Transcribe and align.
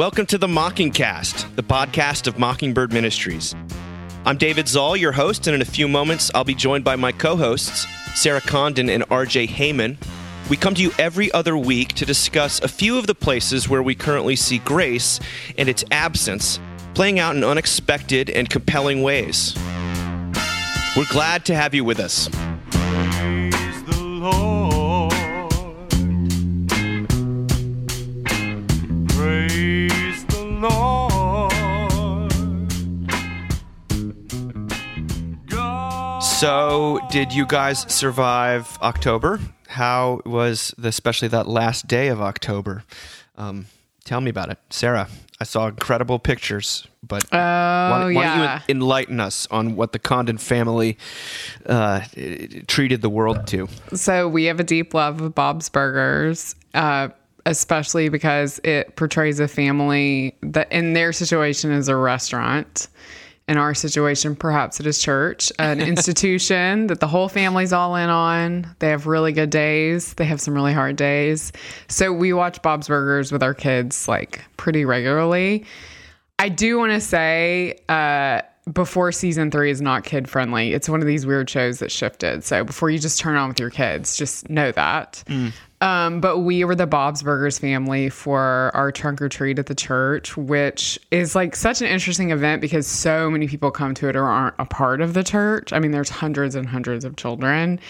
Welcome 0.00 0.24
to 0.28 0.38
the 0.38 0.46
Mockingcast, 0.46 1.56
the 1.56 1.62
podcast 1.62 2.26
of 2.26 2.38
Mockingbird 2.38 2.90
Ministries. 2.90 3.54
I'm 4.24 4.38
David 4.38 4.66
Zahl, 4.66 4.96
your 4.96 5.12
host, 5.12 5.46
and 5.46 5.54
in 5.54 5.60
a 5.60 5.66
few 5.66 5.86
moments, 5.88 6.30
I'll 6.34 6.42
be 6.42 6.54
joined 6.54 6.84
by 6.84 6.96
my 6.96 7.12
co 7.12 7.36
hosts, 7.36 7.86
Sarah 8.14 8.40
Condon 8.40 8.88
and 8.88 9.06
RJ 9.10 9.50
Heijmen. 9.50 9.98
We 10.48 10.56
come 10.56 10.74
to 10.74 10.80
you 10.80 10.90
every 10.98 11.30
other 11.32 11.54
week 11.54 11.92
to 11.96 12.06
discuss 12.06 12.62
a 12.62 12.68
few 12.68 12.98
of 12.98 13.08
the 13.08 13.14
places 13.14 13.68
where 13.68 13.82
we 13.82 13.94
currently 13.94 14.36
see 14.36 14.56
grace 14.60 15.20
and 15.58 15.68
its 15.68 15.84
absence 15.90 16.58
playing 16.94 17.18
out 17.18 17.36
in 17.36 17.44
unexpected 17.44 18.30
and 18.30 18.48
compelling 18.48 19.02
ways. 19.02 19.54
We're 20.96 21.04
glad 21.10 21.44
to 21.44 21.54
have 21.54 21.74
you 21.74 21.84
with 21.84 22.00
us. 22.00 22.30
So, 36.40 37.00
did 37.10 37.34
you 37.34 37.44
guys 37.44 37.80
survive 37.94 38.78
October? 38.80 39.40
How 39.68 40.22
was, 40.24 40.74
the, 40.78 40.88
especially 40.88 41.28
that 41.28 41.46
last 41.46 41.86
day 41.86 42.08
of 42.08 42.22
October? 42.22 42.82
Um, 43.36 43.66
tell 44.04 44.22
me 44.22 44.30
about 44.30 44.48
it, 44.48 44.56
Sarah. 44.70 45.10
I 45.38 45.44
saw 45.44 45.66
incredible 45.68 46.18
pictures, 46.18 46.88
but 47.06 47.24
Oh, 47.30 47.36
why, 47.36 48.04
why 48.04 48.10
yeah. 48.12 48.36
don't 48.38 48.62
you 48.68 48.74
enlighten 48.74 49.20
us 49.20 49.46
on 49.50 49.76
what 49.76 49.92
the 49.92 49.98
Condon 49.98 50.38
family 50.38 50.96
uh, 51.66 52.00
treated 52.66 53.02
the 53.02 53.10
world 53.10 53.46
to? 53.48 53.68
So 53.92 54.26
we 54.26 54.44
have 54.44 54.58
a 54.60 54.64
deep 54.64 54.94
love 54.94 55.20
of 55.20 55.34
Bob's 55.34 55.68
Burgers, 55.68 56.54
uh, 56.72 57.08
especially 57.44 58.08
because 58.08 58.62
it 58.64 58.96
portrays 58.96 59.40
a 59.40 59.48
family 59.48 60.38
that 60.40 60.72
in 60.72 60.94
their 60.94 61.12
situation 61.12 61.70
is 61.70 61.88
a 61.88 61.96
restaurant. 61.96 62.88
In 63.50 63.58
our 63.58 63.74
situation, 63.74 64.36
perhaps 64.36 64.78
it 64.78 64.86
is 64.86 65.00
church, 65.00 65.52
an 65.58 65.80
institution 65.92 66.86
that 66.86 67.00
the 67.00 67.08
whole 67.08 67.28
family's 67.28 67.72
all 67.72 67.96
in 67.96 68.08
on. 68.08 68.74
They 68.78 68.90
have 68.90 69.08
really 69.08 69.32
good 69.32 69.50
days. 69.50 70.14
They 70.14 70.24
have 70.24 70.40
some 70.40 70.54
really 70.54 70.72
hard 70.72 70.94
days. 70.94 71.52
So 71.88 72.12
we 72.12 72.32
watch 72.32 72.62
Bob's 72.62 72.86
Burgers 72.86 73.32
with 73.32 73.42
our 73.42 73.52
kids 73.54 74.06
like 74.06 74.40
pretty 74.56 74.84
regularly. 74.84 75.64
I 76.38 76.48
do 76.48 76.78
want 76.78 76.92
to 76.92 77.00
say, 77.00 77.80
uh, 77.88 78.42
before 78.72 79.10
season 79.10 79.50
three 79.50 79.70
is 79.70 79.80
not 79.80 80.04
kid 80.04 80.28
friendly. 80.28 80.72
It's 80.72 80.88
one 80.88 81.00
of 81.00 81.06
these 81.08 81.26
weird 81.26 81.50
shows 81.50 81.80
that 81.80 81.90
shifted. 81.90 82.44
So 82.44 82.62
before 82.62 82.88
you 82.88 82.98
just 83.00 83.18
turn 83.18 83.36
on 83.36 83.48
with 83.48 83.58
your 83.58 83.70
kids, 83.70 84.16
just 84.16 84.48
know 84.48 84.70
that. 84.72 85.24
Um, 85.82 86.20
but 86.20 86.40
we 86.40 86.64
were 86.64 86.74
the 86.74 86.86
Bob's 86.86 87.22
Burgers 87.22 87.58
family 87.58 88.10
for 88.10 88.70
our 88.74 88.92
trunk 88.92 89.22
or 89.22 89.30
treat 89.30 89.58
at 89.58 89.66
the 89.66 89.74
church, 89.74 90.36
which 90.36 90.98
is 91.10 91.34
like 91.34 91.56
such 91.56 91.80
an 91.80 91.86
interesting 91.86 92.30
event 92.30 92.60
because 92.60 92.86
so 92.86 93.30
many 93.30 93.48
people 93.48 93.70
come 93.70 93.94
to 93.94 94.08
it 94.08 94.16
or 94.16 94.26
aren't 94.26 94.56
a 94.58 94.66
part 94.66 95.00
of 95.00 95.14
the 95.14 95.24
church. 95.24 95.72
I 95.72 95.78
mean, 95.78 95.90
there's 95.90 96.10
hundreds 96.10 96.54
and 96.54 96.68
hundreds 96.68 97.04
of 97.06 97.16
children. 97.16 97.80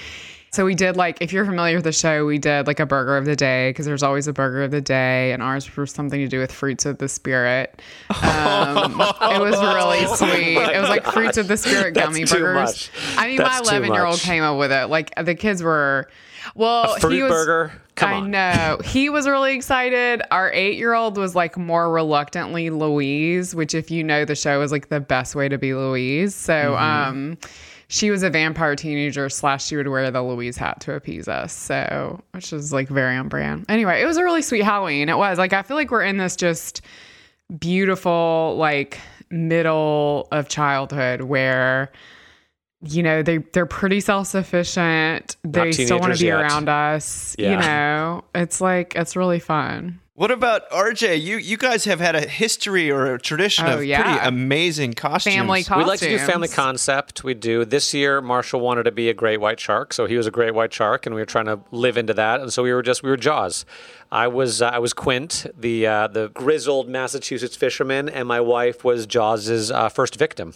So 0.52 0.64
we 0.64 0.74
did 0.74 0.96
like, 0.96 1.18
if 1.20 1.32
you're 1.32 1.44
familiar 1.44 1.76
with 1.76 1.84
the 1.84 1.92
show, 1.92 2.26
we 2.26 2.38
did 2.38 2.66
like 2.66 2.80
a 2.80 2.86
burger 2.86 3.16
of 3.16 3.24
the 3.24 3.36
day 3.36 3.70
because 3.70 3.86
there's 3.86 4.02
always 4.02 4.26
a 4.26 4.32
burger 4.32 4.64
of 4.64 4.72
the 4.72 4.80
day, 4.80 5.32
and 5.32 5.42
ours 5.42 5.76
was 5.76 5.92
something 5.92 6.20
to 6.20 6.26
do 6.26 6.40
with 6.40 6.50
fruits 6.50 6.86
of 6.86 6.98
the 6.98 7.08
spirit. 7.08 7.80
Um, 8.08 9.00
it 9.00 9.40
was 9.40 9.56
really 9.60 10.06
sweet. 10.16 10.56
It 10.56 10.80
was 10.80 10.88
like 10.88 11.04
fruits 11.06 11.36
of 11.38 11.46
the 11.46 11.56
spirit 11.56 11.94
gummy 11.94 12.24
burgers. 12.24 12.90
I 13.16 13.28
mean, 13.28 13.36
That's 13.36 13.64
my 13.70 13.76
11 13.76 13.92
year 13.92 14.04
old 14.04 14.18
came 14.18 14.42
up 14.42 14.58
with 14.58 14.72
it. 14.72 14.86
Like 14.86 15.14
the 15.22 15.36
kids 15.36 15.62
were, 15.62 16.08
well, 16.54 16.96
fruit 16.96 17.12
he 17.12 17.22
was. 17.22 17.30
burger? 17.30 17.72
Come 17.96 18.10
I 18.10 18.14
on. 18.14 18.30
know 18.30 18.78
he 18.84 19.08
was 19.10 19.28
really 19.28 19.54
excited. 19.54 20.22
Our 20.30 20.50
eight 20.52 20.76
year 20.78 20.94
old 20.94 21.16
was 21.18 21.34
like 21.34 21.56
more 21.58 21.90
reluctantly 21.92 22.70
Louise, 22.70 23.54
which, 23.54 23.74
if 23.74 23.90
you 23.90 24.02
know 24.04 24.24
the 24.24 24.34
show, 24.34 24.62
is 24.62 24.72
like 24.72 24.88
the 24.88 25.00
best 25.00 25.34
way 25.34 25.48
to 25.48 25.58
be 25.58 25.74
Louise. 25.74 26.34
So, 26.34 26.52
Mm-hmm. 26.52 27.08
um, 27.10 27.38
she 27.88 28.10
was 28.12 28.22
a 28.22 28.30
vampire 28.30 28.76
teenager 28.76 29.28
slash 29.28 29.64
she 29.66 29.74
would 29.76 29.88
wear 29.88 30.10
the 30.12 30.22
Louise 30.22 30.56
hat 30.56 30.80
to 30.82 30.94
appease 30.94 31.26
us. 31.26 31.52
So, 31.52 32.22
which 32.30 32.52
is 32.52 32.72
like 32.72 32.88
very 32.88 33.16
on 33.16 33.28
brand. 33.28 33.66
Anyway, 33.68 34.00
it 34.00 34.06
was 34.06 34.16
a 34.16 34.22
really 34.22 34.42
sweet 34.42 34.62
Halloween. 34.62 35.08
It 35.08 35.18
was 35.18 35.38
like 35.38 35.52
I 35.52 35.62
feel 35.62 35.76
like 35.76 35.90
we're 35.90 36.04
in 36.04 36.16
this 36.16 36.36
just 36.36 36.82
beautiful 37.58 38.54
like 38.58 38.98
middle 39.30 40.28
of 40.30 40.48
childhood 40.48 41.22
where 41.22 41.90
you 42.82 43.02
know 43.02 43.22
they 43.22 43.38
they're 43.38 43.66
pretty 43.66 44.00
self-sufficient 44.00 45.36
they 45.44 45.72
still 45.72 45.98
want 45.98 46.14
to 46.14 46.18
be 46.18 46.26
yet. 46.26 46.40
around 46.40 46.68
us 46.68 47.34
you 47.38 47.50
know 47.56 48.24
it's 48.34 48.60
like 48.60 48.94
it's 48.96 49.16
really 49.16 49.38
fun 49.38 50.00
What 50.14 50.30
about 50.30 50.68
RJ? 50.70 51.20
You 51.22 51.36
you 51.38 51.56
guys 51.56 51.84
have 51.86 51.98
had 52.00 52.14
a 52.14 52.26
history 52.26 52.90
or 52.90 53.14
a 53.14 53.18
tradition 53.18 53.66
Oh, 53.66 53.78
of 53.78 53.84
yeah. 53.84 54.02
pretty 54.02 54.28
amazing 54.28 54.92
costumes. 54.94 55.34
family 55.34 55.64
We 55.74 55.84
like 55.84 56.00
to 56.00 56.08
do 56.08 56.18
family 56.18 56.48
concept. 56.48 57.24
We 57.24 57.32
do 57.32 57.64
this 57.64 57.94
year. 57.94 58.20
Marshall 58.20 58.60
wanted 58.60 58.82
to 58.84 58.92
be 58.92 59.08
a 59.08 59.14
great 59.14 59.40
white 59.40 59.58
shark, 59.58 59.94
so 59.94 60.04
he 60.04 60.16
was 60.18 60.26
a 60.26 60.30
great 60.30 60.52
white 60.54 60.74
shark, 60.74 61.06
and 61.06 61.14
we 61.14 61.22
were 61.22 61.26
trying 61.26 61.46
to 61.46 61.60
live 61.70 61.96
into 61.96 62.12
that. 62.14 62.40
And 62.42 62.52
so 62.52 62.62
we 62.62 62.72
were 62.74 62.82
just 62.82 63.02
we 63.02 63.08
were 63.08 63.16
Jaws. 63.16 63.64
I 64.12 64.26
was 64.26 64.60
uh, 64.60 64.66
I 64.66 64.78
was 64.80 64.92
Quint, 64.92 65.46
the 65.56 65.86
uh, 65.86 66.06
the 66.08 66.28
grizzled 66.30 66.88
Massachusetts 66.88 67.54
fisherman, 67.56 68.08
and 68.08 68.26
my 68.26 68.40
wife 68.40 68.82
was 68.84 69.06
Jaws's 69.06 69.70
uh, 69.70 69.88
first 69.88 70.16
victim. 70.16 70.54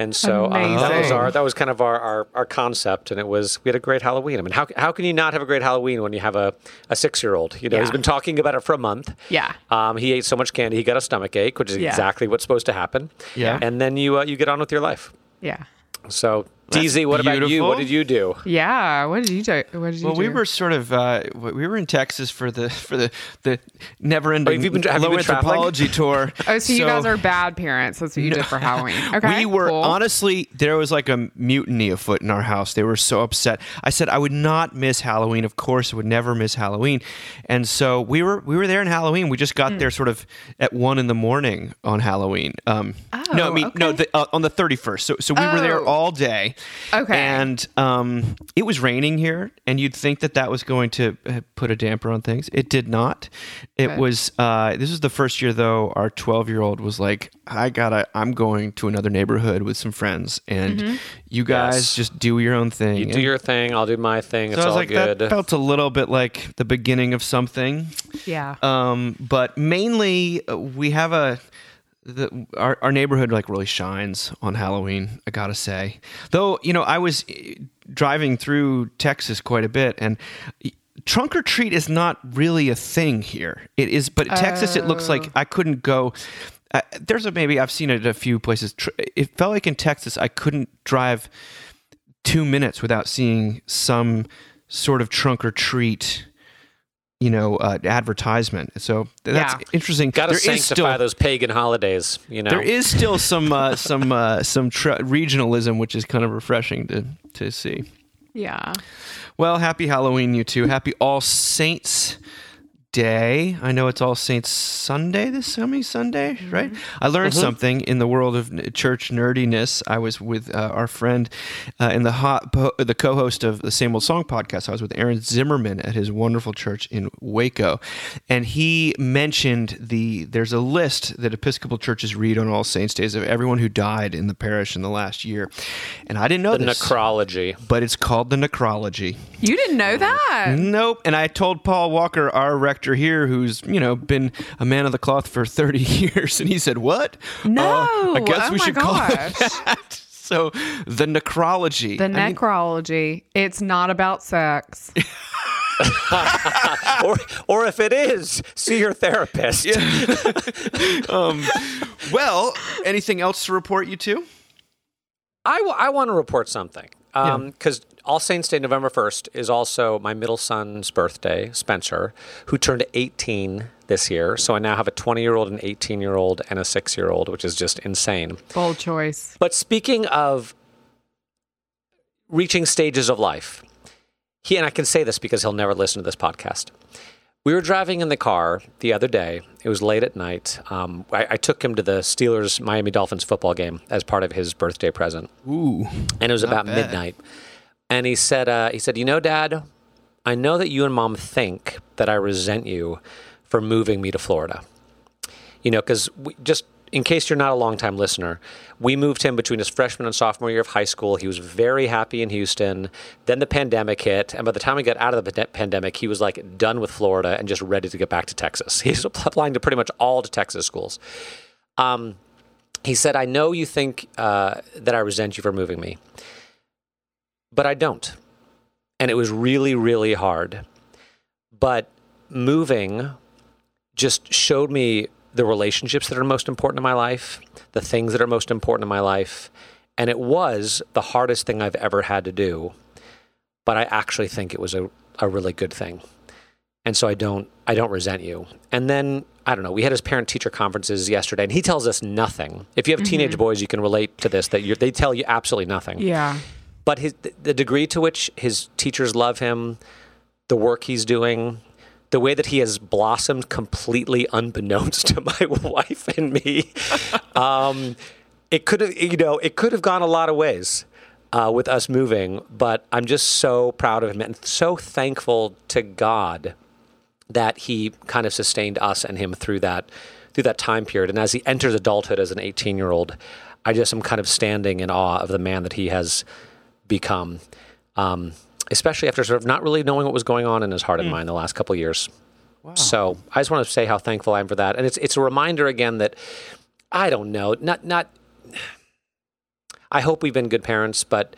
And 0.00 0.14
so 0.14 0.46
uh, 0.46 0.80
that 0.80 1.00
was 1.02 1.10
our 1.12 1.30
that 1.30 1.40
was 1.40 1.54
kind 1.54 1.70
of 1.70 1.80
our, 1.80 1.98
our 2.00 2.28
our 2.34 2.44
concept, 2.46 3.10
and 3.12 3.18
it 3.20 3.28
was 3.28 3.62
we 3.64 3.68
had 3.68 3.76
a 3.76 3.80
great 3.80 4.02
Halloween. 4.02 4.38
I 4.38 4.42
mean, 4.42 4.52
how 4.52 4.66
how 4.76 4.90
can 4.92 5.04
you 5.04 5.12
not 5.12 5.32
have 5.32 5.42
a 5.42 5.46
great 5.46 5.62
Halloween 5.62 6.02
when 6.02 6.12
you 6.12 6.20
have 6.20 6.34
a, 6.36 6.54
a 6.90 6.96
six 6.96 7.22
year 7.22 7.34
old? 7.36 7.60
You 7.62 7.68
know, 7.68 7.78
he's 7.78 7.88
Yeah. 7.88 7.92
been 7.92 8.02
talking 8.02 8.38
about 8.40 8.54
it 8.56 8.62
for 8.64 8.72
a 8.74 8.78
month. 8.78 9.14
Yeah. 9.28 9.52
Um, 9.70 9.96
he 9.96 10.12
ate 10.12 10.24
so 10.24 10.34
much 10.36 10.52
candy, 10.52 10.76
he 10.76 10.82
got 10.84 10.96
a 10.96 11.00
stomach 11.00 11.34
ache, 11.36 11.58
which 11.58 11.70
is 11.70 11.76
Yeah. 11.76 11.90
exactly 11.90 12.26
what's 12.26 12.42
supposed 12.42 12.66
to 12.66 12.72
happen. 12.72 13.10
Yeah. 13.36 13.58
And 13.62 13.80
then 13.80 13.96
you 13.96 14.18
uh, 14.18 14.24
you 14.24 14.36
get 14.36 14.48
on 14.48 14.58
with 14.60 14.72
your 14.72 14.80
life. 14.80 15.12
yeah 15.40 15.64
So, 16.08 16.46
DZ, 16.70 17.06
what 17.06 17.20
about 17.20 17.48
you? 17.48 17.64
What 17.64 17.78
did 17.78 17.88
you 17.90 18.04
do? 18.04 18.34
yeah 18.44 19.04
what 19.06 19.24
did 19.24 19.30
you 19.32 19.42
do 19.42 19.62
what 19.72 19.90
did 19.92 20.00
you 20.00 20.06
Well, 20.06 20.16
we 20.16 20.28
were 20.28 20.44
sort 20.44 20.72
of 20.72 20.92
uh, 20.92 21.22
we 21.34 21.66
were 21.66 21.76
in 21.76 21.86
Texas 21.86 22.30
for 22.30 22.50
the 22.50 22.68
for 22.70 22.96
the 22.96 23.10
the 23.42 23.58
never 24.00 24.32
Oh, 24.32 24.36
ending 24.36 24.54
have 24.54 24.64
you 24.64 24.70
been- 24.70 24.82
have 24.82 25.02
you 25.02 25.08
low 25.08 25.16
been 25.16 25.24
traveling? 25.24 25.54
anthropology 25.54 25.88
tour. 25.98 26.32
oh 26.46 26.58
so, 26.58 26.72
you 26.72 26.84
guys 26.84 27.04
are 27.06 27.16
bad 27.16 27.56
parents 27.56 27.98
that's 27.98 28.16
what 28.16 28.22
you 28.22 28.30
did 28.30 28.44
for 28.46 28.58
halloween 28.58 28.96
okay 29.14 29.40
we 29.40 29.46
were 29.46 29.68
cool. 29.68 29.82
honestly 29.82 30.48
there 30.54 30.76
was 30.76 30.90
like 30.92 31.08
a 31.08 31.30
mutiny 31.34 31.88
afoot 31.90 32.20
in 32.20 32.30
our 32.30 32.42
house. 32.42 32.74
They 32.74 32.82
were 32.82 32.96
so 32.96 33.22
upset. 33.22 33.60
I 33.82 33.90
said 33.90 34.08
I 34.08 34.18
would 34.18 34.32
not 34.32 34.74
miss 34.74 35.00
Halloween. 35.00 35.44
Of 35.44 35.56
course, 35.56 35.92
I 35.92 35.96
would 35.96 36.06
never 36.06 36.34
miss 36.34 36.54
Halloween. 36.54 37.00
And 37.46 37.66
so 37.68 38.00
we 38.02 38.22
were 38.22 38.40
we 38.44 38.56
were 38.56 38.66
there 38.66 38.80
in 38.82 38.86
Halloween. 38.88 39.28
We 39.28 39.36
just 39.36 39.54
got 39.54 39.72
Hmm. 39.72 39.78
there 39.78 39.90
sort 39.90 40.08
of 40.08 40.26
at 40.60 40.72
one 40.72 40.98
in 40.98 41.06
the 41.06 41.14
morning 41.14 41.72
on 41.84 42.00
Halloween. 42.00 42.54
Um, 42.66 42.94
no, 43.32 43.44
I 43.44 43.48
Oh, 43.48 43.52
mean 43.52 43.72
no, 43.76 43.92
the, 43.92 44.08
uh, 44.14 44.26
on 44.32 44.42
the 44.42 44.50
thirty 44.50 44.76
first. 44.76 45.06
So 45.06 45.16
so 45.20 45.34
we 45.34 45.40
were 45.46 45.60
there 45.60 45.80
Oh. 45.80 45.84
all 45.86 46.10
day. 46.10 46.54
Okay. 46.92 47.16
And 47.18 47.66
um, 47.76 48.36
it 48.56 48.62
was 48.64 48.80
raining 48.80 49.18
here, 49.18 49.50
and 49.66 49.78
you'd 49.78 49.94
think 49.94 50.20
that 50.20 50.34
that 50.34 50.50
was 50.50 50.62
going 50.62 50.90
to 50.90 51.16
uh, 51.26 51.40
put 51.56 51.70
a 51.70 51.76
damper 51.76 52.10
on 52.10 52.22
things. 52.22 52.48
It 52.52 52.68
did 52.70 52.88
not. 52.88 53.28
It 53.76 53.88
Good. 53.88 53.98
was. 53.98 54.32
Uh, 54.38 54.76
this 54.76 54.90
was 54.90 55.00
the 55.00 55.10
first 55.10 55.42
year 55.42 55.52
though. 55.52 55.92
Our 55.96 56.10
twelve 56.10 56.48
year 56.48 56.60
old 56.62 56.80
was 56.80 56.98
like, 56.98 57.30
"I 57.46 57.70
gotta. 57.70 58.06
I'm 58.14 58.32
going 58.32 58.72
to 58.72 58.88
another 58.88 59.10
neighborhood 59.10 59.62
with 59.62 59.76
some 59.76 59.92
friends, 59.92 60.40
and 60.48 60.78
Mm-hmm. 60.80 60.96
you 61.28 61.44
guys 61.44 61.76
Yes. 61.76 61.94
just 61.96 62.18
do 62.18 62.38
your 62.38 62.54
own 62.54 62.70
thing." 62.70 62.96
You 62.96 63.06
do 63.12 63.20
your 63.20 63.38
thing, 63.38 63.74
I'll 63.74 63.86
do 63.86 63.96
my 63.96 64.20
thing. 64.20 64.52
so 64.52 64.58
It's 64.58 64.62
I 64.64 64.66
was 64.68 64.72
all 64.72 64.78
like, 64.80 64.88
good. 64.88 65.18
that 65.18 65.30
felt 65.30 65.52
a 65.52 65.58
little 65.58 65.90
bit 65.90 66.08
like 66.08 66.56
the 66.56 66.64
beginning 66.64 67.14
of 67.14 67.22
something. 67.22 67.86
yeah 68.26 68.56
Um, 68.62 69.16
but 69.20 69.56
mainly, 69.58 70.46
uh, 70.48 70.56
we 70.56 70.90
have 70.92 71.12
a 71.12 71.38
the 72.08 72.46
our, 72.56 72.78
our 72.82 72.92
neighborhood 72.92 73.30
like 73.30 73.48
really 73.48 73.66
shines 73.66 74.32
on 74.40 74.54
Halloween. 74.54 75.20
I 75.26 75.30
gotta 75.30 75.54
say, 75.54 76.00
though, 76.30 76.58
you 76.62 76.72
know, 76.72 76.82
I 76.82 76.98
was 76.98 77.24
eh, 77.28 77.54
driving 77.92 78.36
through 78.36 78.86
Texas 78.98 79.40
quite 79.40 79.64
a 79.64 79.68
bit, 79.68 79.94
and 79.98 80.16
eh, 80.64 80.70
trunk 81.04 81.36
or 81.36 81.42
treat 81.42 81.72
is 81.72 81.88
not 81.88 82.18
really 82.34 82.70
a 82.70 82.74
thing 82.74 83.22
here. 83.22 83.68
It 83.76 83.88
is, 83.90 84.08
but 84.08 84.26
Texas, 84.28 84.74
it 84.74 84.86
looks 84.86 85.08
like 85.08 85.30
I 85.34 85.44
couldn't 85.44 85.82
go. 85.82 86.12
Uh, 86.72 86.80
there's 87.00 87.26
a 87.26 87.30
maybe 87.30 87.60
I've 87.60 87.70
seen 87.70 87.90
it 87.90 88.04
a 88.06 88.14
few 88.14 88.38
places. 88.38 88.74
It 89.14 89.36
felt 89.36 89.52
like 89.52 89.66
in 89.66 89.74
Texas, 89.74 90.16
I 90.16 90.28
couldn't 90.28 90.68
drive 90.84 91.28
two 92.24 92.44
minutes 92.44 92.82
without 92.82 93.06
seeing 93.06 93.60
some 93.66 94.26
sort 94.68 95.00
of 95.00 95.08
trunk 95.08 95.44
or 95.44 95.50
treat 95.50 96.26
you 97.20 97.30
know 97.30 97.56
uh, 97.56 97.78
advertisement. 97.84 98.80
So 98.80 99.08
that's 99.24 99.54
Yeah. 99.54 99.68
interesting. 99.72 100.10
Got 100.10 100.26
to 100.26 100.30
There 100.30 100.36
is 100.38 100.42
sanctify 100.44 100.74
still 100.74 100.98
those 100.98 101.14
pagan 101.14 101.50
holidays, 101.50 102.18
you 102.28 102.42
know. 102.42 102.50
there 102.50 102.62
is 102.62 102.88
still 102.88 103.18
some 103.18 103.52
uh, 103.52 103.74
some 103.90 104.12
uh, 104.12 104.42
some 104.42 104.70
tr- 104.70 104.90
regionalism 105.02 105.78
which 105.78 105.94
is 105.94 106.04
kind 106.04 106.24
of 106.24 106.30
refreshing 106.30 106.86
to 106.88 107.04
to 107.34 107.50
see. 107.50 107.84
Yeah. 108.34 108.72
Well 109.36 109.58
happy 109.58 109.86
halloween 109.88 110.34
you 110.34 110.44
two. 110.44 110.66
Happy 110.66 110.92
all 111.00 111.20
saints 111.20 112.18
day. 112.92 113.56
I 113.60 113.72
know 113.72 113.86
it's 113.88 114.00
All 114.00 114.14
Saints 114.14 114.48
Sunday 114.48 115.30
this 115.30 115.56
coming 115.56 115.82
Sunday, 115.82 116.38
right? 116.50 116.72
I 117.00 117.08
learned 117.08 117.34
something 117.34 117.80
in 117.82 117.98
the 117.98 118.06
world 118.06 118.34
of 118.34 118.72
church 118.74 119.10
nerdiness. 119.10 119.82
I 119.86 119.98
was 119.98 120.20
with 120.20 120.54
uh, 120.54 120.58
our 120.72 120.86
friend 120.86 121.28
uh, 121.78 121.90
in 121.92 122.02
the 122.02 122.12
hot 122.12 122.52
po- 122.52 122.72
the 122.78 122.94
co-host 122.94 123.44
of 123.44 123.60
the 123.60 123.70
Same 123.70 123.94
Old 123.94 124.04
Song 124.04 124.24
podcast. 124.24 124.68
I 124.68 124.72
was 124.72 124.80
with 124.82 124.96
Aaron 124.96 125.20
Zimmerman 125.20 125.80
at 125.80 125.94
his 125.94 126.10
wonderful 126.10 126.52
church 126.54 126.86
in 126.86 127.10
Waco, 127.20 127.78
and 128.28 128.46
he 128.46 128.94
mentioned 128.98 129.76
the 129.78 130.24
there's 130.24 130.52
a 130.54 130.60
list 130.60 131.20
that 131.20 131.34
Episcopal 131.34 131.78
churches 131.78 132.16
read 132.16 132.38
on 132.38 132.48
All 132.48 132.64
Saints 132.64 132.94
Days 132.94 133.14
of 133.14 133.22
everyone 133.22 133.58
who 133.58 133.68
died 133.68 134.14
in 134.14 134.28
the 134.28 134.34
parish 134.34 134.74
in 134.74 134.82
the 134.82 134.90
last 134.90 135.24
year, 135.24 135.50
and 136.06 136.16
I 136.16 136.26
didn't 136.26 136.42
know 136.42 136.56
The 136.56 136.64
this, 136.64 136.82
necrology. 136.82 137.54
but 137.68 137.82
it's 137.82 137.96
called 137.96 138.30
the 138.30 138.36
necrology. 138.36 139.16
You 139.40 139.56
didn't 139.56 139.76
know 139.76 139.96
that? 139.98 140.56
Nope. 140.58 141.02
And 141.04 141.14
I 141.14 141.26
told 141.28 141.62
Paul 141.62 141.90
Walker, 141.90 142.28
our 142.30 142.56
rector 142.58 142.77
here, 142.86 143.26
who's 143.26 143.62
you 143.62 143.80
know 143.80 143.96
been 143.96 144.32
a 144.58 144.64
man 144.64 144.86
of 144.86 144.92
the 144.92 144.98
cloth 144.98 145.28
for 145.28 145.44
thirty 145.58 145.78
years, 145.80 146.40
and 146.40 146.48
he 146.48 146.58
said, 146.58 146.78
"What? 146.78 147.16
No. 147.44 147.62
Uh, 147.64 148.12
I 148.14 148.20
guess 148.24 148.48
Oh 148.48 148.52
we 148.52 148.58
my 148.58 148.64
should 148.64 148.76
call 148.76 148.94
it 148.96 149.08
that." 149.08 150.02
So 150.28 150.50
the 150.86 151.06
necrology. 151.06 151.96
The 151.96 152.04
I 152.04 152.08
mean, 152.08 152.36
necrology. 152.36 153.22
it's 153.34 153.62
not 153.62 153.88
about 153.88 154.22
sex. 154.22 154.92
or, 157.02 157.16
or 157.46 157.64
if 157.66 157.80
it 157.80 157.94
is, 157.94 158.42
see 158.54 158.78
your 158.78 158.92
therapist. 158.92 159.66
well, 162.12 162.54
anything 162.84 163.22
else 163.22 163.46
to 163.46 163.54
report 163.54 163.88
you 163.88 163.96
to? 163.96 164.24
I, 165.46 165.58
w- 165.58 165.74
I 165.78 165.88
want 165.88 166.08
to 166.08 166.12
report 166.12 166.50
something. 166.50 166.90
Because 167.46 167.80
um, 167.80 167.84
All 168.04 168.20
Saints 168.20 168.48
Day, 168.48 168.58
November 168.58 168.90
1st, 168.90 169.28
is 169.34 169.50
also 169.50 169.98
my 169.98 170.14
middle 170.14 170.36
son's 170.36 170.90
birthday, 170.90 171.50
Spencer, 171.52 172.14
who 172.46 172.58
turned 172.58 172.84
18 172.94 173.64
this 173.86 174.10
year. 174.10 174.36
So 174.36 174.54
I 174.54 174.58
now 174.58 174.76
have 174.76 174.88
a 174.88 174.92
20 174.92 175.20
year 175.20 175.34
old, 175.34 175.50
an 175.50 175.58
18 175.62 176.00
year 176.00 176.14
old, 176.14 176.42
and 176.48 176.58
a 176.58 176.64
six 176.64 176.96
year 176.96 177.10
old, 177.10 177.28
which 177.28 177.44
is 177.44 177.54
just 177.54 177.78
insane. 177.80 178.38
Bold 178.54 178.78
choice. 178.78 179.36
But 179.38 179.54
speaking 179.54 180.06
of 180.06 180.54
reaching 182.28 182.66
stages 182.66 183.08
of 183.08 183.18
life, 183.18 183.62
he 184.44 184.56
and 184.56 184.64
I 184.64 184.70
can 184.70 184.84
say 184.84 185.04
this 185.04 185.18
because 185.18 185.42
he'll 185.42 185.52
never 185.52 185.74
listen 185.74 186.02
to 186.02 186.04
this 186.04 186.16
podcast. 186.16 186.70
We 187.44 187.54
were 187.54 187.60
driving 187.60 188.00
in 188.00 188.08
the 188.08 188.16
car 188.16 188.60
the 188.80 188.92
other 188.92 189.08
day. 189.08 189.40
It 189.64 189.68
was 189.68 189.80
late 189.80 190.02
at 190.02 190.14
night. 190.16 190.58
Um, 190.70 191.06
I, 191.12 191.26
I 191.30 191.36
took 191.36 191.64
him 191.64 191.74
to 191.76 191.82
the 191.82 192.00
Steelers 192.00 192.60
Miami 192.60 192.90
Dolphins 192.90 193.24
football 193.24 193.54
game 193.54 193.80
as 193.88 194.04
part 194.04 194.22
of 194.22 194.32
his 194.32 194.52
birthday 194.54 194.90
present, 194.90 195.30
Ooh, 195.48 195.86
and 196.20 196.30
it 196.30 196.32
was 196.32 196.42
about 196.42 196.66
bad. 196.66 196.76
midnight. 196.76 197.16
And 197.88 198.04
he 198.06 198.14
said, 198.16 198.48
uh, 198.48 198.70
"He 198.70 198.78
said, 198.78 198.98
you 198.98 199.04
know, 199.04 199.18
Dad, 199.18 199.62
I 200.26 200.34
know 200.34 200.58
that 200.58 200.68
you 200.70 200.84
and 200.84 200.92
Mom 200.92 201.14
think 201.16 201.78
that 201.96 202.08
I 202.08 202.14
resent 202.14 202.66
you 202.66 203.00
for 203.44 203.60
moving 203.62 204.00
me 204.02 204.10
to 204.10 204.18
Florida. 204.18 204.62
You 205.62 205.70
know, 205.70 205.80
because 205.80 206.10
we 206.16 206.36
just 206.42 206.64
in 206.92 207.04
case 207.04 207.28
you're 207.28 207.36
not 207.36 207.52
a 207.52 207.54
longtime 207.54 207.96
listener, 207.96 208.40
we 208.80 208.96
moved 208.96 209.22
him 209.22 209.36
between 209.36 209.58
his 209.58 209.68
freshman 209.68 210.06
and 210.06 210.14
sophomore 210.14 210.50
year 210.50 210.60
of 210.60 210.68
high 210.68 210.84
school. 210.84 211.16
He 211.16 211.26
was 211.26 211.38
very 211.38 211.86
happy 211.86 212.22
in 212.22 212.30
Houston. 212.30 212.90
Then 213.26 213.38
the 213.38 213.46
pandemic 213.46 214.02
hit, 214.02 214.34
and 214.34 214.44
by 214.44 214.52
the 214.52 214.60
time 214.60 214.76
we 214.76 214.82
got 214.82 214.96
out 214.98 215.14
of 215.14 215.24
the 215.24 215.46
pandemic, 215.52 215.96
he 215.96 216.08
was 216.08 216.20
like 216.20 216.58
done 216.58 216.80
with 216.80 216.90
Florida 216.90 217.36
and 217.38 217.48
just 217.48 217.62
ready 217.62 217.88
to 217.88 217.98
get 217.98 218.08
back 218.08 218.26
to 218.26 218.34
Texas. 218.34 218.80
He's 218.88 219.04
applying 219.04 219.54
to 219.54 219.60
pretty 219.60 219.76
much 219.76 219.90
all 219.98 220.22
Texas 220.22 220.66
schools. 220.66 220.98
Um, 221.76 222.16
he 222.84 222.94
said, 222.94 223.16
"I 223.16 223.24
know 223.24 223.52
you 223.52 223.66
think 223.66 224.08
uh, 224.16 224.60
that 224.76 224.94
I 224.94 224.98
resent 224.98 225.36
you 225.36 225.42
for 225.42 225.52
moving 225.52 225.80
me, 225.80 225.98
but 227.52 227.66
I 227.66 227.74
don't." 227.74 228.14
And 229.00 229.10
it 229.10 229.14
was 229.14 229.30
really, 229.30 229.74
really 229.74 230.14
hard. 230.14 230.66
But 231.58 231.88
moving 232.28 233.10
just 233.94 234.32
showed 234.32 234.70
me 234.70 235.08
the 235.34 235.44
relationships 235.44 236.08
that 236.08 236.18
are 236.18 236.24
most 236.24 236.48
important 236.48 236.78
in 236.78 236.82
my 236.82 236.92
life, 236.92 237.40
the 237.72 237.80
things 237.80 238.12
that 238.12 238.20
are 238.20 238.26
most 238.26 238.50
important 238.50 238.84
in 238.84 238.88
my 238.88 239.00
life. 239.00 239.50
And 239.96 240.08
it 240.08 240.18
was 240.18 240.82
the 240.92 241.00
hardest 241.00 241.46
thing 241.46 241.60
I've 241.60 241.74
ever 241.76 242.02
had 242.02 242.24
to 242.24 242.32
do. 242.32 242.72
But 243.64 243.76
I 243.76 243.82
actually 243.84 244.28
think 244.28 244.54
it 244.54 244.60
was 244.60 244.74
a, 244.74 244.90
a 245.18 245.28
really 245.28 245.52
good 245.52 245.72
thing. 245.72 246.00
And 246.84 246.96
so 246.96 247.06
I 247.06 247.14
don't 247.14 247.48
I 247.66 247.74
don't 247.74 247.90
resent 247.90 248.22
you. 248.22 248.46
And 248.72 248.88
then 248.88 249.24
I 249.44 249.54
don't 249.54 249.62
know. 249.64 249.72
We 249.72 249.82
had 249.82 249.92
his 249.92 250.00
parent 250.00 250.28
teacher 250.28 250.48
conferences 250.48 251.08
yesterday, 251.10 251.42
and 251.42 251.52
he 251.52 251.60
tells 251.60 251.86
us 251.86 252.02
nothing. 252.02 252.66
If 252.76 252.88
you 252.88 252.92
have 252.92 253.00
mm-hmm. 253.00 253.10
teenage 253.10 253.36
boys, 253.36 253.60
you 253.60 253.66
can 253.66 253.80
relate 253.80 254.16
to 254.18 254.28
this. 254.28 254.48
That 254.48 254.62
you're, 254.62 254.76
they 254.76 254.90
tell 254.90 255.12
you 255.12 255.24
absolutely 255.26 255.66
nothing 255.66 255.98
Yeah. 255.98 256.38
but 256.84 256.98
his, 256.98 257.14
the 257.42 257.52
degree 257.52 257.86
to 257.88 258.00
which 258.00 258.30
his 258.36 258.68
teachers 258.78 259.14
love 259.14 259.40
him, 259.40 259.78
the 260.48 260.56
work 260.56 260.84
he's 260.84 261.04
doing, 261.04 261.60
the 262.10 262.20
way 262.20 262.34
that 262.34 262.46
he 262.46 262.58
has 262.58 262.78
blossomed 262.78 263.48
completely 263.48 264.26
unbeknownst 264.32 265.06
to 265.08 265.20
my 265.20 265.46
wife 265.46 266.08
and 266.16 266.32
me, 266.32 266.72
um, 267.34 267.96
it 268.50 268.64
could 268.64 268.80
have, 268.80 268.96
you 268.96 269.16
know, 269.16 269.38
it 269.38 269.56
could 269.56 269.72
have 269.72 269.82
gone 269.82 270.02
a 270.02 270.06
lot 270.06 270.28
of 270.28 270.36
ways 270.36 270.84
uh, 271.32 271.50
with 271.54 271.68
us 271.68 271.88
moving. 271.88 272.40
But 272.50 272.86
I'm 272.92 273.04
just 273.04 273.26
so 273.26 273.72
proud 273.72 274.02
of 274.02 274.10
him 274.10 274.20
and 274.20 274.36
so 274.44 274.76
thankful 274.76 275.56
to 275.68 275.82
God 275.82 276.54
that 277.28 277.58
he 277.58 277.92
kind 278.06 278.26
of 278.26 278.32
sustained 278.32 278.78
us 278.78 279.04
and 279.04 279.18
him 279.18 279.34
through 279.34 279.60
that 279.60 279.90
through 280.32 280.44
that 280.44 280.58
time 280.58 280.84
period. 280.84 281.10
And 281.10 281.18
as 281.18 281.32
he 281.32 281.42
enters 281.46 281.74
adulthood 281.74 282.20
as 282.20 282.30
an 282.30 282.38
18 282.38 282.76
year 282.76 282.90
old, 282.90 283.16
I 283.64 283.72
just 283.72 283.92
am 283.92 284.02
kind 284.02 284.20
of 284.20 284.28
standing 284.28 284.80
in 284.80 284.90
awe 284.90 285.18
of 285.18 285.28
the 285.28 285.38
man 285.38 285.62
that 285.64 285.74
he 285.74 285.88
has 285.88 286.24
become, 286.86 287.40
um, 287.96 288.32
especially 288.70 289.08
after 289.08 289.24
sort 289.24 289.40
of 289.40 289.46
not 289.46 289.62
really 289.62 289.82
knowing 289.82 290.04
what 290.04 290.14
was 290.14 290.22
going 290.22 290.46
on 290.46 290.62
in 290.62 290.70
his 290.70 290.82
heart 290.82 291.00
and 291.00 291.08
hmm. 291.08 291.14
mind 291.14 291.28
the 291.28 291.32
last 291.32 291.54
couple 291.54 291.72
of 291.72 291.78
years. 291.78 292.08
So 292.74 293.16
I 293.32 293.40
just 293.40 293.50
want 293.50 293.64
to 293.66 293.72
say 293.72 293.86
how 293.86 293.98
thankful 293.98 294.34
I 294.34 294.40
am 294.40 294.48
for 294.48 294.56
that, 294.56 294.76
and 294.76 294.84
it's 294.84 294.98
it's 294.98 295.16
a 295.16 295.20
reminder 295.20 295.66
again 295.68 295.98
that 295.98 296.16
I 296.92 297.08
don't 297.08 297.32
know, 297.32 297.54
not 297.60 297.84
not. 297.84 298.10
I 299.90 300.02
hope 300.02 300.22
we've 300.22 300.34
been 300.34 300.50
good 300.50 300.62
parents, 300.62 301.02
but 301.02 301.34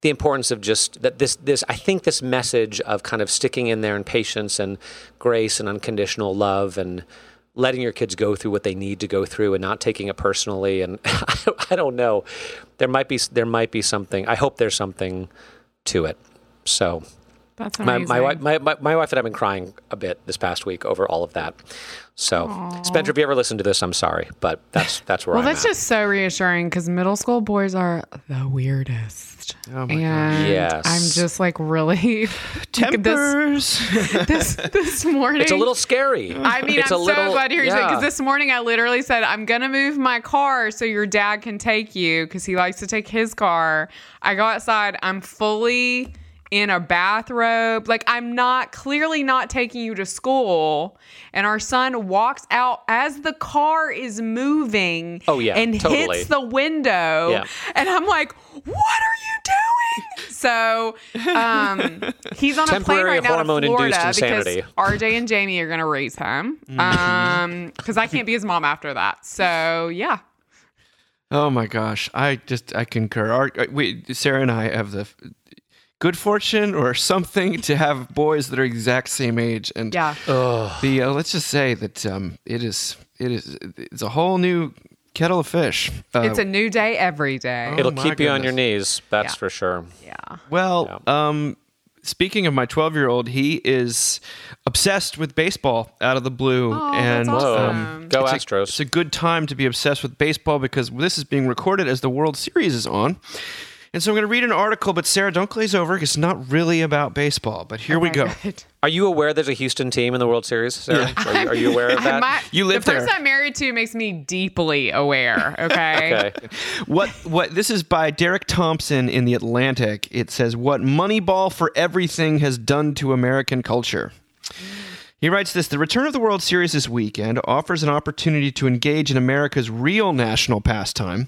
the 0.00 0.08
importance 0.08 0.50
of 0.50 0.60
just 0.60 1.02
that 1.02 1.18
this 1.18 1.36
this 1.36 1.64
I 1.68 1.74
think 1.74 2.04
this 2.04 2.22
message 2.22 2.80
of 2.82 3.02
kind 3.02 3.20
of 3.20 3.30
sticking 3.30 3.66
in 3.66 3.80
there 3.80 3.96
and 3.96 4.06
patience 4.06 4.58
and 4.58 4.78
grace 5.18 5.60
and 5.60 5.68
unconditional 5.68 6.34
love 6.34 6.78
and 6.78 7.04
letting 7.54 7.80
your 7.80 7.92
kids 7.92 8.14
go 8.14 8.36
through 8.36 8.52
what 8.52 8.62
they 8.62 8.74
need 8.74 9.00
to 9.00 9.08
go 9.08 9.26
through 9.26 9.54
and 9.54 9.60
not 9.60 9.80
taking 9.80 10.06
it 10.06 10.16
personally 10.16 10.80
and 10.80 11.00
I 11.70 11.74
don't 11.74 11.96
know 11.96 12.22
there 12.76 12.86
might 12.86 13.08
be 13.08 13.18
there 13.32 13.46
might 13.46 13.72
be 13.72 13.82
something 13.82 14.28
I 14.28 14.36
hope 14.36 14.58
there's 14.58 14.76
something 14.76 15.28
to 15.84 16.04
it 16.04 16.18
so 16.64 17.02
That's 17.56 17.78
my, 17.78 17.96
amazing. 17.96 18.08
my, 18.08 18.20
wife, 18.20 18.40
my, 18.40 18.58
my, 18.58 18.76
my 18.80 18.96
wife 18.96 19.10
and 19.12 19.18
I 19.18 19.20
have 19.20 19.24
been 19.24 19.32
crying 19.32 19.74
a 19.90 19.96
bit 19.96 20.20
this 20.26 20.36
past 20.36 20.66
week 20.66 20.84
over 20.84 21.06
all 21.08 21.24
of 21.24 21.32
that. 21.32 21.54
So, 22.14 22.70
Spencer, 22.82 23.10
if 23.12 23.16
you 23.16 23.22
ever 23.22 23.34
listen 23.34 23.58
to 23.58 23.64
this, 23.64 23.80
I'm 23.82 23.92
sorry, 23.92 24.28
but 24.40 24.60
that's 24.72 25.00
that's 25.00 25.24
where 25.26 25.34
well, 25.34 25.40
I'm 25.40 25.44
that's 25.46 25.64
at. 25.64 25.68
just 25.68 25.84
so 25.84 26.04
reassuring 26.04 26.68
because 26.68 26.88
middle 26.88 27.14
school 27.16 27.40
boys 27.40 27.74
are 27.76 28.02
the 28.28 28.48
weirdest. 28.48 29.27
Oh 29.72 29.86
my 29.86 29.94
and 29.94 30.48
Yes. 30.48 30.82
I'm 30.84 31.22
just 31.22 31.40
like 31.40 31.56
really 31.58 32.26
this, 32.26 32.66
Tempers. 32.72 33.78
this 34.26 34.56
this 34.72 35.04
morning. 35.04 35.42
it's 35.42 35.50
a 35.50 35.56
little 35.56 35.74
scary. 35.74 36.34
I 36.34 36.62
mean, 36.62 36.78
it's 36.78 36.92
I'm 36.92 37.00
a 37.00 37.02
little, 37.02 37.26
so 37.26 37.32
glad 37.32 37.48
to 37.48 37.54
hear 37.54 37.64
you 37.64 37.70
say 37.70 37.78
yeah. 37.78 37.88
because 37.88 38.02
this 38.02 38.20
morning 38.20 38.50
I 38.50 38.60
literally 38.60 39.02
said 39.02 39.22
I'm 39.22 39.44
gonna 39.44 39.68
move 39.68 39.98
my 39.98 40.20
car 40.20 40.70
so 40.70 40.84
your 40.84 41.06
dad 41.06 41.42
can 41.42 41.58
take 41.58 41.94
you 41.94 42.26
because 42.26 42.44
he 42.44 42.56
likes 42.56 42.78
to 42.78 42.86
take 42.86 43.08
his 43.08 43.34
car. 43.34 43.88
I 44.22 44.34
go 44.34 44.44
outside. 44.44 44.96
I'm 45.02 45.20
fully 45.20 46.14
in 46.50 46.70
a 46.70 46.80
bathrobe. 46.80 47.88
Like 47.88 48.04
I'm 48.06 48.34
not 48.34 48.72
clearly 48.72 49.22
not 49.22 49.50
taking 49.50 49.82
you 49.82 49.94
to 49.94 50.06
school. 50.06 50.98
And 51.32 51.46
our 51.46 51.58
son 51.58 52.08
walks 52.08 52.46
out 52.50 52.82
as 52.88 53.20
the 53.20 53.32
car 53.32 53.90
is 53.90 54.20
moving. 54.20 55.22
Oh, 55.28 55.38
yeah, 55.38 55.56
and 55.56 55.78
totally. 55.80 56.18
hits 56.18 56.28
the 56.28 56.40
window. 56.40 57.30
Yeah. 57.30 57.44
And 57.74 57.88
I'm 57.88 58.06
like, 58.06 58.32
what 58.52 58.66
are 58.66 59.16
you 59.22 59.38
doing? 59.44 60.30
So 60.30 60.96
um, 61.34 62.02
he's 62.36 62.58
on 62.58 62.72
a 62.72 62.80
plane 62.80 63.04
right 63.04 63.22
now 63.22 63.30
to 63.30 63.34
hormone-induced 63.36 63.76
Florida 63.76 64.08
insanity. 64.08 64.56
because 64.56 64.72
RJ 64.74 65.18
and 65.18 65.28
Jamie 65.28 65.58
are 65.60 65.68
gonna 65.68 65.86
raise 65.86 66.14
him. 66.14 66.58
Mm-hmm. 66.68 66.80
Um, 66.80 67.72
because 67.76 67.96
I 67.96 68.06
can't 68.06 68.26
be 68.26 68.32
his 68.32 68.44
mom 68.44 68.64
after 68.64 68.94
that. 68.94 69.24
So 69.26 69.88
yeah. 69.88 70.20
Oh 71.30 71.50
my 71.50 71.66
gosh, 71.66 72.08
I 72.14 72.36
just 72.46 72.74
I 72.74 72.84
concur. 72.84 73.30
Our, 73.30 73.50
uh, 73.58 73.66
we 73.70 74.02
Sarah 74.12 74.40
and 74.40 74.50
I 74.50 74.68
have 74.74 74.92
the 74.92 75.00
f- 75.00 75.16
good 76.00 76.16
fortune 76.16 76.74
or 76.74 76.94
something 76.94 77.60
to 77.62 77.76
have 77.76 78.08
boys 78.14 78.48
that 78.50 78.58
are 78.58 78.64
exact 78.64 79.08
same 79.08 79.38
age, 79.38 79.72
and 79.76 79.92
Yeah. 79.94 80.14
the 80.80 81.02
uh, 81.02 81.10
let's 81.10 81.32
just 81.32 81.48
say 81.48 81.74
that 81.74 82.06
um, 82.06 82.38
it 82.46 82.62
is 82.62 82.96
it 83.18 83.30
is 83.32 83.56
it's 83.76 84.02
a 84.02 84.10
whole 84.10 84.38
new 84.38 84.72
kettle 85.14 85.40
of 85.40 85.46
fish. 85.48 85.90
Uh, 86.14 86.20
It's 86.20 86.38
a 86.38 86.44
new 86.44 86.70
day 86.70 86.96
every 86.96 87.38
day. 87.38 87.74
It'll 87.76 87.88
Oh 87.92 87.94
my 87.94 88.02
keep 88.02 88.20
you 88.20 88.28
on 88.28 88.42
your 88.44 88.52
knees, 88.52 89.02
that's 89.10 89.34
Yeah. 89.34 89.38
for 89.38 89.50
sure. 89.50 89.84
yeah. 90.04 90.36
well, 90.50 91.02
um, 91.08 91.56
speaking 92.02 92.46
of 92.46 92.54
my 92.54 92.64
twelve 92.66 92.94
year 92.94 93.08
old, 93.08 93.28
he 93.28 93.54
is 93.64 94.20
obsessed 94.66 95.18
with 95.18 95.34
baseball 95.34 95.90
out 96.00 96.16
of 96.16 96.22
the 96.22 96.30
blue, 96.30 96.72
Oh, 96.72 96.92
and 96.94 97.26
that's 97.26 97.42
Whoa. 97.42 97.56
awesome. 97.66 98.08
Go 98.08 98.24
it's 98.26 98.32
a- 98.32 98.36
Astros. 98.46 98.62
it's 98.68 98.80
a 98.80 98.84
good 98.84 99.10
time 99.10 99.46
to 99.48 99.56
be 99.56 99.66
obsessed 99.66 100.04
with 100.04 100.16
baseball 100.16 100.60
because 100.60 100.90
this 100.90 101.18
is 101.18 101.24
being 101.24 101.48
recorded 101.48 101.88
as 101.88 102.00
the 102.02 102.10
World 102.10 102.36
Series 102.36 102.74
is 102.74 102.86
on. 102.86 103.16
And 103.94 104.02
so 104.02 104.10
I'm 104.10 104.14
going 104.16 104.22
to 104.22 104.26
read 104.26 104.44
an 104.44 104.52
article, 104.52 104.92
but 104.92 105.06
Sarah, 105.06 105.32
don't 105.32 105.48
glaze 105.48 105.74
over. 105.74 105.96
It's 105.96 106.16
not 106.16 106.50
really 106.50 106.82
about 106.82 107.14
baseball, 107.14 107.64
but 107.64 107.80
here 107.80 107.98
we 107.98 108.10
go. 108.10 108.28
good. 108.42 108.62
Are 108.82 108.88
you 108.88 109.06
aware 109.06 109.32
there's 109.32 109.48
a 109.48 109.54
Houston 109.54 109.90
team 109.90 110.12
in 110.14 110.20
the 110.20 110.26
World 110.28 110.44
Series, 110.44 110.74
Sarah? 110.74 111.10
Are, 111.16 111.34
you, 111.42 111.48
are 111.48 111.54
you 111.54 111.72
aware 111.72 111.88
of 111.96 112.04
that? 112.04 112.20
My- 112.20 112.42
You 112.52 112.66
live 112.66 112.84
the 112.84 112.92
person 112.92 113.06
there. 113.06 113.16
I'm 113.16 113.24
married 113.24 113.54
to 113.56 113.72
makes 113.72 113.94
me 113.94 114.12
deeply 114.12 114.90
aware. 114.90 115.54
Okay. 115.68 116.30
okay. 116.36 116.48
What 116.86 117.08
what 117.24 117.54
this 117.54 117.70
is 117.70 117.82
by 117.82 118.10
Derek 118.10 118.44
Thompson 118.46 119.08
in 119.08 119.24
the 119.24 119.34
Atlantic. 119.34 120.06
It 120.10 120.30
says 120.30 120.54
what 120.56 120.80
Moneyball 120.80 121.52
for 121.52 121.72
everything 121.74 122.38
has 122.38 122.58
done 122.58 122.94
to 122.96 123.12
American 123.12 123.62
culture. 123.62 124.12
He 125.20 125.28
writes 125.28 125.52
this 125.52 125.66
The 125.66 125.80
return 125.80 126.06
of 126.06 126.12
the 126.12 126.20
World 126.20 126.44
Series 126.44 126.72
this 126.72 126.88
weekend 126.88 127.40
offers 127.42 127.82
an 127.82 127.88
opportunity 127.88 128.52
to 128.52 128.68
engage 128.68 129.10
in 129.10 129.16
America's 129.16 129.68
real 129.68 130.12
national 130.12 130.60
pastime, 130.60 131.26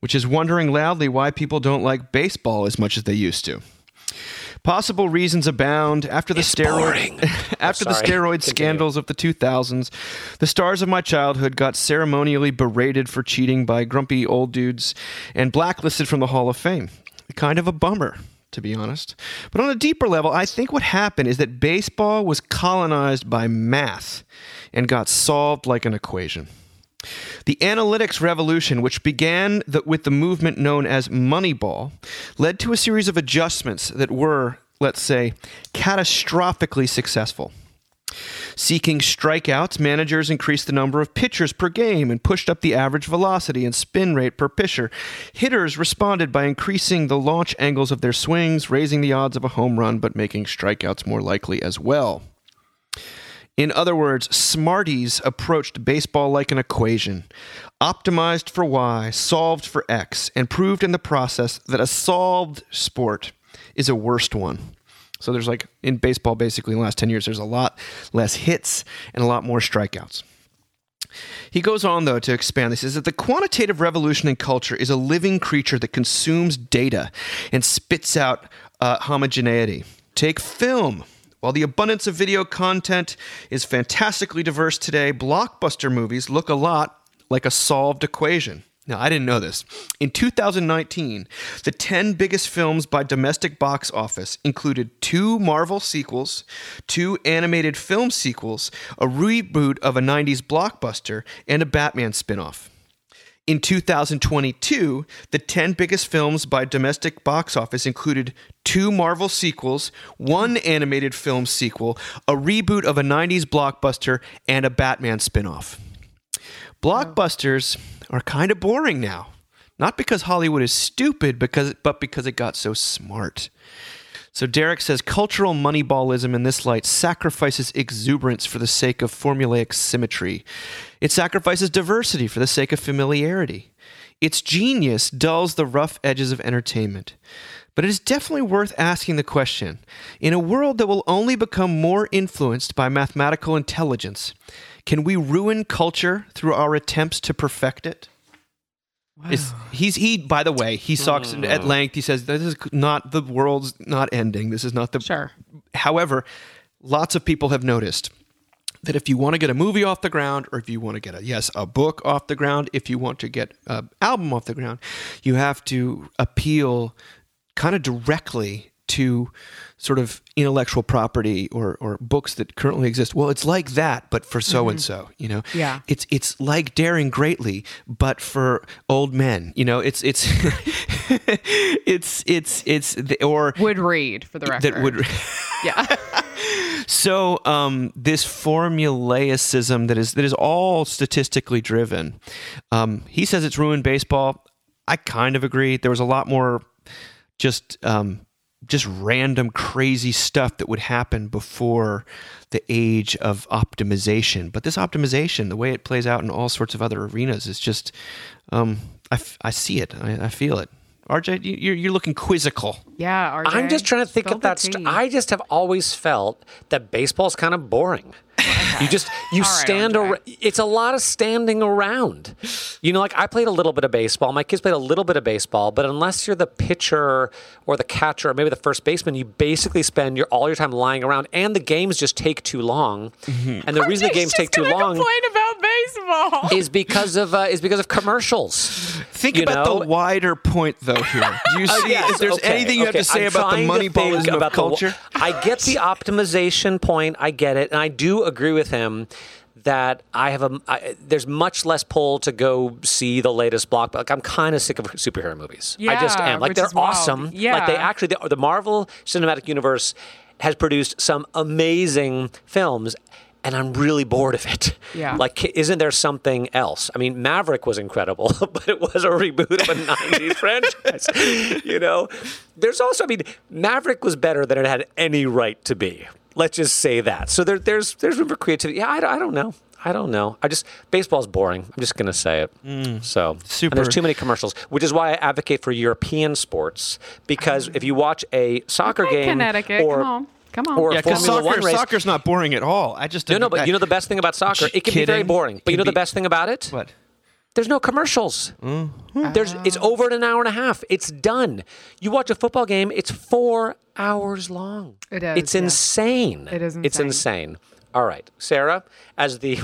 which 0.00 0.14
is 0.14 0.26
wondering 0.26 0.70
loudly 0.70 1.08
why 1.08 1.30
people 1.30 1.58
don't 1.58 1.82
like 1.82 2.12
baseball 2.12 2.66
as 2.66 2.78
much 2.78 2.98
as 2.98 3.04
they 3.04 3.14
used 3.14 3.46
to. 3.46 3.62
Possible 4.62 5.08
reasons 5.08 5.46
abound 5.46 6.04
after 6.04 6.34
the 6.34 6.42
steroid 6.42 7.22
after 7.60 7.84
the 7.84 7.92
steroid 7.92 8.42
scandals 8.42 8.98
of 8.98 9.06
the 9.06 9.14
2000s. 9.14 9.90
The 10.38 10.46
stars 10.46 10.82
of 10.82 10.90
my 10.90 11.00
childhood 11.00 11.56
got 11.56 11.74
ceremonially 11.74 12.50
berated 12.50 13.08
for 13.08 13.22
cheating 13.22 13.64
by 13.64 13.84
grumpy 13.84 14.26
old 14.26 14.52
dudes 14.52 14.94
and 15.34 15.50
blacklisted 15.50 16.06
from 16.06 16.20
the 16.20 16.26
Hall 16.28 16.50
of 16.50 16.58
Fame. 16.58 16.90
Kind 17.34 17.58
of 17.58 17.66
a 17.66 17.72
bummer, 17.72 18.18
to 18.52 18.60
be 18.60 18.74
honest. 18.74 19.16
But 19.50 19.60
on 19.60 19.70
a 19.70 19.74
deeper 19.74 20.08
level, 20.08 20.30
I 20.30 20.46
think 20.46 20.72
what 20.72 20.82
happened 20.82 21.28
is 21.28 21.36
that 21.38 21.60
baseball 21.60 22.24
was 22.24 22.40
colonized 22.40 23.28
by 23.28 23.48
math 23.48 24.24
and 24.72 24.88
got 24.88 25.08
solved 25.08 25.66
like 25.66 25.84
an 25.84 25.94
equation. 25.94 26.48
The 27.46 27.56
analytics 27.60 28.20
revolution, 28.20 28.80
which 28.80 29.02
began 29.02 29.62
the, 29.66 29.82
with 29.84 30.04
the 30.04 30.10
movement 30.10 30.58
known 30.58 30.86
as 30.86 31.08
Moneyball, 31.08 31.92
led 32.38 32.60
to 32.60 32.72
a 32.72 32.76
series 32.76 33.08
of 33.08 33.16
adjustments 33.16 33.88
that 33.88 34.10
were, 34.10 34.58
let's 34.80 35.02
say, 35.02 35.34
catastrophically 35.74 36.88
successful. 36.88 37.50
Seeking 38.56 38.98
strikeouts, 38.98 39.78
managers 39.78 40.30
increased 40.30 40.66
the 40.66 40.72
number 40.72 41.00
of 41.00 41.14
pitchers 41.14 41.52
per 41.52 41.68
game 41.68 42.10
and 42.10 42.22
pushed 42.22 42.50
up 42.50 42.60
the 42.60 42.74
average 42.74 43.06
velocity 43.06 43.64
and 43.64 43.74
spin 43.74 44.14
rate 44.14 44.36
per 44.36 44.48
pitcher. 44.48 44.90
Hitters 45.32 45.78
responded 45.78 46.32
by 46.32 46.44
increasing 46.44 47.06
the 47.06 47.18
launch 47.18 47.54
angles 47.58 47.90
of 47.90 48.00
their 48.00 48.12
swings, 48.12 48.70
raising 48.70 49.00
the 49.00 49.12
odds 49.12 49.36
of 49.36 49.44
a 49.44 49.48
home 49.48 49.78
run, 49.78 49.98
but 49.98 50.16
making 50.16 50.44
strikeouts 50.44 51.06
more 51.06 51.22
likely 51.22 51.62
as 51.62 51.78
well. 51.78 52.22
In 53.56 53.70
other 53.72 53.94
words, 53.94 54.34
Smarties 54.34 55.20
approached 55.24 55.84
baseball 55.84 56.30
like 56.30 56.50
an 56.50 56.58
equation, 56.58 57.24
optimized 57.82 58.48
for 58.48 58.64
Y, 58.64 59.10
solved 59.10 59.66
for 59.66 59.84
X, 59.90 60.30
and 60.34 60.48
proved 60.48 60.82
in 60.82 60.92
the 60.92 60.98
process 60.98 61.58
that 61.66 61.80
a 61.80 61.86
solved 61.86 62.62
sport 62.70 63.32
is 63.74 63.90
a 63.90 63.94
worst 63.94 64.34
one. 64.34 64.74
So 65.22 65.32
there's 65.32 65.48
like 65.48 65.66
in 65.82 65.98
baseball, 65.98 66.34
basically 66.34 66.72
in 66.72 66.78
the 66.78 66.84
last 66.84 66.98
10 66.98 67.08
years, 67.08 67.24
there's 67.24 67.38
a 67.38 67.44
lot 67.44 67.78
less 68.12 68.34
hits 68.34 68.84
and 69.14 69.22
a 69.22 69.26
lot 69.26 69.44
more 69.44 69.60
strikeouts. 69.60 70.22
He 71.50 71.60
goes 71.60 71.84
on, 71.84 72.06
though, 72.06 72.18
to 72.18 72.32
expand. 72.32 72.72
He 72.72 72.76
says 72.76 72.94
that 72.94 73.04
the 73.04 73.12
quantitative 73.12 73.80
revolution 73.80 74.28
in 74.28 74.36
culture 74.36 74.74
is 74.74 74.90
a 74.90 74.96
living 74.96 75.38
creature 75.38 75.78
that 75.78 75.88
consumes 75.88 76.56
data 76.56 77.10
and 77.52 77.64
spits 77.64 78.16
out 78.16 78.46
uh, 78.80 78.98
homogeneity. 79.00 79.84
Take 80.14 80.40
film. 80.40 81.04
While 81.40 81.52
the 81.52 81.62
abundance 81.62 82.06
of 82.06 82.14
video 82.14 82.44
content 82.44 83.16
is 83.50 83.64
fantastically 83.64 84.42
diverse 84.42 84.78
today, 84.78 85.12
blockbuster 85.12 85.92
movies 85.92 86.30
look 86.30 86.48
a 86.48 86.54
lot 86.54 87.00
like 87.28 87.44
a 87.44 87.50
solved 87.50 88.04
equation. 88.04 88.62
Now, 88.84 89.00
I 89.00 89.08
didn't 89.08 89.26
know 89.26 89.38
this. 89.38 89.64
In 90.00 90.10
2019, 90.10 91.28
the 91.62 91.70
10 91.70 92.14
biggest 92.14 92.48
films 92.48 92.84
by 92.84 93.04
domestic 93.04 93.60
box 93.60 93.92
office 93.92 94.38
included 94.42 95.00
two 95.00 95.38
Marvel 95.38 95.78
sequels, 95.78 96.42
two 96.88 97.16
animated 97.24 97.76
film 97.76 98.10
sequels, 98.10 98.72
a 98.98 99.06
reboot 99.06 99.78
of 99.78 99.96
a 99.96 100.00
90s 100.00 100.40
blockbuster, 100.40 101.22
and 101.46 101.62
a 101.62 101.66
Batman 101.66 102.12
spin-off. 102.12 102.70
In 103.46 103.60
2022, 103.60 105.06
the 105.30 105.38
10 105.38 105.72
biggest 105.74 106.08
films 106.08 106.44
by 106.44 106.64
domestic 106.64 107.22
box 107.22 107.56
office 107.56 107.86
included 107.86 108.34
two 108.64 108.90
Marvel 108.90 109.28
sequels, 109.28 109.92
one 110.16 110.56
animated 110.58 111.14
film 111.14 111.46
sequel, 111.46 111.96
a 112.26 112.34
reboot 112.34 112.84
of 112.84 112.98
a 112.98 113.02
90s 113.02 113.42
blockbuster, 113.42 114.20
and 114.48 114.64
a 114.64 114.70
Batman 114.70 115.20
spin-off. 115.20 115.80
Blockbusters 116.82 117.78
are 118.10 118.20
kind 118.20 118.50
of 118.50 118.60
boring 118.60 119.00
now. 119.00 119.28
Not 119.78 119.96
because 119.96 120.22
Hollywood 120.22 120.62
is 120.62 120.72
stupid, 120.72 121.38
because 121.38 121.74
but 121.82 122.00
because 122.00 122.26
it 122.26 122.36
got 122.36 122.56
so 122.56 122.74
smart. 122.74 123.50
So 124.34 124.46
Derek 124.46 124.80
says 124.80 125.02
cultural 125.02 125.52
moneyballism 125.52 126.34
in 126.34 126.42
this 126.42 126.64
light 126.64 126.86
sacrifices 126.86 127.70
exuberance 127.74 128.46
for 128.46 128.58
the 128.58 128.66
sake 128.66 129.02
of 129.02 129.12
formulaic 129.12 129.74
symmetry. 129.74 130.44
It 131.02 131.12
sacrifices 131.12 131.68
diversity 131.68 132.26
for 132.26 132.38
the 132.38 132.46
sake 132.46 132.72
of 132.72 132.80
familiarity. 132.80 133.72
Its 134.22 134.40
genius 134.40 135.10
dulls 135.10 135.56
the 135.56 135.66
rough 135.66 136.00
edges 136.02 136.32
of 136.32 136.40
entertainment. 136.40 137.14
But 137.74 137.84
it 137.84 137.88
is 137.88 137.98
definitely 137.98 138.42
worth 138.42 138.74
asking 138.78 139.16
the 139.16 139.22
question 139.22 139.80
in 140.20 140.32
a 140.32 140.38
world 140.38 140.78
that 140.78 140.86
will 140.86 141.04
only 141.06 141.36
become 141.36 141.80
more 141.80 142.08
influenced 142.12 142.74
by 142.74 142.88
mathematical 142.88 143.56
intelligence, 143.56 144.32
can 144.84 145.04
we 145.04 145.16
ruin 145.16 145.64
culture 145.64 146.26
through 146.34 146.54
our 146.54 146.74
attempts 146.74 147.20
to 147.20 147.34
perfect 147.34 147.86
it? 147.86 148.08
Is 149.30 149.52
he's 149.70 149.96
he 149.96 150.18
by 150.18 150.42
the 150.42 150.52
way 150.52 150.74
he 150.76 150.96
talks 150.96 151.32
hmm. 151.32 151.44
at 151.44 151.64
length 151.64 151.94
he 151.94 152.00
says 152.00 152.24
this 152.24 152.42
is 152.42 152.56
not 152.72 153.12
the 153.12 153.22
world's 153.22 153.74
not 153.78 154.08
ending 154.10 154.50
this 154.50 154.64
is 154.64 154.74
not 154.74 154.90
the 154.90 155.00
Sure. 155.00 155.30
however 155.74 156.24
lots 156.82 157.14
of 157.14 157.24
people 157.24 157.50
have 157.50 157.62
noticed 157.62 158.10
that 158.82 158.96
if 158.96 159.08
you 159.08 159.16
want 159.16 159.34
to 159.34 159.38
get 159.38 159.48
a 159.48 159.54
movie 159.54 159.84
off 159.84 160.00
the 160.00 160.10
ground 160.10 160.48
or 160.50 160.58
if 160.58 160.68
you 160.68 160.80
want 160.80 160.96
to 160.96 161.00
get 161.00 161.14
a 161.14 161.22
yes 161.22 161.52
a 161.54 161.66
book 161.66 162.02
off 162.04 162.26
the 162.26 162.34
ground 162.34 162.68
if 162.72 162.90
you 162.90 162.98
want 162.98 163.20
to 163.20 163.28
get 163.28 163.54
an 163.68 163.88
album 164.00 164.32
off 164.32 164.46
the 164.46 164.54
ground 164.54 164.80
you 165.22 165.34
have 165.36 165.64
to 165.66 166.08
appeal 166.18 166.96
kind 167.54 167.76
of 167.76 167.82
directly 167.82 168.72
to 168.88 169.30
sort 169.82 169.98
of 169.98 170.22
intellectual 170.36 170.82
property 170.84 171.48
or, 171.50 171.76
or 171.80 171.98
books 172.00 172.34
that 172.34 172.54
currently 172.54 172.86
exist 172.86 173.16
well 173.16 173.28
it's 173.28 173.44
like 173.44 173.70
that 173.72 174.08
but 174.10 174.24
for 174.24 174.40
so 174.40 174.68
and 174.68 174.80
so 174.80 175.08
you 175.18 175.26
know 175.26 175.42
Yeah. 175.52 175.80
it's 175.88 176.06
it's 176.08 176.38
like 176.38 176.76
daring 176.76 177.10
greatly 177.10 177.64
but 177.88 178.20
for 178.20 178.62
old 178.88 179.12
men 179.12 179.52
you 179.56 179.64
know 179.64 179.80
it's 179.80 180.04
it's 180.04 180.24
it's 181.86 182.22
it's 182.26 182.62
it's 182.64 182.94
the, 182.94 183.22
or 183.24 183.54
Would 183.58 183.80
read 183.80 184.24
for 184.24 184.38
the 184.38 184.46
record. 184.46 184.62
that 184.74 184.82
would 184.82 185.04
yeah. 185.64 185.96
so 186.86 187.38
um, 187.44 187.92
this 187.96 188.24
formulaicism 188.24 189.88
that 189.88 189.98
is 189.98 190.12
that 190.14 190.24
is 190.24 190.32
all 190.34 190.84
statistically 190.84 191.60
driven. 191.60 192.20
Um, 192.70 193.02
he 193.08 193.24
says 193.24 193.44
it's 193.44 193.58
ruined 193.58 193.82
baseball. 193.84 194.44
I 194.88 194.96
kind 194.96 195.36
of 195.36 195.44
agree. 195.44 195.76
There 195.76 195.90
was 195.90 196.00
a 196.00 196.04
lot 196.04 196.26
more 196.28 196.62
just 197.38 197.78
um, 197.84 198.20
just 198.66 198.86
random 198.86 199.50
crazy 199.50 200.12
stuff 200.12 200.56
that 200.58 200.68
would 200.68 200.78
happen 200.78 201.28
before 201.28 202.04
the 202.50 202.62
age 202.68 203.16
of 203.16 203.48
optimization. 203.48 204.52
But 204.52 204.62
this 204.62 204.76
optimization, 204.76 205.48
the 205.48 205.56
way 205.56 205.72
it 205.72 205.84
plays 205.84 206.06
out 206.06 206.22
in 206.22 206.30
all 206.30 206.48
sorts 206.48 206.74
of 206.74 206.82
other 206.82 207.04
arenas, 207.04 207.46
is 207.46 207.58
just 207.58 207.92
um, 208.50 208.78
I, 209.10 209.50
see 209.50 209.80
it. 209.80 209.94
I, 210.00 210.24
I 210.24 210.28
feel 210.28 210.58
it. 210.58 210.70
RJ, 211.10 211.44
you- 211.44 211.56
you're, 211.58 211.74
you're 211.74 211.92
looking 211.92 212.14
quizzical. 212.14 212.78
Yeah. 212.96 213.42
RJ, 213.44 213.54
I'm 213.54 213.68
just 213.68 213.84
trying 213.84 214.06
to 214.06 214.10
think 214.12 214.26
spill 214.26 214.36
of 214.36 214.42
that. 214.42 214.58
St- 214.58 214.86
I 214.86 215.08
just 215.08 215.30
have 215.30 215.40
always 215.50 215.94
felt 215.94 216.44
that 216.68 216.90
baseball's 216.90 217.36
kind 217.36 217.54
of 217.54 217.68
boring. 217.68 218.14
You 218.80 218.88
just 218.88 219.08
you 219.32 219.42
All 219.44 219.48
right, 219.50 219.60
stand. 219.60 219.94
RJ. 219.94 220.10
ar- 220.10 220.18
it's 220.40 220.58
a 220.58 220.64
lot 220.64 220.94
of 220.94 221.02
standing 221.02 221.62
around. 221.62 222.34
You 222.80 222.92
know, 222.92 222.98
like 223.00 223.12
I 223.16 223.26
played 223.26 223.46
a 223.46 223.50
little 223.50 223.72
bit 223.72 223.84
of 223.84 223.90
baseball. 223.90 224.32
My 224.32 224.42
kids 224.42 224.60
played 224.62 224.74
a 224.74 224.78
little 224.78 225.04
bit 225.04 225.16
of 225.16 225.22
baseball, 225.22 225.70
but 225.70 225.84
unless 225.84 226.26
you're 226.26 226.34
the 226.34 226.46
pitcher 226.46 227.30
or 227.66 227.76
the 227.76 227.84
catcher 227.84 228.30
or 228.30 228.34
maybe 228.34 228.50
the 228.50 228.56
first 228.56 228.82
baseman, 228.84 229.14
you 229.14 229.24
basically 229.26 229.82
spend 229.82 230.16
your 230.16 230.26
all 230.30 230.48
your 230.48 230.56
time 230.56 230.72
lying 230.72 231.04
around, 231.04 231.28
and 231.32 231.54
the 231.54 231.60
games 231.60 231.98
just 231.98 232.16
take 232.16 232.42
too 232.42 232.62
long. 232.62 233.10
Mm-hmm. 233.26 233.60
And 233.68 233.76
the 233.76 233.82
reason 233.84 234.08
the 234.08 234.14
games 234.14 234.30
Just 234.32 234.36
take 234.36 234.50
too 234.50 234.62
long 234.64 234.96
about 234.96 235.04
baseball. 235.60 236.48
is 236.58 236.68
because 236.68 237.16
of 237.16 237.34
uh, 237.34 237.46
is 237.50 237.60
because 237.60 237.80
of 237.80 237.88
commercials. 237.88 238.68
Think 239.12 239.36
You 239.36 239.44
about 239.44 239.66
know? 239.66 239.78
the 239.80 239.86
wider 239.86 240.34
point, 240.34 240.76
though. 240.80 241.02
Here, 241.02 241.40
do 241.54 241.60
you 241.60 241.66
see? 241.68 241.88
Yes, 241.90 242.10
if 242.12 242.18
there's 242.18 242.34
okay, 242.34 242.54
anything 242.56 242.76
you 242.78 242.88
okay. 242.88 242.98
have 242.98 243.06
to 243.06 243.10
say 243.12 243.22
I'm 243.26 243.32
about 243.32 243.50
the 243.56 243.66
trying 243.66 243.68
to 243.68 243.90
moneyballism 244.00 244.28
of 244.28 244.34
about 244.34 244.52
the 244.52 244.56
culture? 244.56 244.94
I 245.14 245.40
get 245.42 245.60
the 245.60 245.76
optimization 245.76 246.80
point. 246.80 247.16
I 247.18 247.30
get 247.30 247.56
it, 247.56 247.70
and 247.70 247.80
I 247.80 247.88
do 247.88 248.24
agree 248.24 248.52
with 248.52 248.70
him 248.70 249.06
that 249.64 250.02
I 250.12 250.30
have 250.30 250.42
a. 250.42 250.60
I, 250.66 250.96
there's 251.06 251.26
much 251.26 251.64
less 251.64 251.84
pull 251.84 252.18
to 252.20 252.32
go 252.32 252.78
see 252.82 253.20
the 253.20 253.32
latest 253.32 253.70
block. 253.70 253.94
Like 253.94 254.10
I'm 254.10 254.20
kind 254.20 254.56
of 254.56 254.62
sick 254.62 254.78
of 254.80 254.86
superhero 254.92 255.36
movies. 255.36 255.76
I 255.80 256.00
just 256.00 256.18
am. 256.18 256.40
Like 256.40 256.54
they're 256.54 256.66
is 256.66 256.74
wild. 256.74 256.90
awesome. 256.90 257.24
Like 257.26 257.34
Yeah. 257.34 257.66
they 257.66 257.76
actually 257.76 258.08
the, 258.08 258.28
the 258.28 258.36
Marvel 258.36 258.88
Cinematic 259.04 259.46
Universe 259.46 259.94
has 260.40 260.56
produced 260.56 261.00
some 261.00 261.24
amazing 261.34 262.30
films. 262.46 262.96
And 263.44 263.54
I'm 263.56 263.72
really 263.72 264.04
bored 264.04 264.34
of 264.34 264.46
it. 264.46 264.76
Yeah. 264.94 265.16
Like, 265.16 265.44
isn't 265.44 265.78
there 265.78 265.90
something 265.90 266.48
else? 266.54 266.90
I 266.94 266.98
mean, 266.98 267.22
Maverick 267.22 267.66
was 267.66 267.78
incredible, 267.78 268.32
but 268.52 268.68
it 268.68 268.80
was 268.80 269.04
a 269.04 269.08
reboot 269.10 269.50
of 269.62 269.68
a 269.68 269.74
90s 269.74 270.34
franchise. 270.36 271.06
You 271.64 271.78
know, 271.78 272.08
there's 272.56 272.80
also, 272.80 273.04
I 273.04 273.06
mean, 273.06 273.22
Maverick 273.50 274.04
was 274.04 274.16
better 274.16 274.44
than 274.46 274.58
it 274.58 274.66
had 274.66 274.86
any 274.96 275.26
right 275.26 275.62
to 275.64 275.74
be. 275.74 276.06
Let's 276.34 276.56
just 276.56 276.76
say 276.78 277.00
that. 277.00 277.28
So 277.28 277.44
there, 277.44 277.58
there's 277.58 277.94
there's 277.96 278.18
room 278.18 278.28
for 278.28 278.36
creativity. 278.36 278.78
Yeah, 278.78 278.88
I, 278.88 279.00
don't- 279.00 279.10
I 279.14 279.18
don't 279.18 279.34
know. 279.34 279.54
I 279.84 279.92
don't 279.92 280.10
know. 280.12 280.36
I 280.42 280.48
just 280.48 280.64
baseball's 280.92 281.26
boring. 281.26 281.62
I'm 281.64 281.80
just 281.80 281.96
gonna 281.96 282.12
say 282.12 282.42
it. 282.42 282.52
Mm. 282.64 283.02
so 283.02 283.36
Super. 283.44 283.72
And 283.74 283.76
there's 283.78 283.92
too 283.92 284.00
many 284.00 284.14
commercials, 284.14 284.54
which 284.70 284.82
is 284.84 284.92
why 284.92 285.10
I 285.10 285.14
advocate 285.14 285.60
for 285.62 285.72
European 285.72 286.36
sports 286.36 286.98
because 287.26 287.66
um, 287.68 287.74
if 287.74 287.82
you 287.82 287.94
watch 287.96 288.24
a 288.32 288.62
soccer 288.68 289.04
Hey, 289.06 289.24
game 289.24 289.28
Connecticut, 289.30 289.82
or 289.82 290.24
come 290.52 290.66
on, 290.68 290.78
or 290.78 290.92
Yeah, 290.94 291.00
because 291.00 291.24
soccer, 291.24 291.62
soccer's 291.62 292.06
not 292.06 292.24
boring 292.24 292.54
at 292.54 292.62
all. 292.62 292.94
I 292.96 293.08
just 293.08 293.28
no, 293.28 293.38
no, 293.38 293.48
but 293.48 293.66
you 293.66 293.72
know 293.72 293.78
the 293.78 293.86
best 293.86 294.08
thing 294.08 294.18
about 294.18 294.34
soccer? 294.34 294.68
It 294.72 294.84
can 294.84 294.94
be 294.94 295.04
very 295.04 295.22
boring. 295.22 295.60
But 295.64 295.72
you 295.72 295.76
Can 295.78 295.84
know 295.84 295.90
the 295.90 295.94
best 295.94 296.14
thing 296.14 296.26
about 296.26 296.48
it? 296.48 296.68
what? 296.70 296.92
There's 297.54 297.68
no 297.68 297.78
commercials. 297.80 298.52
Mm-hmm. 298.62 299.32
There's 299.34 299.52
it's 299.64 299.76
over 299.78 300.06
in 300.06 300.12
an 300.14 300.24
hour 300.24 300.38
and 300.40 300.48
a 300.48 300.52
half. 300.52 300.82
It's 300.88 301.10
done. 301.10 301.64
You 302.00 302.10
watch 302.10 302.30
a 302.30 302.34
football 302.34 302.64
game, 302.64 302.90
it's 302.90 303.10
four 303.10 303.76
hours 303.96 304.48
long. 304.48 304.96
It 305.10 305.22
is, 305.22 305.36
It's 305.38 305.54
yeah. 305.54 305.62
insane. 305.62 306.48
It 306.50 306.62
is 306.62 306.76
Insane. 306.76 306.84
It's 306.86 306.98
insane. 306.98 307.50
insane. 307.50 307.58
All 307.94 308.06
right, 308.06 308.30
Sarah, 308.38 308.84
as 309.18 309.40
the 309.40 309.58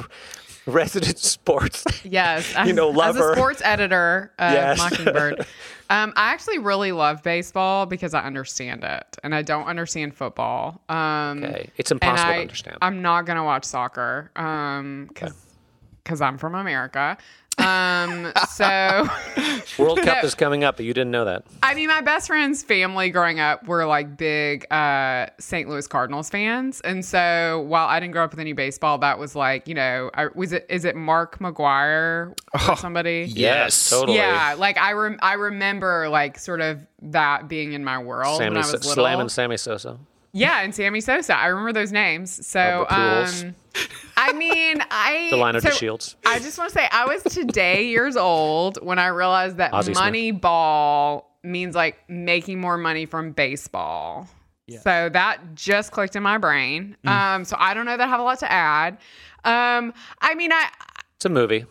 resident 0.72 1.18
sports. 1.18 1.84
Yes, 2.04 2.54
You 2.66 2.72
know, 2.72 2.90
as 2.90 2.96
lover. 2.96 3.32
a 3.32 3.37
sports 3.37 3.62
editor 3.64 4.32
of 4.38 4.52
Yes. 4.52 4.78
Mockingbird, 4.78 5.40
um, 5.90 6.12
I 6.16 6.32
actually 6.32 6.58
really 6.58 6.92
love 6.92 7.22
baseball 7.22 7.87
because 7.87 8.14
I 8.14 8.20
understand 8.22 8.84
it, 8.84 9.16
and 9.22 9.34
I 9.34 9.42
don't 9.42 9.64
understand 9.66 10.14
football. 10.14 10.80
Um, 10.88 11.42
Okay, 11.44 11.70
it's 11.76 11.90
impossible 11.90 12.30
I, 12.30 12.34
to 12.37 12.40
understand. 12.42 12.78
I'm 12.82 13.02
not 13.02 13.26
gonna 13.26 13.44
watch 13.44 13.64
soccer 13.64 14.30
because 14.34 16.20
I'm 16.20 16.38
from 16.38 16.54
America. 16.54 17.16
Um, 17.58 18.32
so. 18.50 19.08
World 19.78 20.00
Cup 20.02 20.24
is 20.24 20.34
coming 20.34 20.64
up, 20.64 20.76
but 20.76 20.84
you 20.84 20.94
didn't 20.94 21.10
know 21.10 21.24
that. 21.24 21.44
I 21.62 21.74
mean, 21.74 21.88
my 21.88 22.00
best 22.00 22.28
friend's 22.28 22.62
family 22.62 23.10
growing 23.10 23.40
up 23.40 23.66
were 23.66 23.84
like 23.86 24.16
big 24.16 24.70
uh, 24.72 25.26
St. 25.38 25.68
Louis 25.68 25.86
Cardinals 25.86 26.30
fans, 26.30 26.80
and 26.82 27.04
so 27.04 27.64
while 27.68 27.86
I 27.86 28.00
didn't 28.00 28.12
grow 28.12 28.24
up 28.24 28.30
with 28.30 28.40
any 28.40 28.52
baseball, 28.52 28.98
that 28.98 29.18
was 29.18 29.36
like 29.36 29.68
you 29.68 29.74
know, 29.74 30.10
I, 30.14 30.28
was 30.34 30.52
it 30.52 30.66
is 30.68 30.84
it 30.84 30.96
Mark 30.96 31.38
McGwire 31.38 32.34
or 32.68 32.76
somebody? 32.76 33.26
Yes. 33.28 33.90
totally. 33.90 34.18
Yeah, 34.18 34.54
like 34.58 34.78
I 34.78 34.92
rem- 34.92 35.18
I 35.22 35.34
remember 35.34 36.08
like 36.08 36.38
sort 36.38 36.60
of 36.60 36.80
that 37.02 37.48
being 37.48 37.72
in 37.72 37.84
my 37.84 37.98
world 37.98 38.38
Sammy 38.38 38.50
when 38.50 38.56
I 38.56 38.60
was 38.60 38.70
So- 38.70 38.76
little. 38.78 38.92
Slam 38.94 39.20
and 39.20 39.30
Sammy 39.30 39.56
Sosa. 39.56 39.98
Yeah, 40.32 40.60
and 40.60 40.74
Sammy 40.74 41.00
Sosa. 41.00 41.36
I 41.36 41.46
remember 41.46 41.72
those 41.72 41.90
names. 41.90 42.46
So, 42.46 42.86
Albert 42.90 43.44
um, 43.44 43.54
I 44.16 44.32
mean, 44.32 44.82
I 44.90 45.30
Delino 45.32 45.62
so 45.62 45.70
Shields. 45.70 46.16
I 46.26 46.38
just 46.38 46.58
want 46.58 46.70
to 46.73 46.78
say 46.78 46.88
I 46.90 47.06
was 47.06 47.23
today 47.23 47.87
years 47.87 48.16
old 48.16 48.85
when 48.85 48.99
I 48.99 49.08
realized 49.08 49.58
that 49.58 49.73
Ozzie 49.73 49.94
Smith. 49.94 50.04
money 50.04 50.30
ball 50.32 51.37
means 51.42 51.75
like 51.75 51.99
making 52.08 52.61
more 52.61 52.76
money 52.76 53.06
from 53.06 53.32
baseball. 53.32 54.28
Yeah. 54.66 54.80
So 54.80 55.08
that 55.11 55.54
just 55.54 55.92
clicked 55.92 56.14
in 56.16 56.23
my 56.23 56.37
brain. 56.38 56.97
Mm. 57.06 57.11
Um, 57.11 57.44
so 57.44 57.56
I 57.58 57.73
don't 57.75 57.87
know 57.87 57.97
that 57.97 58.06
I 58.06 58.08
have 58.08 58.20
a 58.20 58.23
lot 58.23 58.38
to 58.40 58.50
add. 58.52 58.99
Um, 59.44 59.94
I 60.20 60.35
mean, 60.35 60.52
I 60.52 60.68
It's 61.16 61.25
a 61.25 61.28
movie. 61.30 61.64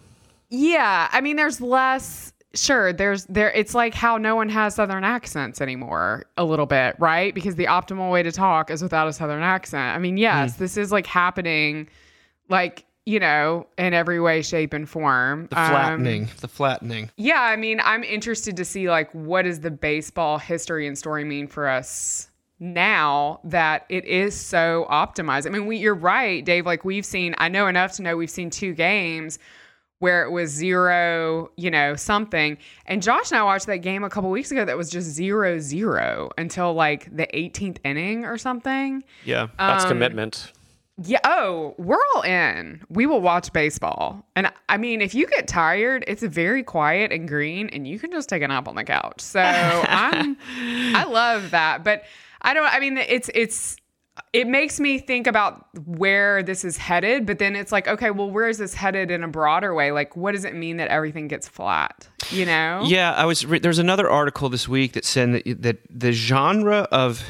yeah, 0.50 1.10
I 1.12 1.22
mean, 1.22 1.36
there's 1.36 1.62
less. 1.62 2.34
Sure, 2.58 2.92
there's 2.92 3.26
there. 3.26 3.52
It's 3.52 3.76
like 3.76 3.94
how 3.94 4.18
no 4.18 4.36
one 4.36 4.50
has 4.50 4.76
southern 4.76 5.04
accents 5.04 5.62
anymore, 5.62 6.26
a 6.38 6.44
little 6.44 6.66
bit, 6.66 6.96
right? 7.00 7.34
Because 7.36 7.56
the 7.56 7.66
optimal 7.66 8.12
way 8.12 8.24
to 8.24 8.32
talk 8.32 8.72
is 8.72 8.82
without 8.82 9.08
a 9.08 9.14
southern 9.14 9.44
accent. 9.44 9.96
I 9.96 10.00
mean, 10.00 10.18
yes, 10.18 10.56
Hmm. 10.56 10.64
this 10.64 10.76
is 10.78 10.92
like 10.92 11.06
happening, 11.06 11.88
like 12.50 12.86
you 13.06 13.22
know, 13.22 13.66
in 13.78 13.94
every 13.94 14.20
way, 14.20 14.42
shape, 14.42 14.74
and 14.74 14.90
form. 14.90 15.48
The 15.50 15.58
Um, 15.62 15.70
flattening. 15.70 16.30
the 16.42 16.48
flattening. 16.50 17.10
yeah, 17.16 17.40
I 17.42 17.56
mean, 17.56 17.80
I'm 17.84 18.04
interested 18.04 18.58
to 18.58 18.66
see 18.66 18.90
like 18.90 19.10
what 19.14 19.44
does 19.44 19.62
the 19.62 19.72
baseball 19.72 20.38
history 20.40 20.88
and 20.88 20.98
story 20.98 21.24
mean 21.24 21.48
for 21.48 21.70
us 21.70 22.30
now 22.60 23.40
that 23.46 23.86
it 23.88 24.04
is 24.06 24.36
so 24.36 24.88
optimized. 24.90 25.46
I 25.46 25.52
mean, 25.52 25.68
we 25.68 25.78
you're 25.78 25.94
right, 25.96 26.44
Dave. 26.44 26.66
Like 26.66 26.84
we've 26.84 27.06
seen, 27.06 27.36
I 27.38 27.48
know 27.50 27.68
enough 27.68 27.94
to 27.94 28.02
know 28.02 28.18
we've 28.18 28.30
seen 28.30 28.50
two 28.50 28.74
games 28.74 29.40
where 30.00 30.24
it 30.24 30.30
was 30.32 30.50
zero, 30.52 31.50
you 31.58 31.72
know, 31.72 31.96
something. 31.96 32.58
And 32.86 33.02
Josh 33.02 33.32
and 33.32 33.40
I 33.40 33.44
watched 33.44 33.66
that 33.66 33.78
game 33.78 34.04
a 34.04 34.10
couple 34.10 34.30
weeks 34.30 34.52
ago 34.52 34.64
that 34.66 34.78
was 34.78 34.90
just 34.90 35.08
zero 35.08 35.60
zero 35.60 36.30
until 36.38 36.74
like 36.74 37.16
the 37.16 37.28
18th 37.34 37.78
inning 37.84 38.26
or 38.26 38.38
something. 38.38 39.04
Yeah. 39.26 39.48
That's 39.58 39.84
Um, 39.86 39.90
commitment. 39.90 40.52
Yeah. 41.04 41.20
Oh, 41.24 41.76
we're 41.78 42.00
all 42.16 42.24
in. 42.24 42.82
We 42.90 43.06
will 43.06 43.22
watch 43.22 43.54
baseball. 43.54 44.26
And 44.36 44.52
I 44.68 44.78
mean, 44.78 45.00
if 45.02 45.14
you 45.14 45.28
get 45.28 45.48
tired, 45.48 46.04
it's 46.08 46.24
very 46.24 46.64
quiet 46.64 47.12
and 47.12 47.28
green, 47.28 47.70
and 47.70 47.88
you 47.88 48.00
can 48.00 48.12
just 48.12 48.30
take 48.30 48.42
a 48.42 48.48
nap 48.48 48.68
on 48.68 48.74
the 48.76 48.84
couch. 48.84 49.22
So 49.22 49.40
I'm, 49.40 50.36
I 50.96 51.04
love 51.04 51.52
that. 51.52 51.84
But 51.84 52.04
I 52.42 52.56
don't. 52.56 52.66
I 52.66 52.80
mean, 52.80 52.98
it's 52.98 53.30
it's. 53.36 53.78
It 54.34 54.48
makes 54.48 54.80
me 54.80 55.00
think 55.00 55.28
about 55.28 55.68
where 55.86 56.44
this 56.44 56.64
is 56.66 56.78
headed, 56.78 57.26
but 57.26 57.40
then 57.40 57.56
it's 57.56 57.72
like, 57.72 57.88
okay, 57.88 58.12
well, 58.12 58.30
where 58.30 58.48
is 58.48 58.58
this 58.58 58.74
headed 58.74 59.12
in 59.12 59.24
a 59.24 59.28
broader 59.28 59.74
way? 59.74 59.92
Like, 59.92 60.16
what 60.16 60.34
does 60.34 60.46
it 60.46 60.56
mean 60.56 60.78
that 60.78 60.90
everything 60.90 61.28
gets 61.28 61.48
flat? 61.48 62.08
You 62.30 62.46
know? 62.46 62.84
Yeah, 62.86 63.14
I 63.14 63.26
was. 63.26 63.46
Re- 63.46 63.60
there's 63.60 63.80
another 63.80 64.10
article 64.10 64.50
this 64.50 64.68
week 64.68 64.94
that 64.94 65.06
said 65.06 65.34
that, 65.34 65.62
that 65.62 65.78
the 65.90 66.12
genre 66.12 66.88
of 66.92 67.24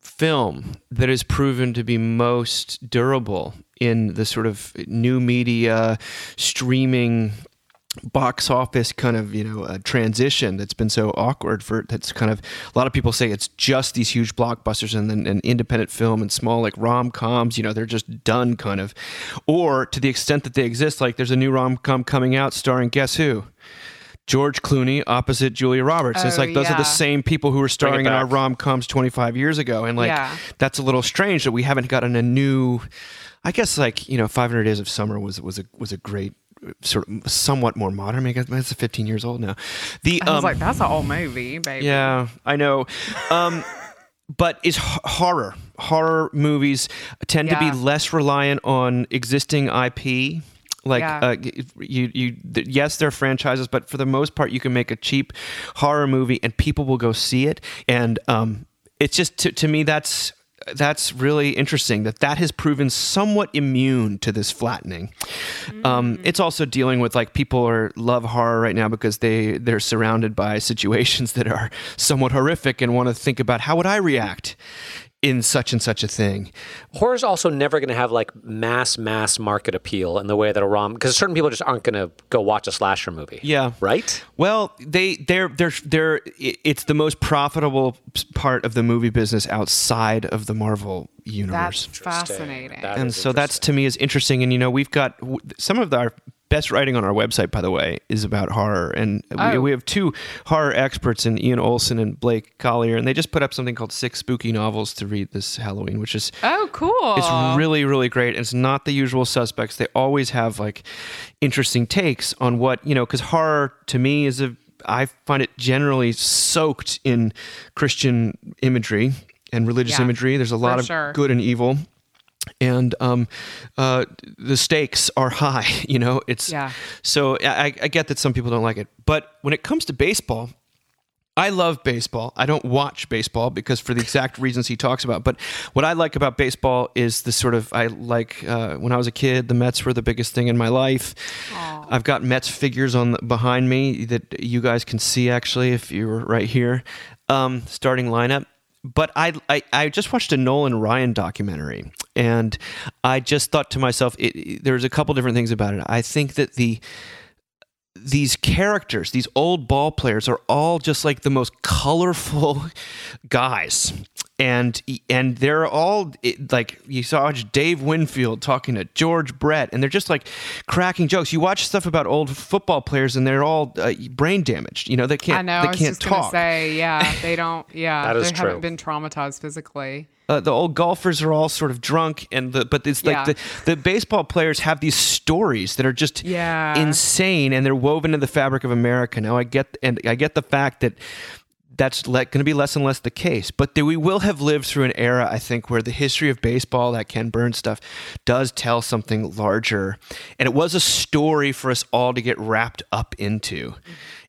film 0.00 0.74
that 0.90 1.08
is 1.08 1.22
proven 1.22 1.74
to 1.74 1.82
be 1.82 1.98
most 1.98 2.88
durable 2.88 3.54
in 3.80 4.14
the 4.14 4.24
sort 4.24 4.46
of 4.46 4.72
new 4.86 5.18
media 5.20 5.98
streaming 6.36 7.32
box 8.12 8.48
office 8.48 8.90
kind 8.90 9.18
of 9.18 9.34
you 9.34 9.44
know 9.44 9.76
transition 9.84 10.56
that's 10.56 10.72
been 10.72 10.88
so 10.88 11.10
awkward 11.10 11.62
for 11.62 11.84
that's 11.90 12.10
kind 12.10 12.30
of 12.30 12.40
a 12.74 12.78
lot 12.78 12.86
of 12.86 12.92
people 12.94 13.12
say 13.12 13.30
it's 13.30 13.48
just 13.48 13.94
these 13.94 14.08
huge 14.10 14.34
blockbusters 14.34 14.94
and 14.98 15.10
then 15.10 15.26
an 15.26 15.40
independent 15.44 15.90
film 15.90 16.22
and 16.22 16.32
small 16.32 16.62
like 16.62 16.72
rom-coms 16.78 17.58
you 17.58 17.62
know 17.62 17.74
they're 17.74 17.84
just 17.84 18.24
done 18.24 18.56
kind 18.56 18.80
of 18.80 18.94
or 19.46 19.84
to 19.84 20.00
the 20.00 20.08
extent 20.08 20.42
that 20.44 20.54
they 20.54 20.64
exist 20.64 21.02
like 21.02 21.16
there's 21.16 21.30
a 21.30 21.36
new 21.36 21.50
rom-com 21.50 22.02
coming 22.02 22.34
out 22.34 22.54
starring 22.54 22.88
guess 22.88 23.16
who 23.16 23.44
George 24.26 24.62
Clooney 24.62 25.02
opposite 25.08 25.52
Julia 25.52 25.82
Roberts. 25.82 26.20
And 26.20 26.28
it's 26.28 26.38
Oh, 26.38 26.42
like 26.42 26.54
those 26.54 26.70
are 26.70 26.76
the 26.76 26.84
same 26.84 27.24
people 27.24 27.50
who 27.50 27.58
were 27.58 27.68
starring 27.68 28.06
in 28.06 28.12
our 28.12 28.24
rom 28.24 28.54
coms 28.54 28.86
25 28.86 29.36
years 29.36 29.58
ago. 29.58 29.84
And 29.84 29.98
like, 29.98 30.06
Yeah. 30.10 30.36
that's 30.58 30.78
a 30.78 30.82
little 30.82 31.02
strange 31.02 31.42
that 31.42 31.50
we 31.50 31.64
haven't 31.64 31.88
gotten 31.88 32.14
a 32.14 32.22
new, 32.22 32.78
I 33.42 33.50
guess 33.50 33.76
like, 33.78 34.08
you 34.08 34.16
know, 34.16 34.28
500 34.28 34.62
Days 34.62 34.78
of 34.78 34.88
Summer 34.88 35.18
was, 35.18 35.40
was 35.40 35.58
a, 35.58 35.64
was 35.76 35.90
a 35.90 35.96
great 35.96 36.34
sort 36.82 37.08
of 37.08 37.30
somewhat 37.30 37.76
more 37.76 37.90
modern. 37.90 38.26
I 38.26 38.32
mean, 38.32 38.34
it's 38.36 38.72
15 38.72 39.06
years 39.06 39.24
old 39.24 39.40
now. 39.40 39.56
The, 40.02 40.22
I 40.22 40.30
was 40.30 40.38
um, 40.38 40.44
like, 40.44 40.58
that's 40.58 40.80
an 40.80 40.86
old 40.86 41.06
movie, 41.06 41.58
baby. 41.58 41.86
yeah, 41.86 42.28
I 42.44 42.56
know. 42.56 42.86
Um, 43.30 43.64
but 44.36 44.58
is 44.62 44.76
h- 44.76 44.82
horror 45.04 45.54
horror 45.78 46.30
movies 46.32 46.88
tend 47.26 47.48
to 47.48 47.58
be 47.58 47.72
less 47.72 48.12
reliant 48.12 48.60
on 48.64 49.06
existing 49.10 49.66
IP? 49.66 50.42
Like 50.84 51.00
Yeah. 51.00 51.18
uh, 51.22 51.36
you, 51.78 52.10
you, 52.12 52.36
th- 52.54 52.66
yes, 52.68 52.96
they're 52.96 53.10
franchises, 53.10 53.68
but 53.68 53.88
for 53.88 53.96
the 53.96 54.06
most 54.06 54.34
part, 54.34 54.50
you 54.50 54.58
can 54.60 54.72
make 54.72 54.90
a 54.90 54.96
cheap 54.96 55.32
horror 55.76 56.06
movie 56.06 56.40
and 56.42 56.56
people 56.56 56.84
will 56.84 56.96
go 56.98 57.12
see 57.12 57.46
it. 57.46 57.60
And 57.88 58.18
um, 58.28 58.66
it's 58.98 59.16
just 59.16 59.36
to, 59.38 59.52
to 59.52 59.68
me 59.68 59.82
that's 59.84 60.32
that's 60.74 61.12
really 61.12 61.50
interesting 61.50 62.02
that 62.04 62.18
that 62.20 62.38
has 62.38 62.52
proven 62.52 62.90
somewhat 62.90 63.50
immune 63.52 64.18
to 64.20 64.32
this 64.32 64.50
flattening. 64.50 65.12
Um, 65.84 66.18
it's 66.24 66.40
also 66.40 66.64
dealing 66.64 67.00
with 67.00 67.14
like 67.14 67.34
people 67.34 67.66
are 67.66 67.92
love 67.96 68.24
horror 68.24 68.60
right 68.60 68.76
now 68.76 68.88
because 68.88 69.18
they 69.18 69.58
they're 69.58 69.80
surrounded 69.80 70.34
by 70.36 70.58
situations 70.58 71.32
that 71.34 71.46
are 71.46 71.70
somewhat 71.96 72.32
horrific 72.32 72.80
and 72.80 72.94
want 72.94 73.08
to 73.08 73.14
think 73.14 73.40
about 73.40 73.62
how 73.62 73.76
would 73.76 73.86
I 73.86 73.96
react 73.96 74.56
in 75.22 75.40
such 75.40 75.72
and 75.72 75.80
such 75.80 76.02
a 76.02 76.08
thing. 76.08 76.50
Horror's 76.94 77.22
also 77.22 77.48
never 77.48 77.78
going 77.78 77.88
to 77.88 77.94
have 77.94 78.10
like 78.10 78.34
mass 78.44 78.98
mass 78.98 79.38
market 79.38 79.72
appeal 79.74 80.18
in 80.18 80.26
the 80.26 80.34
way 80.34 80.50
that 80.50 80.60
a 80.60 80.66
rom 80.66 80.94
because 80.94 81.16
certain 81.16 81.34
people 81.34 81.48
just 81.48 81.62
aren't 81.62 81.84
going 81.84 81.94
to 81.94 82.10
go 82.28 82.40
watch 82.40 82.66
a 82.66 82.72
slasher 82.72 83.12
movie. 83.12 83.38
Yeah. 83.42 83.72
Right? 83.80 84.22
Well, 84.36 84.74
they 84.80 85.16
they're 85.16 85.48
they're 85.48 85.72
they're 85.84 86.20
it's 86.38 86.84
the 86.84 86.94
most 86.94 87.20
profitable 87.20 87.96
part 88.34 88.64
of 88.64 88.74
the 88.74 88.82
movie 88.82 89.10
business 89.10 89.46
outside 89.46 90.26
of 90.26 90.46
the 90.46 90.54
Marvel 90.54 91.08
universe. 91.24 91.86
That's 91.86 91.98
fascinating. 91.98 92.80
That 92.82 92.98
and 92.98 93.14
so 93.14 93.32
that's 93.32 93.60
to 93.60 93.72
me 93.72 93.84
is 93.84 93.96
interesting 93.98 94.42
and 94.42 94.52
you 94.52 94.58
know 94.58 94.70
we've 94.70 94.90
got 94.90 95.18
some 95.56 95.78
of 95.78 95.94
our 95.94 96.12
best 96.52 96.70
writing 96.70 96.94
on 96.96 97.04
our 97.04 97.12
website 97.14 97.50
by 97.50 97.60
the 97.62 97.70
way 97.70 97.98
is 98.10 98.24
about 98.24 98.50
horror 98.50 98.90
and 98.90 99.24
we, 99.30 99.36
Oh. 99.38 99.60
we 99.60 99.70
have 99.70 99.84
two 99.86 100.12
horror 100.46 100.72
experts 100.74 101.24
in 101.24 101.42
ian 101.42 101.58
olson 101.58 101.98
and 101.98 102.20
blake 102.20 102.58
collier 102.58 102.96
and 102.96 103.06
they 103.08 103.14
just 103.14 103.30
put 103.32 103.42
up 103.42 103.54
something 103.54 103.74
called 103.74 103.90
six 103.90 104.18
spooky 104.18 104.52
novels 104.52 104.92
to 104.94 105.06
read 105.06 105.30
this 105.32 105.56
halloween 105.56 105.98
which 105.98 106.14
is 106.14 106.30
oh, 106.42 106.68
cool. 106.72 107.14
it's 107.16 107.56
really 107.56 107.84
really 107.86 108.08
great 108.10 108.36
it's 108.36 108.52
not 108.52 108.84
the 108.84 108.92
usual 108.92 109.24
suspects 109.24 109.76
they 109.76 109.86
always 109.94 110.30
have 110.30 110.58
like 110.60 110.82
interesting 111.40 111.86
takes 111.86 112.34
on 112.40 112.58
what 112.58 112.86
you 112.86 112.94
know 112.94 113.06
because 113.06 113.20
horror 113.20 113.72
to 113.86 113.98
me 113.98 114.26
is 114.26 114.40
a 114.42 114.54
i 114.84 115.06
find 115.26 115.42
it 115.42 115.50
generally 115.56 116.12
soaked 116.12 117.00
in 117.04 117.32
christian 117.74 118.36
imagery 118.60 119.12
and 119.54 119.66
religious 119.66 119.98
Yeah, 119.98 120.04
imagery 120.04 120.36
there's 120.36 120.52
a 120.52 120.56
lot 120.56 120.78
of 120.78 120.86
sure. 120.86 121.12
good 121.12 121.30
and 121.30 121.40
evil 121.40 121.78
and 122.60 122.94
um, 123.00 123.28
uh, 123.78 124.04
the 124.38 124.56
stakes 124.56 125.10
are 125.16 125.30
high. 125.30 125.66
You 125.88 125.98
know, 125.98 126.22
it's 126.26 126.50
Yeah. 126.50 126.70
So 127.02 127.36
I, 127.44 127.74
I 127.82 127.88
get 127.88 128.06
that 128.08 128.18
some 128.18 128.32
people 128.32 128.50
don't 128.50 128.62
like 128.62 128.78
it, 128.78 128.88
but 129.04 129.36
when 129.42 129.52
it 129.52 129.62
comes 129.62 129.84
to 129.86 129.92
baseball, 129.92 130.50
I 131.36 131.48
love 131.48 131.82
baseball. 131.82 132.34
I 132.36 132.44
don't 132.44 132.64
watch 132.64 133.08
baseball 133.08 133.48
because 133.50 133.80
for 133.80 133.94
the 133.94 134.02
exact 134.02 134.38
reasons 134.38 134.68
he 134.68 134.76
talks 134.76 135.02
about. 135.02 135.24
But 135.24 135.40
what 135.72 135.84
I 135.84 135.94
like 135.94 136.14
about 136.14 136.36
baseball 136.36 136.90
is 136.94 137.22
the 137.22 137.32
sort 137.32 137.54
of 137.54 137.72
I 137.72 137.86
like 137.86 138.44
uh, 138.44 138.76
when 138.76 138.92
I 138.92 138.96
was 138.98 139.06
a 139.06 139.12
kid, 139.12 139.48
the 139.48 139.54
Mets 139.54 139.84
were 139.84 139.94
the 139.94 140.02
biggest 140.02 140.34
thing 140.34 140.48
in 140.48 140.58
my 140.58 140.68
life. 140.68 141.14
I've 141.88 142.04
got 142.04 142.22
Mets 142.22 142.48
figures 142.48 142.94
on 142.94 143.12
the, 143.12 143.18
behind 143.22 143.68
me 143.68 144.04
that 144.06 144.42
you 144.42 144.60
guys 144.60 144.84
can 144.84 144.98
see 144.98 145.30
actually 145.30 145.72
if 145.72 145.90
you 145.90 146.06
were 146.06 146.20
right 146.20 146.48
here. 146.48 146.84
Um, 147.28 147.62
starting 147.66 148.06
lineup. 148.08 148.44
But 148.84 149.10
I, 149.16 149.32
I 149.48 149.62
I 149.72 149.88
just 149.88 150.12
watched 150.12 150.32
a 150.32 150.36
Nolan 150.36 150.78
Ryan 150.80 151.12
documentary, 151.12 151.92
and 152.14 152.56
I 153.02 153.20
just 153.20 153.50
thought 153.50 153.70
to 153.72 153.78
myself, 153.78 154.16
it, 154.18 154.62
there's 154.64 154.84
a 154.84 154.90
couple 154.90 155.14
different 155.14 155.34
things 155.34 155.50
about 155.50 155.74
it. 155.74 155.82
I 155.86 156.02
think 156.02 156.34
that 156.34 156.54
the 156.54 156.80
these 157.94 158.36
characters, 158.36 159.10
these 159.10 159.28
old 159.34 159.68
ball 159.68 159.92
players, 159.92 160.28
are 160.28 160.40
all 160.48 160.78
just 160.78 161.04
like 161.04 161.20
the 161.20 161.30
most 161.30 161.62
colorful 161.62 162.64
guys, 163.28 163.92
and 164.38 164.82
and 165.08 165.36
they're 165.38 165.66
all 165.66 166.12
like 166.50 166.80
you 166.88 167.02
saw 167.02 167.30
Dave 167.30 167.82
Winfield 167.82 168.42
talking 168.42 168.74
to 168.74 168.84
George 168.94 169.38
Brett, 169.38 169.68
and 169.72 169.82
they're 169.82 169.90
just 169.90 170.10
like 170.10 170.26
cracking 170.66 171.06
jokes. 171.06 171.32
You 171.32 171.38
watch 171.40 171.64
stuff 171.66 171.86
about 171.86 172.06
old 172.06 172.34
football 172.36 172.80
players, 172.80 173.14
and 173.14 173.26
they're 173.26 173.44
all 173.44 173.72
uh, 173.76 173.92
brain 174.10 174.42
damaged. 174.42 174.88
You 174.88 174.96
know 174.96 175.06
they 175.06 175.18
can't 175.18 175.38
I 175.38 175.42
know. 175.42 175.62
they 175.62 175.68
I 175.68 175.70
was 175.70 175.76
can't 175.78 175.90
just 175.90 176.00
talk. 176.00 176.32
say, 176.32 176.74
yeah, 176.76 177.14
they 177.22 177.36
don't. 177.36 177.66
Yeah, 177.74 178.04
That 178.06 178.16
is 178.16 178.30
they 178.30 178.36
true. 178.36 178.46
haven't 178.48 178.62
been 178.62 178.76
traumatized 178.76 179.40
physically. 179.40 180.08
uh, 180.28 180.40
the 180.40 180.50
old 180.50 180.74
golfers 180.74 181.20
are 181.22 181.32
all 181.32 181.48
sort 181.48 181.70
of 181.70 181.80
drunk 181.80 182.26
and 182.32 182.52
the 182.52 182.64
but 182.64 182.86
it's 182.86 183.04
like 183.04 183.14
Yeah. 183.16 183.24
the, 183.24 183.36
the 183.66 183.76
baseball 183.76 184.24
players 184.24 184.60
have 184.60 184.80
these 184.80 184.94
stories 184.94 185.76
that 185.76 185.84
are 185.84 185.92
just 185.92 186.24
Yeah. 186.24 186.76
insane 186.78 187.52
and 187.52 187.66
they're 187.66 187.74
woven 187.74 188.14
in 188.14 188.20
the 188.20 188.26
fabric 188.26 188.64
of 188.64 188.70
America. 188.70 189.20
Now 189.20 189.36
I 189.36 189.44
get 189.44 189.76
and 189.82 190.00
I 190.06 190.14
get 190.14 190.34
the 190.34 190.42
fact 190.42 190.80
that 190.80 190.94
that's 191.76 192.02
going 192.02 192.26
to 192.26 192.44
be 192.44 192.54
less 192.54 192.76
and 192.76 192.84
less 192.84 192.98
the 192.98 193.10
case, 193.10 193.50
but 193.50 193.76
we 193.76 193.96
will 193.96 194.20
have 194.20 194.40
lived 194.40 194.66
through 194.66 194.84
an 194.84 194.92
era, 194.96 195.28
I 195.30 195.38
think, 195.38 195.70
where 195.70 195.82
the 195.82 195.90
history 195.90 196.30
of 196.30 196.40
baseball, 196.40 196.92
that 196.92 197.08
Ken 197.08 197.30
Burns 197.30 197.58
stuff, 197.58 197.80
does 198.24 198.52
tell 198.52 198.82
something 198.82 199.34
larger, 199.36 199.96
and 200.38 200.46
it 200.46 200.54
was 200.54 200.74
a 200.74 200.80
story 200.80 201.52
for 201.52 201.70
us 201.70 201.84
all 201.92 202.14
to 202.14 202.22
get 202.22 202.38
wrapped 202.38 202.82
up 202.92 203.14
into, 203.18 203.74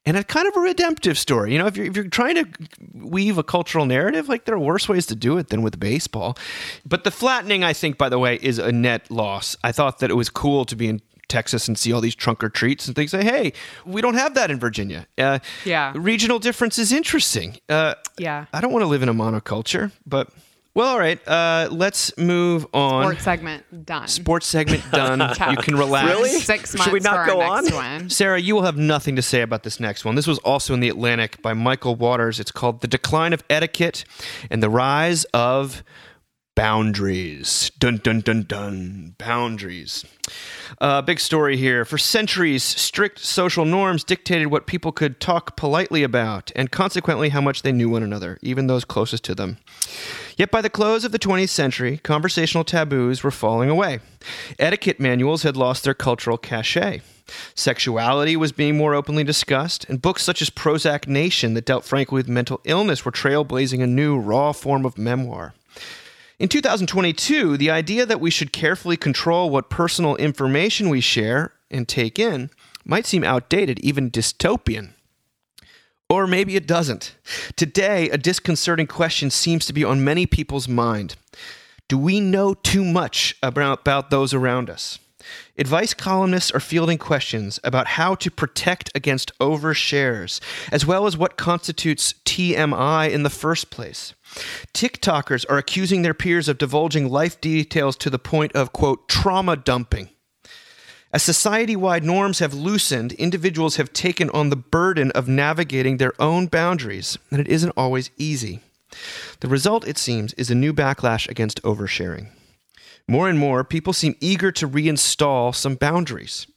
and 0.06 0.18
a 0.18 0.24
kind 0.24 0.48
of 0.48 0.56
a 0.56 0.60
redemptive 0.60 1.18
story. 1.18 1.54
You 1.54 1.60
know, 1.60 1.68
if 1.68 1.78
you're 1.78 1.86
if 1.86 1.96
you're 1.96 2.08
trying 2.08 2.36
to 2.36 2.46
weave 2.94 3.38
a 3.38 3.44
cultural 3.44 3.86
narrative, 3.86 4.30
like 4.30 4.46
there 4.46 4.56
are 4.56 4.60
worse 4.60 4.88
ways 4.90 5.06
to 5.08 5.16
do 5.16 5.38
it 5.38 5.50
than 5.50 5.62
with 5.62 5.80
baseball. 5.80 6.38
But 6.86 7.04
the 7.04 7.12
flattening, 7.12 7.64
I 7.64 7.74
think, 7.74 7.98
by 7.98 8.10
the 8.10 8.20
way, 8.20 8.40
is 8.42 8.60
a 8.60 8.72
net 8.72 9.10
loss. 9.10 9.56
I 9.64 9.72
thought 9.72 10.00
that 10.00 10.10
it 10.10 10.16
was 10.16 10.30
cool 10.30 10.66
to 10.66 10.76
be 10.76 10.88
in 10.88 11.02
Texas 11.28 11.68
and 11.68 11.78
see 11.78 11.92
all 11.94 12.02
these 12.02 12.16
trunk 12.16 12.44
or 12.44 12.50
treats 12.50 12.88
and 12.88 12.96
things. 12.96 13.12
Say, 13.12 13.24
hey, 13.24 13.54
we 13.86 14.02
don't 14.02 14.16
have 14.16 14.34
that 14.36 14.52
in 14.52 14.60
Virginia. 14.60 15.08
Uh, 15.18 15.40
Yeah. 15.66 15.94
regional 15.96 16.40
difference 16.40 16.78
is 16.78 16.92
interesting. 16.92 17.58
Uh, 17.70 17.96
Yeah. 18.18 18.46
I 18.54 18.62
don't 18.62 18.72
want 18.72 18.84
to 18.84 18.88
live 18.88 19.02
in 19.04 19.10
a 19.10 19.14
monoculture, 19.14 19.92
but 20.06 20.30
well, 20.76 20.88
all 20.90 20.98
right. 21.00 21.20
Uh, 21.28 21.68
let's 21.70 22.18
move 22.18 22.66
on. 22.74 23.04
Sports 23.04 23.24
segment 23.24 23.86
done. 23.86 24.08
Sports 24.08 24.48
segment 24.48 24.84
done. 24.92 25.20
you 25.52 25.58
can 25.58 25.76
relax. 25.76 26.10
Really? 26.10 26.30
Six 26.40 26.76
Should 26.82 26.92
we 26.92 27.00
not 27.00 27.28
for 27.28 27.32
go 27.32 27.42
on? 27.42 27.66
one. 27.74 28.10
Sarah, 28.10 28.40
you 28.42 28.56
will 28.56 28.64
have 28.64 28.76
nothing 28.76 29.16
to 29.16 29.22
say 29.22 29.42
about 29.42 29.62
this 29.62 29.80
next 29.80 30.04
one. 30.04 30.16
This 30.16 30.26
was 30.26 30.40
also 30.40 30.74
in 30.74 30.80
the 30.80 30.90
Atlantic 30.90 31.40
by 31.44 31.54
Michael 31.54 31.96
Waters. 31.96 32.40
It's 32.40 32.50
called 32.52 32.82
The 32.82 32.88
Decline 32.88 33.34
of 33.34 33.44
Etiquette 33.52 34.04
and 34.50 34.64
the 34.64 34.70
Rise 34.70 35.26
of 35.26 35.84
Boundaries. 36.56 37.72
Dun, 37.80 37.98
dun, 37.98 38.22
dun, 38.22 38.44
dun. 38.44 39.16
Boundaries. 39.18 40.06
Uh, 40.80 41.02
big 41.02 41.20
story 41.20 41.58
here. 41.58 41.84
For 41.84 41.98
centuries, 41.98 42.64
strict 42.64 43.20
social 43.20 43.66
norms 43.66 44.04
dictated 44.04 44.48
what 44.48 44.68
people 44.68 44.92
could 44.92 45.20
talk 45.20 45.58
politely 45.58 46.04
about 46.04 46.52
and 46.56 46.70
consequently 46.70 47.30
how 47.30 47.42
much 47.42 47.64
they 47.64 47.72
knew 47.72 47.90
one 47.90 48.04
another, 48.04 48.38
even 48.44 48.68
those 48.68 48.86
closest 48.86 49.24
to 49.24 49.36
them. 49.36 49.58
Yet 50.38 50.52
by 50.52 50.62
the 50.62 50.70
close 50.70 51.04
of 51.04 51.12
the 51.12 51.20
20th 51.20 51.50
century, 51.50 51.98
conversational 51.98 52.64
taboos 52.64 53.24
were 53.24 53.32
falling 53.32 53.72
away. 53.72 54.00
Etiquette 54.60 55.00
manuals 55.00 55.42
had 55.42 55.58
lost 55.58 55.84
their 55.84 55.96
cultural 55.96 56.38
cachet. 56.38 57.02
Sexuality 57.56 58.36
was 58.36 58.52
being 58.52 58.78
more 58.78 58.94
openly 58.94 59.24
discussed, 59.24 59.86
and 59.90 60.02
books 60.02 60.22
such 60.22 60.42
as 60.42 60.50
Prozac 60.50 61.08
Nation 61.08 61.56
that 61.56 61.66
dealt 61.66 61.86
frankly 61.86 62.16
with 62.16 62.28
mental 62.28 62.62
illness 62.64 63.06
were 63.06 63.12
trailblazing 63.12 63.82
a 63.82 63.88
new, 63.88 64.20
raw 64.20 64.52
form 64.52 64.86
of 64.86 64.98
memoir. 64.98 65.54
In 66.44 66.50
2022, 66.50 67.56
the 67.56 67.72
idea 67.72 68.06
that 68.06 68.20
we 68.20 68.30
should 68.30 68.52
carefully 68.52 68.98
control 68.98 69.50
what 69.50 69.70
personal 69.70 70.18
information 70.18 70.90
we 70.90 71.00
share 71.00 71.54
and 71.72 71.88
take 71.88 72.20
in 72.20 72.50
might 72.84 73.06
seem 73.06 73.24
outdated, 73.24 73.80
even 73.80 74.12
dystopian. 74.12 74.90
Or 76.10 76.28
maybe 76.28 76.58
it 76.58 76.68
doesn't. 76.68 77.16
Today, 77.56 78.10
a 78.10 78.18
disconcerting 78.18 78.88
question 78.88 79.30
seems 79.30 79.66
to 79.68 79.72
be 79.72 79.86
on 79.86 80.04
many 80.04 80.26
people's 80.26 80.68
mind. 80.68 81.16
Do 81.88 81.98
we 81.98 82.20
know 82.20 82.56
too 82.56 82.84
much 82.84 83.38
about, 83.42 83.80
about 83.80 84.10
those 84.10 84.34
around 84.34 84.70
us? 84.70 85.00
Advice 85.58 85.94
columnists 85.94 86.52
are 86.52 86.60
fielding 86.60 86.98
questions 86.98 87.58
about 87.64 87.88
how 87.88 88.16
to 88.16 88.30
protect 88.30 88.92
against 88.94 89.32
overshares, 89.40 90.42
as 90.74 90.86
well 90.86 91.06
as 91.06 91.16
what 91.16 91.38
constitutes 91.38 92.16
TMI 92.26 93.10
in 93.10 93.24
the 93.24 93.30
first 93.30 93.70
place. 93.70 94.14
TikTokers 94.74 95.46
are 95.50 95.58
accusing 95.58 96.02
their 96.02 96.14
peers 96.14 96.48
of 96.48 96.58
divulging 96.58 97.10
life 97.10 97.40
details 97.40 97.96
to 97.98 98.10
the 98.10 98.20
point 98.20 98.52
of, 98.54 98.74
quote, 98.74 99.08
trauma 99.08 99.56
dumping. 99.56 100.10
As 101.14 101.22
society 101.22 101.76
wide 101.76 102.04
norms 102.04 102.40
have 102.40 102.56
loosened, 102.56 103.12
individuals 103.14 103.76
have 103.76 103.94
taken 103.94 104.32
on 104.32 104.50
the 104.50 104.56
burden 104.56 105.12
of 105.12 105.28
navigating 105.28 105.98
their 105.98 106.20
own 106.20 106.48
boundaries, 106.48 107.20
and 107.30 107.40
it 107.40 107.48
isn't 107.48 107.74
always 107.78 108.10
easy. 108.18 108.62
The 109.42 109.48
result, 109.48 109.88
it 109.88 110.00
seems, 110.00 110.34
is 110.34 110.50
a 110.50 110.56
new 110.56 110.74
backlash 110.74 111.30
against 111.30 111.62
oversharing. 111.62 112.30
More 113.08 113.28
and 113.28 113.38
more, 113.38 113.66
people 113.66 113.92
seem 113.92 114.16
eager 114.22 114.50
to 114.54 114.68
reinstall 114.68 115.54
some 115.54 115.76
boundaries. 115.76 116.48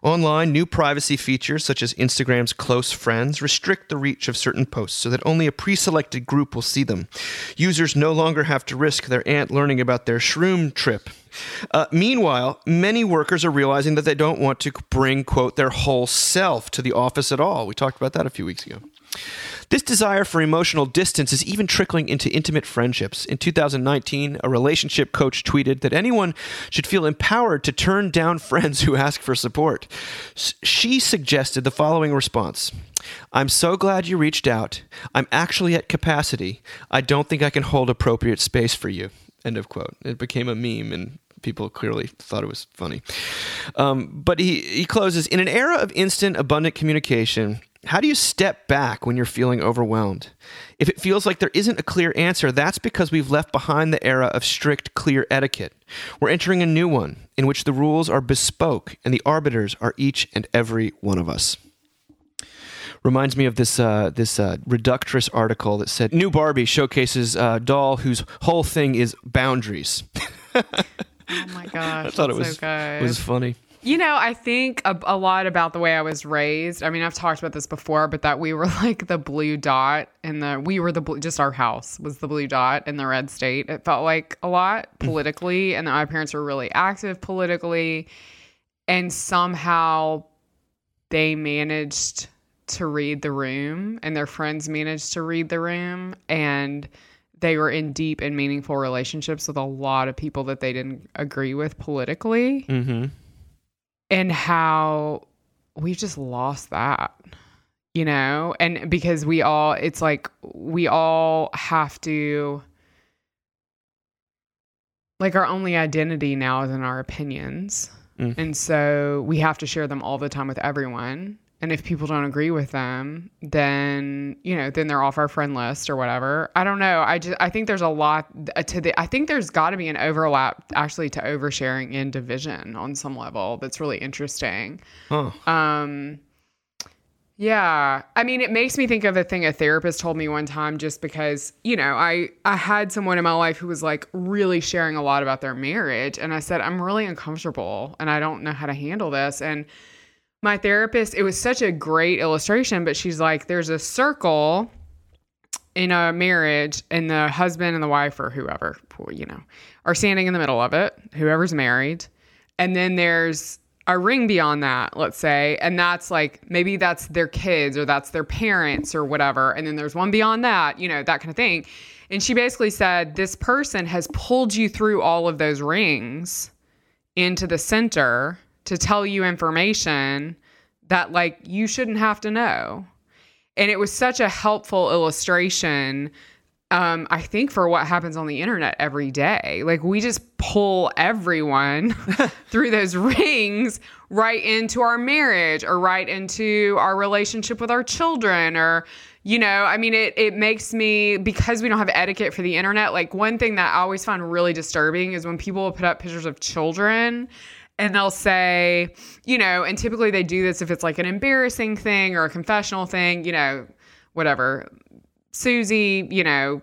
Online, 0.00 0.52
new 0.52 0.64
privacy 0.64 1.16
features 1.16 1.64
such 1.64 1.82
as 1.82 1.92
Instagram's 1.94 2.52
close 2.52 2.92
friends 2.92 3.42
restrict 3.42 3.88
the 3.88 3.96
reach 3.96 4.28
of 4.28 4.36
certain 4.36 4.64
posts 4.64 4.96
so 4.96 5.10
that 5.10 5.26
only 5.26 5.48
a 5.48 5.52
pre 5.52 5.74
selected 5.74 6.24
group 6.24 6.54
will 6.54 6.62
see 6.62 6.84
them. 6.84 7.08
Users 7.56 7.96
no 7.96 8.12
longer 8.12 8.44
have 8.44 8.64
to 8.66 8.76
risk 8.76 9.06
their 9.06 9.26
aunt 9.26 9.50
learning 9.50 9.80
about 9.80 10.06
their 10.06 10.18
shroom 10.18 10.72
trip. 10.72 11.10
Uh, 11.72 11.86
meanwhile, 11.90 12.60
many 12.64 13.02
workers 13.02 13.44
are 13.44 13.50
realizing 13.50 13.96
that 13.96 14.04
they 14.04 14.14
don't 14.14 14.40
want 14.40 14.60
to 14.60 14.72
bring, 14.90 15.24
quote, 15.24 15.56
their 15.56 15.70
whole 15.70 16.06
self 16.06 16.70
to 16.70 16.80
the 16.80 16.92
office 16.92 17.32
at 17.32 17.40
all. 17.40 17.66
We 17.66 17.74
talked 17.74 17.96
about 17.96 18.12
that 18.12 18.24
a 18.24 18.30
few 18.30 18.44
weeks 18.44 18.64
ago. 18.64 18.78
This 19.70 19.82
desire 19.82 20.24
for 20.24 20.40
emotional 20.40 20.86
distance 20.86 21.32
is 21.32 21.44
even 21.44 21.66
trickling 21.66 22.08
into 22.08 22.30
intimate 22.30 22.64
friendships. 22.64 23.24
In 23.24 23.36
2019, 23.36 24.38
a 24.42 24.48
relationship 24.48 25.12
coach 25.12 25.44
tweeted 25.44 25.80
that 25.80 25.92
anyone 25.92 26.34
should 26.70 26.86
feel 26.86 27.04
empowered 27.04 27.64
to 27.64 27.72
turn 27.72 28.10
down 28.10 28.38
friends 28.38 28.82
who 28.82 28.96
ask 28.96 29.20
for 29.20 29.34
support. 29.34 29.86
She 30.34 30.98
suggested 30.98 31.64
the 31.64 31.70
following 31.70 32.14
response 32.14 32.72
I'm 33.32 33.48
so 33.48 33.76
glad 33.76 34.06
you 34.06 34.16
reached 34.16 34.46
out. 34.46 34.82
I'm 35.14 35.28
actually 35.30 35.74
at 35.74 35.88
capacity. 35.88 36.62
I 36.90 37.00
don't 37.00 37.28
think 37.28 37.42
I 37.42 37.50
can 37.50 37.62
hold 37.62 37.90
appropriate 37.90 38.40
space 38.40 38.74
for 38.74 38.88
you. 38.88 39.10
End 39.44 39.56
of 39.56 39.68
quote. 39.68 39.96
It 40.04 40.18
became 40.18 40.48
a 40.48 40.54
meme 40.54 40.92
and 40.92 41.18
people 41.42 41.70
clearly 41.70 42.08
thought 42.18 42.42
it 42.42 42.48
was 42.48 42.66
funny. 42.74 43.02
Um, 43.76 44.22
but 44.24 44.38
he, 44.38 44.60
he 44.60 44.84
closes 44.84 45.26
In 45.26 45.40
an 45.40 45.48
era 45.48 45.76
of 45.76 45.92
instant, 45.92 46.36
abundant 46.36 46.74
communication, 46.74 47.60
how 47.86 48.00
do 48.00 48.08
you 48.08 48.14
step 48.14 48.66
back 48.66 49.06
when 49.06 49.16
you're 49.16 49.24
feeling 49.24 49.62
overwhelmed? 49.62 50.30
If 50.78 50.88
it 50.88 51.00
feels 51.00 51.24
like 51.24 51.38
there 51.38 51.50
isn't 51.54 51.78
a 51.78 51.82
clear 51.82 52.12
answer, 52.16 52.50
that's 52.50 52.78
because 52.78 53.10
we've 53.10 53.30
left 53.30 53.52
behind 53.52 53.92
the 53.92 54.04
era 54.04 54.26
of 54.26 54.44
strict, 54.44 54.94
clear 54.94 55.26
etiquette. 55.30 55.72
We're 56.20 56.30
entering 56.30 56.62
a 56.62 56.66
new 56.66 56.88
one 56.88 57.28
in 57.36 57.46
which 57.46 57.64
the 57.64 57.72
rules 57.72 58.10
are 58.10 58.20
bespoke 58.20 58.96
and 59.04 59.14
the 59.14 59.22
arbiters 59.24 59.76
are 59.80 59.94
each 59.96 60.28
and 60.34 60.46
every 60.52 60.92
one 61.00 61.18
of 61.18 61.28
us. 61.28 61.56
Reminds 63.04 63.36
me 63.36 63.44
of 63.44 63.54
this 63.54 63.78
uh, 63.78 64.10
this 64.10 64.40
uh, 64.40 64.56
reductress 64.66 65.30
article 65.32 65.78
that 65.78 65.88
said 65.88 66.12
new 66.12 66.30
Barbie 66.30 66.64
showcases 66.64 67.36
uh, 67.36 67.60
doll 67.60 67.98
whose 67.98 68.24
whole 68.42 68.64
thing 68.64 68.96
is 68.96 69.14
boundaries. 69.24 70.02
Oh 71.30 71.44
my 71.52 71.66
gosh. 71.66 72.06
I 72.06 72.10
thought 72.10 72.30
it 72.30 72.36
was 72.36 72.54
so 72.56 72.60
good. 72.60 73.02
was 73.02 73.18
funny. 73.18 73.54
You 73.88 73.96
know, 73.96 74.16
I 74.18 74.34
think 74.34 74.82
a, 74.84 74.98
a 75.04 75.16
lot 75.16 75.46
about 75.46 75.72
the 75.72 75.78
way 75.78 75.96
I 75.96 76.02
was 76.02 76.26
raised. 76.26 76.82
I 76.82 76.90
mean, 76.90 77.02
I've 77.02 77.14
talked 77.14 77.40
about 77.40 77.54
this 77.54 77.66
before, 77.66 78.06
but 78.06 78.20
that 78.20 78.38
we 78.38 78.52
were 78.52 78.66
like 78.82 79.06
the 79.06 79.16
blue 79.16 79.56
dot 79.56 80.10
and 80.22 80.42
the 80.42 80.60
we 80.62 80.78
were 80.78 80.92
the 80.92 81.00
blue, 81.00 81.18
just 81.20 81.40
our 81.40 81.52
house 81.52 81.98
was 81.98 82.18
the 82.18 82.28
blue 82.28 82.46
dot 82.46 82.86
in 82.86 82.98
the 82.98 83.06
red 83.06 83.30
state. 83.30 83.70
It 83.70 83.86
felt 83.86 84.04
like 84.04 84.36
a 84.42 84.48
lot 84.48 84.88
politically, 84.98 85.74
and 85.74 85.86
that 85.86 85.92
my 85.92 86.04
parents 86.04 86.34
were 86.34 86.44
really 86.44 86.70
active 86.72 87.18
politically, 87.22 88.08
and 88.86 89.10
somehow 89.10 90.24
they 91.08 91.34
managed 91.34 92.26
to 92.66 92.84
read 92.84 93.22
the 93.22 93.32
room, 93.32 94.00
and 94.02 94.14
their 94.14 94.26
friends 94.26 94.68
managed 94.68 95.14
to 95.14 95.22
read 95.22 95.48
the 95.48 95.60
room, 95.60 96.14
and 96.28 96.86
they 97.40 97.56
were 97.56 97.70
in 97.70 97.94
deep 97.94 98.20
and 98.20 98.36
meaningful 98.36 98.76
relationships 98.76 99.48
with 99.48 99.56
a 99.56 99.62
lot 99.64 100.08
of 100.08 100.16
people 100.16 100.44
that 100.44 100.60
they 100.60 100.74
didn't 100.74 101.08
agree 101.14 101.54
with 101.54 101.78
politically 101.78 102.66
Mm-hmm. 102.68 103.06
And 104.10 104.32
how 104.32 105.26
we've 105.76 105.96
just 105.96 106.18
lost 106.18 106.70
that 106.70 107.14
you 107.98 108.04
know? 108.04 108.54
And 108.60 108.88
because 108.88 109.26
we 109.26 109.42
all 109.42 109.72
it's 109.72 110.00
like 110.00 110.30
we 110.42 110.86
all 110.86 111.50
have 111.52 112.00
to 112.02 112.62
like 115.18 115.34
our 115.34 115.46
only 115.46 115.76
identity 115.76 116.36
now 116.36 116.62
is 116.62 116.70
in 116.70 116.82
our 116.82 117.00
opinions. 117.00 117.90
Mm. 118.20 118.36
and 118.36 118.56
so 118.56 119.22
we 119.28 119.38
have 119.38 119.58
to 119.58 119.66
share 119.66 119.86
them 119.86 120.02
all 120.02 120.18
the 120.18 120.28
time 120.28 120.48
with 120.48 120.58
everyone 120.58 121.38
and 121.60 121.72
if 121.72 121.82
people 121.82 122.06
don't 122.06 122.24
agree 122.24 122.50
with 122.50 122.70
them 122.70 123.30
then 123.42 124.36
you 124.44 124.54
know 124.56 124.70
then 124.70 124.86
they're 124.86 125.02
off 125.02 125.18
our 125.18 125.28
friend 125.28 125.54
list 125.54 125.90
or 125.90 125.96
whatever 125.96 126.50
i 126.54 126.62
don't 126.62 126.78
know 126.78 127.02
i 127.06 127.18
just 127.18 127.36
i 127.40 127.50
think 127.50 127.66
there's 127.66 127.82
a 127.82 127.88
lot 127.88 128.26
to 128.66 128.80
the 128.80 128.98
i 129.00 129.06
think 129.06 129.28
there's 129.28 129.50
got 129.50 129.70
to 129.70 129.76
be 129.76 129.88
an 129.88 129.96
overlap 129.96 130.64
actually 130.74 131.10
to 131.10 131.20
oversharing 131.20 131.94
and 131.94 132.12
division 132.12 132.76
on 132.76 132.94
some 132.94 133.16
level 133.16 133.56
that's 133.56 133.80
really 133.80 133.98
interesting 133.98 134.80
Huh. 135.08 135.30
um, 135.46 136.18
yeah, 137.40 138.02
I 138.16 138.24
mean, 138.24 138.40
it 138.40 138.50
makes 138.50 138.76
me 138.76 138.88
think 138.88 139.04
of 139.04 139.16
a 139.16 139.22
thing 139.22 139.46
a 139.46 139.52
therapist 139.52 140.00
told 140.00 140.16
me 140.16 140.26
one 140.26 140.44
time. 140.44 140.76
Just 140.76 141.00
because 141.00 141.52
you 141.62 141.76
know, 141.76 141.94
I 141.94 142.30
I 142.44 142.56
had 142.56 142.90
someone 142.90 143.16
in 143.16 143.22
my 143.22 143.32
life 143.32 143.58
who 143.58 143.68
was 143.68 143.80
like 143.80 144.08
really 144.12 144.58
sharing 144.60 144.96
a 144.96 145.02
lot 145.04 145.22
about 145.22 145.40
their 145.40 145.54
marriage, 145.54 146.18
and 146.18 146.34
I 146.34 146.40
said 146.40 146.60
I'm 146.60 146.82
really 146.82 147.06
uncomfortable 147.06 147.94
and 148.00 148.10
I 148.10 148.18
don't 148.18 148.42
know 148.42 148.50
how 148.50 148.66
to 148.66 148.74
handle 148.74 149.12
this. 149.12 149.40
And 149.40 149.66
my 150.42 150.56
therapist, 150.56 151.14
it 151.14 151.22
was 151.22 151.40
such 151.40 151.62
a 151.62 151.72
great 151.72 152.20
illustration, 152.20 152.84
but 152.84 152.96
she's 152.96 153.20
like, 153.20 153.46
there's 153.46 153.68
a 153.68 153.78
circle 153.78 154.70
in 155.74 155.92
a 155.92 156.12
marriage, 156.12 156.82
and 156.90 157.08
the 157.08 157.28
husband 157.28 157.74
and 157.74 157.82
the 157.82 157.88
wife 157.88 158.18
or 158.18 158.30
whoever, 158.30 158.76
you 159.10 159.26
know, 159.26 159.40
are 159.84 159.94
standing 159.94 160.26
in 160.26 160.32
the 160.32 160.38
middle 160.38 160.60
of 160.60 160.72
it. 160.72 160.98
Whoever's 161.14 161.54
married, 161.54 162.04
and 162.58 162.74
then 162.74 162.96
there's 162.96 163.58
a 163.86 163.98
ring 163.98 164.26
beyond 164.26 164.62
that, 164.62 164.96
let's 164.96 165.16
say, 165.16 165.56
and 165.62 165.78
that's 165.78 166.10
like 166.10 166.40
maybe 166.50 166.76
that's 166.76 167.06
their 167.08 167.26
kids 167.26 167.76
or 167.76 167.84
that's 167.84 168.10
their 168.10 168.24
parents 168.24 168.94
or 168.94 169.04
whatever. 169.04 169.52
And 169.52 169.66
then 169.66 169.76
there's 169.76 169.94
one 169.94 170.10
beyond 170.10 170.44
that, 170.44 170.78
you 170.78 170.88
know, 170.88 171.02
that 171.02 171.20
kind 171.20 171.30
of 171.30 171.36
thing. 171.36 171.64
And 172.10 172.22
she 172.22 172.34
basically 172.34 172.70
said, 172.70 173.16
This 173.16 173.34
person 173.34 173.86
has 173.86 174.06
pulled 174.12 174.54
you 174.54 174.68
through 174.68 175.00
all 175.00 175.26
of 175.26 175.38
those 175.38 175.62
rings 175.62 176.50
into 177.16 177.46
the 177.46 177.58
center 177.58 178.38
to 178.68 178.78
tell 178.78 179.04
you 179.04 179.24
information 179.24 180.36
that 180.88 181.12
like 181.12 181.38
you 181.42 181.66
shouldn't 181.66 181.98
have 181.98 182.20
to 182.20 182.30
know. 182.30 182.86
And 183.56 183.70
it 183.70 183.78
was 183.78 183.92
such 183.92 184.20
a 184.20 184.28
helpful 184.28 184.90
illustration 184.90 186.10
um, 186.70 187.06
I 187.10 187.22
think 187.22 187.50
for 187.50 187.66
what 187.68 187.86
happens 187.86 188.16
on 188.16 188.26
the 188.26 188.42
internet 188.42 188.76
every 188.78 189.10
day. 189.10 189.62
Like 189.64 189.82
we 189.82 190.00
just 190.00 190.36
pull 190.36 190.92
everyone 190.98 191.92
through 192.50 192.70
those 192.70 192.94
rings 192.94 193.80
right 194.10 194.42
into 194.42 194.82
our 194.82 194.98
marriage 194.98 195.64
or 195.64 195.80
right 195.80 196.06
into 196.06 196.76
our 196.78 196.94
relationship 196.94 197.60
with 197.60 197.70
our 197.70 197.82
children 197.82 198.56
or 198.56 198.84
you 199.22 199.38
know, 199.38 199.64
I 199.64 199.76
mean 199.76 199.94
it 199.94 200.14
it 200.16 200.34
makes 200.34 200.72
me 200.72 201.16
because 201.16 201.62
we 201.62 201.68
don't 201.68 201.78
have 201.78 201.90
etiquette 201.92 202.32
for 202.32 202.42
the 202.42 202.56
internet, 202.56 202.92
like 202.92 203.12
one 203.12 203.38
thing 203.38 203.56
that 203.56 203.74
I 203.74 203.78
always 203.78 204.04
find 204.04 204.30
really 204.30 204.52
disturbing 204.52 205.12
is 205.12 205.26
when 205.26 205.36
people 205.36 205.62
will 205.62 205.72
put 205.72 205.84
up 205.84 205.98
pictures 205.98 206.24
of 206.24 206.40
children 206.40 207.28
and 207.78 207.94
they'll 207.94 208.10
say, 208.10 208.92
you 209.24 209.38
know, 209.38 209.62
and 209.62 209.78
typically 209.78 210.10
they 210.10 210.22
do 210.22 210.42
this 210.42 210.60
if 210.60 210.70
it's 210.70 210.82
like 210.82 210.98
an 210.98 211.06
embarrassing 211.06 211.76
thing 211.76 212.16
or 212.16 212.24
a 212.24 212.30
confessional 212.30 212.86
thing, 212.86 213.24
you 213.24 213.32
know, 213.32 213.66
whatever. 214.14 214.68
Susie, 215.32 216.08
you 216.10 216.24
know, 216.24 216.60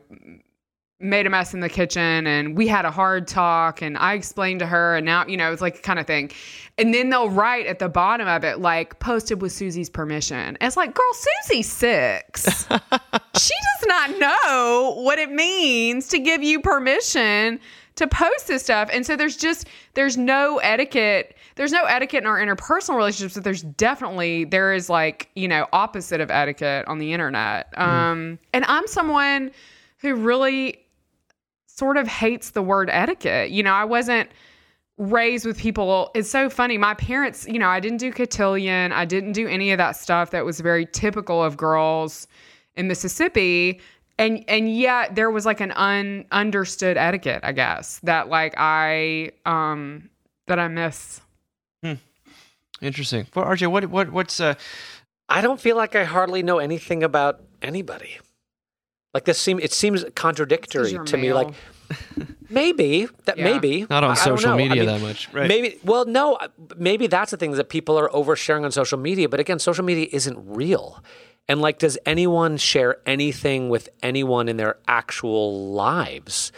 made 1.00 1.26
a 1.26 1.30
mess 1.30 1.54
in 1.54 1.60
the 1.60 1.70
kitchen 1.70 2.26
and 2.26 2.58
we 2.58 2.68
had 2.68 2.86
a 2.86 2.92
hard 2.92 3.28
talk 3.28 3.82
and 3.82 3.98
I 3.98 4.14
explained 4.14 4.60
to 4.60 4.66
her 4.66 4.96
and 4.96 5.06
now, 5.06 5.26
you 5.28 5.38
know, 5.38 5.52
it's 5.52 5.62
like 5.62 5.84
kind 5.84 6.00
of 6.00 6.08
thing. 6.08 6.32
And 6.78 6.94
then 6.94 7.10
they'll 7.10 7.30
write 7.30 7.68
at 7.68 7.80
the 7.80 7.88
bottom 7.88 8.28
of 8.28 8.44
it, 8.44 8.60
like, 8.60 9.00
posted 9.00 9.42
with 9.42 9.54
Susie's 9.54 9.90
permission. 9.90 10.38
And 10.38 10.58
it's 10.60 10.76
like, 10.76 10.94
girl, 10.94 11.06
Susie's 11.14 11.72
six. 11.72 12.44
she 12.70 13.54
does 13.54 13.88
not 13.88 14.20
know 14.20 14.96
what 14.98 15.18
it 15.18 15.32
means 15.32 16.10
to 16.10 16.20
give 16.20 16.44
you 16.44 16.60
permission 16.60 17.62
to 17.96 18.08
post 18.08 18.48
this 18.48 18.64
stuff. 18.64 18.90
And 18.92 19.06
so 19.06 19.16
there's 19.16 19.38
just, 19.38 19.68
there's 19.94 20.18
no 20.18 20.58
etiquette. 20.58 21.36
There's 21.56 21.72
no 21.72 21.86
etiquette 21.86 22.24
in 22.24 22.28
our 22.28 22.38
interpersonal 22.38 22.98
relationships, 22.98 23.36
but 23.36 23.44
there's 23.44 23.64
definitely, 23.64 24.46
there 24.46 24.74
is 24.74 24.90
like, 24.90 25.30
you 25.36 25.48
know, 25.48 25.68
opposite 25.72 26.20
of 26.20 26.30
etiquette 26.30 26.88
on 26.88 27.00
the 27.00 27.14
internet. 27.14 27.68
Um, 27.78 28.38
and 28.54 28.66
I'm 28.66 28.86
someone 28.88 29.52
who 30.00 30.16
really 30.16 30.80
sort 31.68 31.98
of 31.98 32.08
hates 32.08 32.52
the 32.52 32.62
word 32.62 32.90
etiquette. 32.92 33.52
You 33.52 33.64
know, 33.64 33.74
I 33.74 33.86
wasn't 33.86 34.30
raised 34.98 35.46
with 35.46 35.58
people. 35.58 36.12
It's 36.16 36.30
so 36.30 36.50
funny. 36.50 36.78
My 36.78 36.94
parents, 36.94 37.46
you 37.48 37.60
know, 37.60 37.68
I 37.68 37.80
didn't 37.80 37.98
do 37.98 38.12
cotillion. 38.12 38.92
I 38.92 39.06
didn't 39.06 39.34
do 39.34 39.48
any 39.48 39.72
of 39.72 39.78
that 39.78 39.96
stuff 39.96 40.32
that 40.32 40.46
was 40.46 40.60
very 40.60 40.86
typical 40.86 41.44
of 41.44 41.58
girls 41.58 42.28
in 42.76 42.88
Mississippi. 42.88 43.80
And 44.18 44.46
and 44.48 44.74
yet 44.74 45.16
there 45.16 45.30
was 45.30 45.46
like 45.46 45.60
an 45.60 45.72
un 45.72 46.26
understood 46.32 46.96
etiquette, 46.98 47.42
I 47.44 47.52
guess, 47.52 48.00
that 48.04 48.30
like 48.30 48.54
I 48.58 49.32
um 49.46 50.10
that 50.48 50.58
I 50.60 50.68
miss. 50.70 51.22
Interesting. 52.82 53.26
Well, 53.34 53.46
RJ, 53.46 53.68
what 53.68 53.86
what 53.86 54.12
what's 54.12 54.40
uh 54.40 54.56
I 55.30 55.42
don't 55.42 55.60
feel 55.60 55.76
like 55.76 55.96
I 55.96 56.04
hardly 56.04 56.44
know 56.44 56.60
anything 56.60 57.04
about 57.04 57.42
anybody. 57.62 58.20
Like 59.14 59.26
this 59.26 59.40
seem 59.40 59.60
it 59.60 59.72
seems 59.74 60.04
contradictory 60.16 60.92
you're 60.92 61.06
to 61.06 61.18
me. 61.18 61.34
Like 61.34 61.54
maybe 62.50 63.08
that 63.26 63.38
Yeah. 63.38 63.46
maybe 63.46 63.86
not 63.90 64.04
on 64.04 64.12
I- 64.12 64.14
I 64.14 64.16
don't 64.26 64.38
social 64.38 64.50
know. 64.50 64.56
I 64.56 64.68
media 64.68 64.84
mean, 64.84 64.86
that 64.88 65.02
much, 65.02 65.34
right? 65.34 65.48
Maybe 65.48 65.80
well 65.84 66.06
no 66.06 66.38
maybe 66.78 67.08
that's 67.08 67.32
the 67.32 67.38
thing 67.38 67.52
that 67.52 67.70
people 67.70 67.98
are 67.98 68.10
oversharing 68.10 68.66
on 68.66 68.72
social 68.72 68.98
media. 68.98 69.30
But 69.30 69.40
again, 69.40 69.60
social 69.60 69.86
media 69.86 70.08
isn't 70.12 70.38
real. 70.46 71.02
And 71.48 71.62
like, 71.62 71.78
does 71.78 71.98
anyone 72.06 72.58
share 72.58 72.98
anything 73.06 73.70
with 73.70 73.90
anyone 74.02 74.50
in 74.50 74.58
their 74.58 74.78
actual 74.88 75.72
lives? 75.72 76.52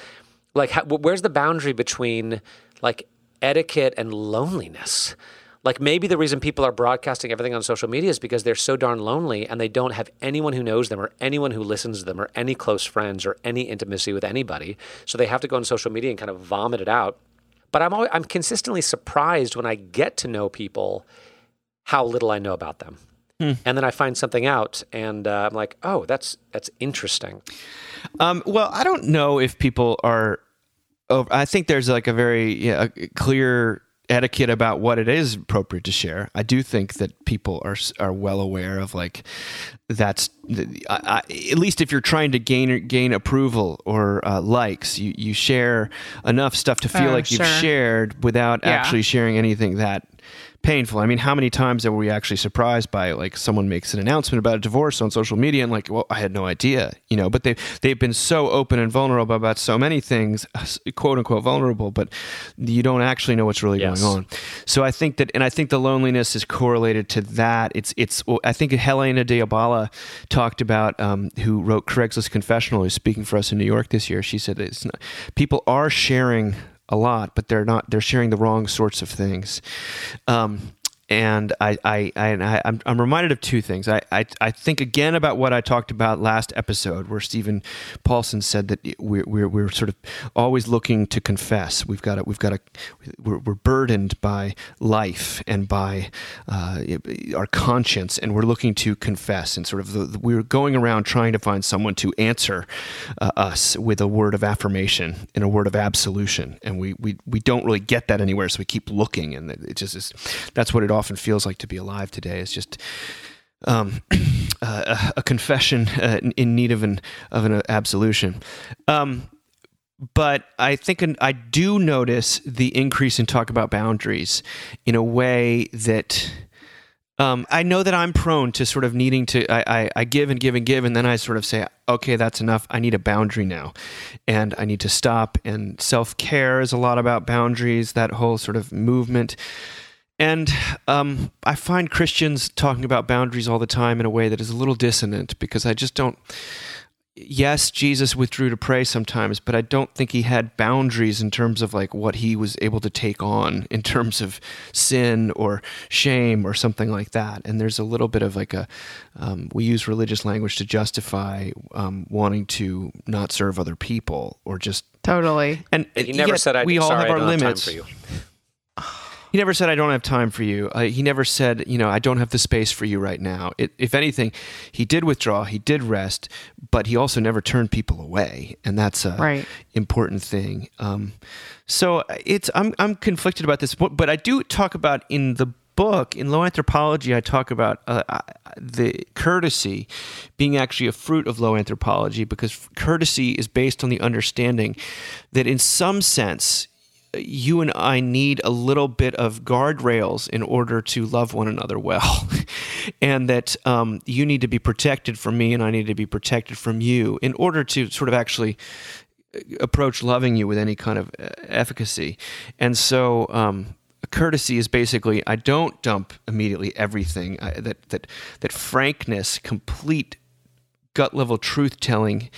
Like, 0.54 0.72
how, 0.72 0.86
where's 0.86 1.22
the 1.22 1.30
boundary 1.30 1.74
between 1.74 2.42
like 2.82 3.08
etiquette 3.42 3.94
and 3.98 4.14
loneliness? 4.14 5.16
Like 5.64 5.82
maybe 5.82 6.08
the 6.08 6.18
reason 6.18 6.40
people 6.40 6.64
are 6.64 6.72
broadcasting 6.72 7.32
everything 7.32 7.54
on 7.54 7.62
social 7.62 7.90
media 7.90 8.10
is 8.10 8.20
because 8.20 8.44
they're 8.44 8.56
so 8.56 8.78
darn 8.78 9.00
lonely 9.00 9.46
and 9.46 9.60
they 9.60 9.68
don't 9.68 9.92
have 9.92 10.10
anyone 10.22 10.54
who 10.54 10.64
knows 10.64 10.88
them 10.88 11.00
or 11.00 11.12
anyone 11.20 11.52
who 11.52 11.62
listens 11.62 12.00
to 12.00 12.06
them 12.06 12.22
or 12.22 12.30
any 12.36 12.56
close 12.56 12.86
friends 12.86 13.26
or 13.26 13.36
any 13.44 13.64
intimacy 13.64 14.14
with 14.14 14.24
anybody. 14.24 14.78
So 15.06 15.18
they 15.18 15.26
have 15.26 15.42
to 15.42 15.48
go 15.50 15.58
on 15.58 15.66
social 15.66 15.92
media 15.92 16.10
and 16.10 16.18
kind 16.18 16.32
of 16.32 16.40
vomit 16.40 16.80
it 16.80 16.88
out. 16.88 17.18
But 17.74 17.82
I'm 17.82 17.94
always, 17.94 18.10
I'm 18.14 18.24
consistently 18.24 18.82
surprised 18.82 19.58
when 19.58 19.66
I 19.66 19.76
get 19.76 20.16
to 20.18 20.30
know 20.30 20.48
people 20.48 21.06
how 21.84 22.06
little 22.06 22.32
I 22.32 22.40
know 22.40 22.54
about 22.54 22.80
them. 22.80 22.98
And 23.40 23.58
then 23.78 23.84
I 23.84 23.92
find 23.92 24.18
something 24.18 24.48
out 24.48 24.82
and 24.92 25.28
uh, 25.28 25.48
I'm 25.50 25.56
like, 25.56 25.78
"Oh, 25.84 26.06
that's 26.06 26.38
that's 26.52 26.72
interesting." 26.80 27.44
Um, 28.20 28.42
well, 28.48 28.70
I 28.74 28.84
don't 28.84 29.04
know 29.06 29.40
if 29.40 29.60
people 29.60 30.00
are. 30.04 30.40
Oh, 31.10 31.28
I 31.30 31.46
think 31.46 31.68
there's 31.68 31.88
like 31.88 32.08
a 32.08 32.14
very 32.14 32.54
yeah, 32.56 32.88
a 32.96 33.08
clear 33.10 33.84
etiquette 34.10 34.50
about 34.50 34.80
what 34.80 34.98
it 34.98 35.08
is 35.08 35.36
appropriate 35.36 35.84
to 35.84 35.92
share. 35.92 36.30
I 36.34 36.42
do 36.42 36.64
think 36.64 36.96
that 36.96 37.26
people 37.26 37.62
are 37.64 37.76
are 38.00 38.12
well 38.12 38.42
aware 38.42 38.80
of 38.80 38.96
like 38.96 39.24
that's 39.88 40.32
I, 40.50 40.80
I, 40.90 41.18
at 41.52 41.60
least 41.60 41.80
if 41.80 41.92
you're 41.92 42.02
trying 42.02 42.32
to 42.32 42.40
gain 42.40 42.88
gain 42.88 43.14
approval 43.14 43.82
or 43.86 44.28
uh, 44.28 44.42
likes, 44.42 44.98
you 44.98 45.14
you 45.16 45.36
share 45.36 45.92
enough 46.26 46.56
stuff 46.56 46.80
to 46.80 46.90
feel 46.90 47.10
Oh, 47.10 47.14
like 47.14 47.30
you've 47.30 47.46
shared 47.46 48.24
without 48.24 48.62
Yeah. 48.64 48.72
actually 48.72 49.04
sharing 49.04 49.38
anything 49.38 49.76
that 49.76 50.08
painful. 50.62 51.00
I 51.00 51.06
mean, 51.06 51.20
how 51.20 51.34
many 51.36 51.50
times 51.50 51.86
are 51.86 51.92
we 51.92 52.10
actually 52.10 52.38
surprised 52.38 52.92
by 52.92 53.12
like 53.14 53.38
someone 53.38 53.70
makes 53.70 53.94
an 53.94 54.00
announcement 54.00 54.40
about 54.40 54.56
a 54.56 54.60
divorce 54.60 55.02
on 55.02 55.12
social 55.12 55.38
media 55.38 55.64
and 55.64 55.72
like, 55.72 55.90
well, 55.90 56.06
I 56.10 56.20
had 56.20 56.32
no 56.34 56.46
idea, 56.46 56.94
you 57.08 57.16
know, 57.18 57.30
but 57.30 57.44
they 57.44 57.56
they've 57.82 57.98
been 58.00 58.14
so 58.14 58.50
open 58.50 58.80
and 58.80 58.92
vulnerable 58.92 59.36
about 59.36 59.58
so 59.58 59.78
many 59.78 60.02
things, 60.02 60.46
quote 60.96 61.18
unquote 61.18 61.44
vulnerable, 61.44 61.92
but 61.92 62.10
you 62.58 62.84
don't 62.84 63.02
actually 63.02 63.36
know 63.36 63.46
what's 63.46 63.64
really 63.64 63.80
Yes. 63.80 64.02
going 64.02 64.18
on. 64.18 64.26
So 64.66 64.84
I 64.84 64.92
think 64.92 65.18
that 65.18 65.32
and 65.34 65.44
I 65.44 65.50
think 65.50 65.70
the 65.70 65.80
loneliness 65.80 66.36
is 66.36 66.44
correlated 66.46 67.08
to 67.10 67.22
that. 67.22 67.72
It's 67.76 67.94
it's 67.98 68.26
well, 68.28 68.40
I 68.44 68.54
think 68.54 68.72
Helena 68.74 69.24
Dea 69.24 69.44
Bala 69.44 69.90
talked 70.30 70.62
about 70.62 71.00
um, 71.00 71.30
who 71.44 71.62
wrote 71.62 71.86
Craigslist 71.86 72.32
Confessional, 72.32 72.84
who's 72.84 72.94
speaking 72.94 73.24
for 73.24 73.38
us 73.38 73.52
in 73.52 73.58
New 73.58 73.66
York 73.66 73.90
this 73.90 74.10
year. 74.10 74.22
She 74.24 74.38
said 74.38 74.60
it's 74.60 74.84
not, 74.84 75.00
people 75.36 75.64
are 75.68 75.90
sharing 75.90 76.56
a 76.90 76.96
lot, 76.96 77.36
but 77.36 77.48
they're 77.48 77.66
not. 77.66 77.90
They're 77.90 78.02
sharing 78.02 78.30
the 78.30 78.38
wrong 78.38 78.68
sorts 78.68 79.02
of 79.02 79.10
things. 79.10 79.62
Um, 80.28 80.74
and 81.10 81.54
I, 81.62 81.78
I, 81.84 82.12
I, 82.16 82.30
I 82.34 82.62
I'm, 82.66 82.82
I'm 82.86 83.00
reminded 83.00 83.32
of 83.32 83.40
two 83.42 83.62
things. 83.62 83.88
I, 83.88 84.02
I, 84.12 84.26
I 84.42 84.52
think 84.52 84.82
again 84.82 85.16
about 85.16 85.38
what 85.38 85.54
I 85.54 85.62
talked 85.62 85.92
about 85.92 86.20
last 86.20 86.52
episode, 86.56 87.08
where 87.08 87.20
Steven 87.20 87.64
Paulson 88.04 88.42
said 88.42 88.68
that 88.68 88.80
we're, 89.00 89.24
we're, 89.26 89.48
we're 89.48 89.70
sort 89.72 89.90
of 89.90 89.96
always 90.36 90.68
looking 90.68 91.08
to 91.08 91.22
confess. 91.22 91.86
We've 91.86 92.02
got 92.02 92.16
to, 92.16 92.24
we've 92.24 92.40
got 92.40 92.50
to, 92.50 92.60
we're, 93.24 93.38
we're 93.38 93.54
burdened 93.56 94.20
by 94.22 94.56
life 94.80 95.42
and 95.48 95.68
by 95.68 96.10
uh, 96.48 96.84
our 97.36 97.48
conscience, 97.48 98.18
and 98.18 98.36
we're 98.36 98.42
looking 98.44 98.76
to 98.76 98.96
confess. 98.96 99.58
And 99.58 99.66
sort 99.66 99.82
of, 99.82 99.94
the, 99.94 100.06
the- 100.06 100.20
we're 100.20 100.44
going 100.44 100.76
around 100.76 101.04
trying 101.06 101.32
to 101.34 101.40
find 101.40 101.64
someone 101.64 101.96
to 101.96 102.14
answer 102.18 102.66
uh, 103.22 103.32
us 103.38 103.78
with 103.78 104.02
a 104.02 104.08
word 104.08 104.34
of 104.34 104.44
affirmation 104.44 105.28
and 105.36 105.44
a 105.44 105.48
word 105.48 105.68
of 105.68 105.76
absolution, 105.76 106.58
and 106.64 106.78
we, 106.80 106.96
we, 107.00 107.18
we 107.26 107.40
don't 107.40 107.64
really 107.66 107.80
get 107.80 108.08
that 108.08 108.20
anywhere, 108.20 108.50
so 108.50 108.60
we 108.60 108.66
keep 108.66 108.90
looking, 108.90 109.36
and 109.36 109.50
it 109.52 109.76
just 109.78 109.96
is. 109.96 110.12
That's 110.54 110.74
what 110.74 110.84
it 110.84 110.92
often 110.98 111.16
feels 111.16 111.46
like 111.46 111.58
to 111.60 111.68
be 111.68 111.78
alive 111.78 112.12
today. 112.12 112.40
is 112.40 112.52
just 112.52 112.78
um, 113.66 114.02
uh, 114.62 115.12
a, 115.18 115.24
confession 115.24 115.88
uh, 115.90 116.20
in- 116.22 116.32
in 116.32 116.56
need 116.56 116.72
of 116.72 116.84
an 116.84 117.00
of 117.32 117.46
an 117.46 117.62
absolution. 117.70 118.42
Um, 118.88 119.30
but 120.14 120.44
I 120.60 120.76
think 120.76 121.02
an, 121.02 121.16
I 121.20 121.32
do 121.32 121.80
notice 121.80 122.40
the 122.46 122.76
increase 122.78 123.20
in 123.20 123.26
talk 123.26 123.50
about 123.50 123.72
boundaries 123.72 124.44
in 124.86 124.96
a 124.96 125.04
way 125.04 125.66
that. 125.74 126.32
Um, 127.20 127.48
I 127.50 127.64
know 127.64 127.82
that 127.82 127.96
I'm 127.96 128.14
prone 128.14 128.52
to 128.52 128.64
sort 128.64 128.86
of 128.86 128.94
needing 128.94 129.26
to. 129.28 129.52
I, 129.52 129.64
I, 129.66 129.90
I 129.96 130.04
give 130.04 130.30
and 130.30 130.40
give 130.40 130.54
and 130.54 130.64
give, 130.64 130.86
and 130.86 130.96
then 130.96 131.08
I 131.08 131.16
sort 131.16 131.36
of 131.40 131.46
say, 131.46 131.66
"Okay, 131.90 132.16
that's 132.16 132.40
enough. 132.42 132.68
I 132.70 132.78
need 132.78 132.94
a 132.94 133.00
boundary 133.00 133.44
now, 133.44 133.74
and 134.28 134.54
I 134.60 134.66
need 134.66 134.80
to 134.82 134.90
stop." 134.90 135.40
And 135.44 135.82
self 135.82 136.16
care 136.18 136.62
is 136.62 136.72
a 136.72 136.78
lot 136.78 137.00
about 137.00 137.26
boundaries. 137.26 137.94
That 137.94 138.12
whole 138.12 138.38
sort 138.38 138.56
of 138.56 138.72
movement. 138.72 139.36
And 140.20 140.52
um, 140.88 141.32
I 141.44 141.56
find 141.56 141.92
Christians 141.92 142.50
talking 142.50 142.84
about 142.84 143.08
boundaries 143.08 143.48
all 143.48 143.60
the 143.60 143.68
time 143.68 144.00
in 144.00 144.06
a 144.06 144.10
way 144.10 144.30
that 144.30 144.42
is 144.42 144.50
a 144.50 144.56
little 144.56 144.76
dissonant 144.76 145.38
because 145.40 145.66
I 145.66 145.74
just 145.74 145.94
don't. 145.94 146.18
Yes, 147.20 147.72
Jesus 147.72 148.16
withdrew 148.16 148.52
to 148.52 148.58
pray 148.58 148.84
sometimes, 148.84 149.40
but 149.40 149.56
I 149.56 149.62
don't 149.62 149.92
think 149.96 150.12
he 150.12 150.22
had 150.22 150.56
boundaries 150.56 151.20
in 151.20 151.32
terms 151.32 151.64
of 151.64 151.74
like 151.74 151.92
what 151.92 152.16
he 152.16 152.36
was 152.36 152.56
able 152.62 152.80
to 152.80 152.92
take 152.92 153.24
on 153.24 153.66
in 153.72 153.82
terms 153.82 154.22
of 154.22 154.40
sin 154.72 155.32
or 155.32 155.64
shame 155.90 156.46
or 156.46 156.54
something 156.54 156.92
like 156.92 157.12
that. 157.12 157.42
And 157.44 157.60
there's 157.60 157.80
a 157.80 157.84
little 157.84 158.08
bit 158.08 158.22
of 158.22 158.36
like 158.36 158.54
a, 158.54 158.68
um, 159.16 159.50
we 159.52 159.64
use 159.64 159.88
religious 159.88 160.26
language 160.26 160.58
to 160.58 160.66
justify 160.66 161.50
um, 161.74 162.06
wanting 162.12 162.46
to 162.48 162.92
not 163.08 163.32
serve 163.32 163.60
other 163.60 163.76
people 163.76 164.40
or 164.46 164.60
just 164.60 164.86
Totally. 165.02 165.64
and 165.72 165.88
He 165.96 166.12
never 166.12 166.34
yet 166.34 166.42
said 166.42 166.56
I 166.56 166.66
we 166.66 166.78
all 166.78 166.90
sorry, 166.90 167.04
have 167.04 167.10
our 167.12 167.18
don't 167.20 167.30
have 167.30 167.40
time 167.40 167.66
limits. 167.66 168.27
He 169.32 169.38
never 169.38 169.54
said, 169.54 169.70
I 169.70 169.76
don't 169.76 169.92
have 169.92 170.02
time 170.04 170.30
for 170.30 170.44
you. 170.44 170.70
Uh, 170.70 170.82
he 170.84 171.04
never 171.04 171.24
said, 171.26 171.64
you 171.68 171.78
know, 171.78 171.90
I 171.90 172.00
don't 172.00 172.18
have 172.18 172.30
the 172.30 172.38
space 172.38 172.72
for 172.72 172.86
you 172.86 173.00
right 173.00 173.20
now. 173.20 173.52
It, 173.58 173.72
if 173.78 173.94
anything, 173.94 174.32
he 174.72 174.86
did 174.86 175.04
withdraw, 175.04 175.44
he 175.44 175.60
did 175.60 175.84
rest, 175.84 176.30
but 176.72 176.88
he 176.88 176.96
also 176.96 177.20
never 177.20 177.42
turned 177.42 177.72
people 177.72 178.02
away. 178.02 178.56
And 178.64 178.78
that's 178.80 179.06
a 179.06 179.16
Right. 179.20 179.46
important 179.74 180.24
thing. 180.24 180.70
Um, 180.80 181.14
so 181.66 182.04
it's, 182.26 182.50
I'm, 182.56 182.74
I'm 182.80 182.96
conflicted 182.96 183.44
about 183.44 183.60
this, 183.60 183.76
but 183.76 183.98
but 183.98 184.10
I 184.10 184.16
do 184.16 184.44
talk 184.44 184.76
about 184.76 185.04
in 185.10 185.34
the 185.36 185.48
book, 185.76 186.16
in 186.16 186.32
Low 186.32 186.44
Anthropology, 186.44 187.16
I 187.16 187.20
talk 187.22 187.52
about 187.52 187.82
uh, 187.88 188.02
uh, 188.10 188.20
the 188.58 189.06
courtesy 189.14 189.88
being 190.36 190.58
actually 190.58 190.88
a 190.88 190.92
fruit 190.92 191.28
of 191.28 191.40
low 191.40 191.56
anthropology 191.56 192.24
because 192.24 192.68
courtesy 192.76 193.32
is 193.34 193.48
based 193.48 193.84
on 193.84 193.90
the 193.92 194.02
understanding 194.02 194.76
that 195.34 195.46
in 195.46 195.60
some 195.60 196.02
sense, 196.02 196.68
you 197.16 197.62
and 197.62 197.72
I 197.76 198.00
need 198.00 198.42
a 198.44 198.50
little 198.50 198.88
bit 198.88 199.16
of 199.16 199.44
guardrails 199.44 200.30
in 200.30 200.44
order 200.44 200.82
to 200.82 201.06
love 201.06 201.34
one 201.34 201.48
another 201.48 201.80
well, 201.80 202.28
and 203.02 203.30
that 203.30 203.56
um, 203.66 204.02
you 204.06 204.26
need 204.26 204.42
to 204.42 204.48
be 204.48 204.60
protected 204.60 205.18
from 205.18 205.38
me, 205.38 205.54
and 205.54 205.64
I 205.64 205.72
need 205.72 205.88
to 205.88 205.96
be 205.96 206.06
protected 206.06 206.58
from 206.58 206.82
you 206.82 207.20
in 207.22 207.34
order 207.34 207.64
to 207.64 207.90
sort 207.90 208.08
of 208.08 208.14
actually 208.14 208.58
uh, 209.34 209.40
approach 209.60 210.04
loving 210.04 210.36
you 210.36 210.48
with 210.48 210.58
any 210.58 210.76
kind 210.76 211.00
of 211.00 211.10
uh, 211.20 211.30
efficacy. 211.44 212.18
And 212.60 212.78
so, 212.78 213.28
um, 213.30 213.76
courtesy 214.12 214.58
is 214.58 214.68
basically 214.68 215.24
I 215.26 215.36
don't 215.36 215.82
dump 215.82 216.14
immediately 216.28 216.76
everything. 216.76 217.40
I, 217.42 217.52
that 217.60 217.90
that 217.90 218.08
that 218.42 218.52
frankness, 218.52 219.40
complete 219.40 220.18
gut 220.94 221.14
level 221.14 221.38
truth 221.38 221.80
telling 221.80 222.30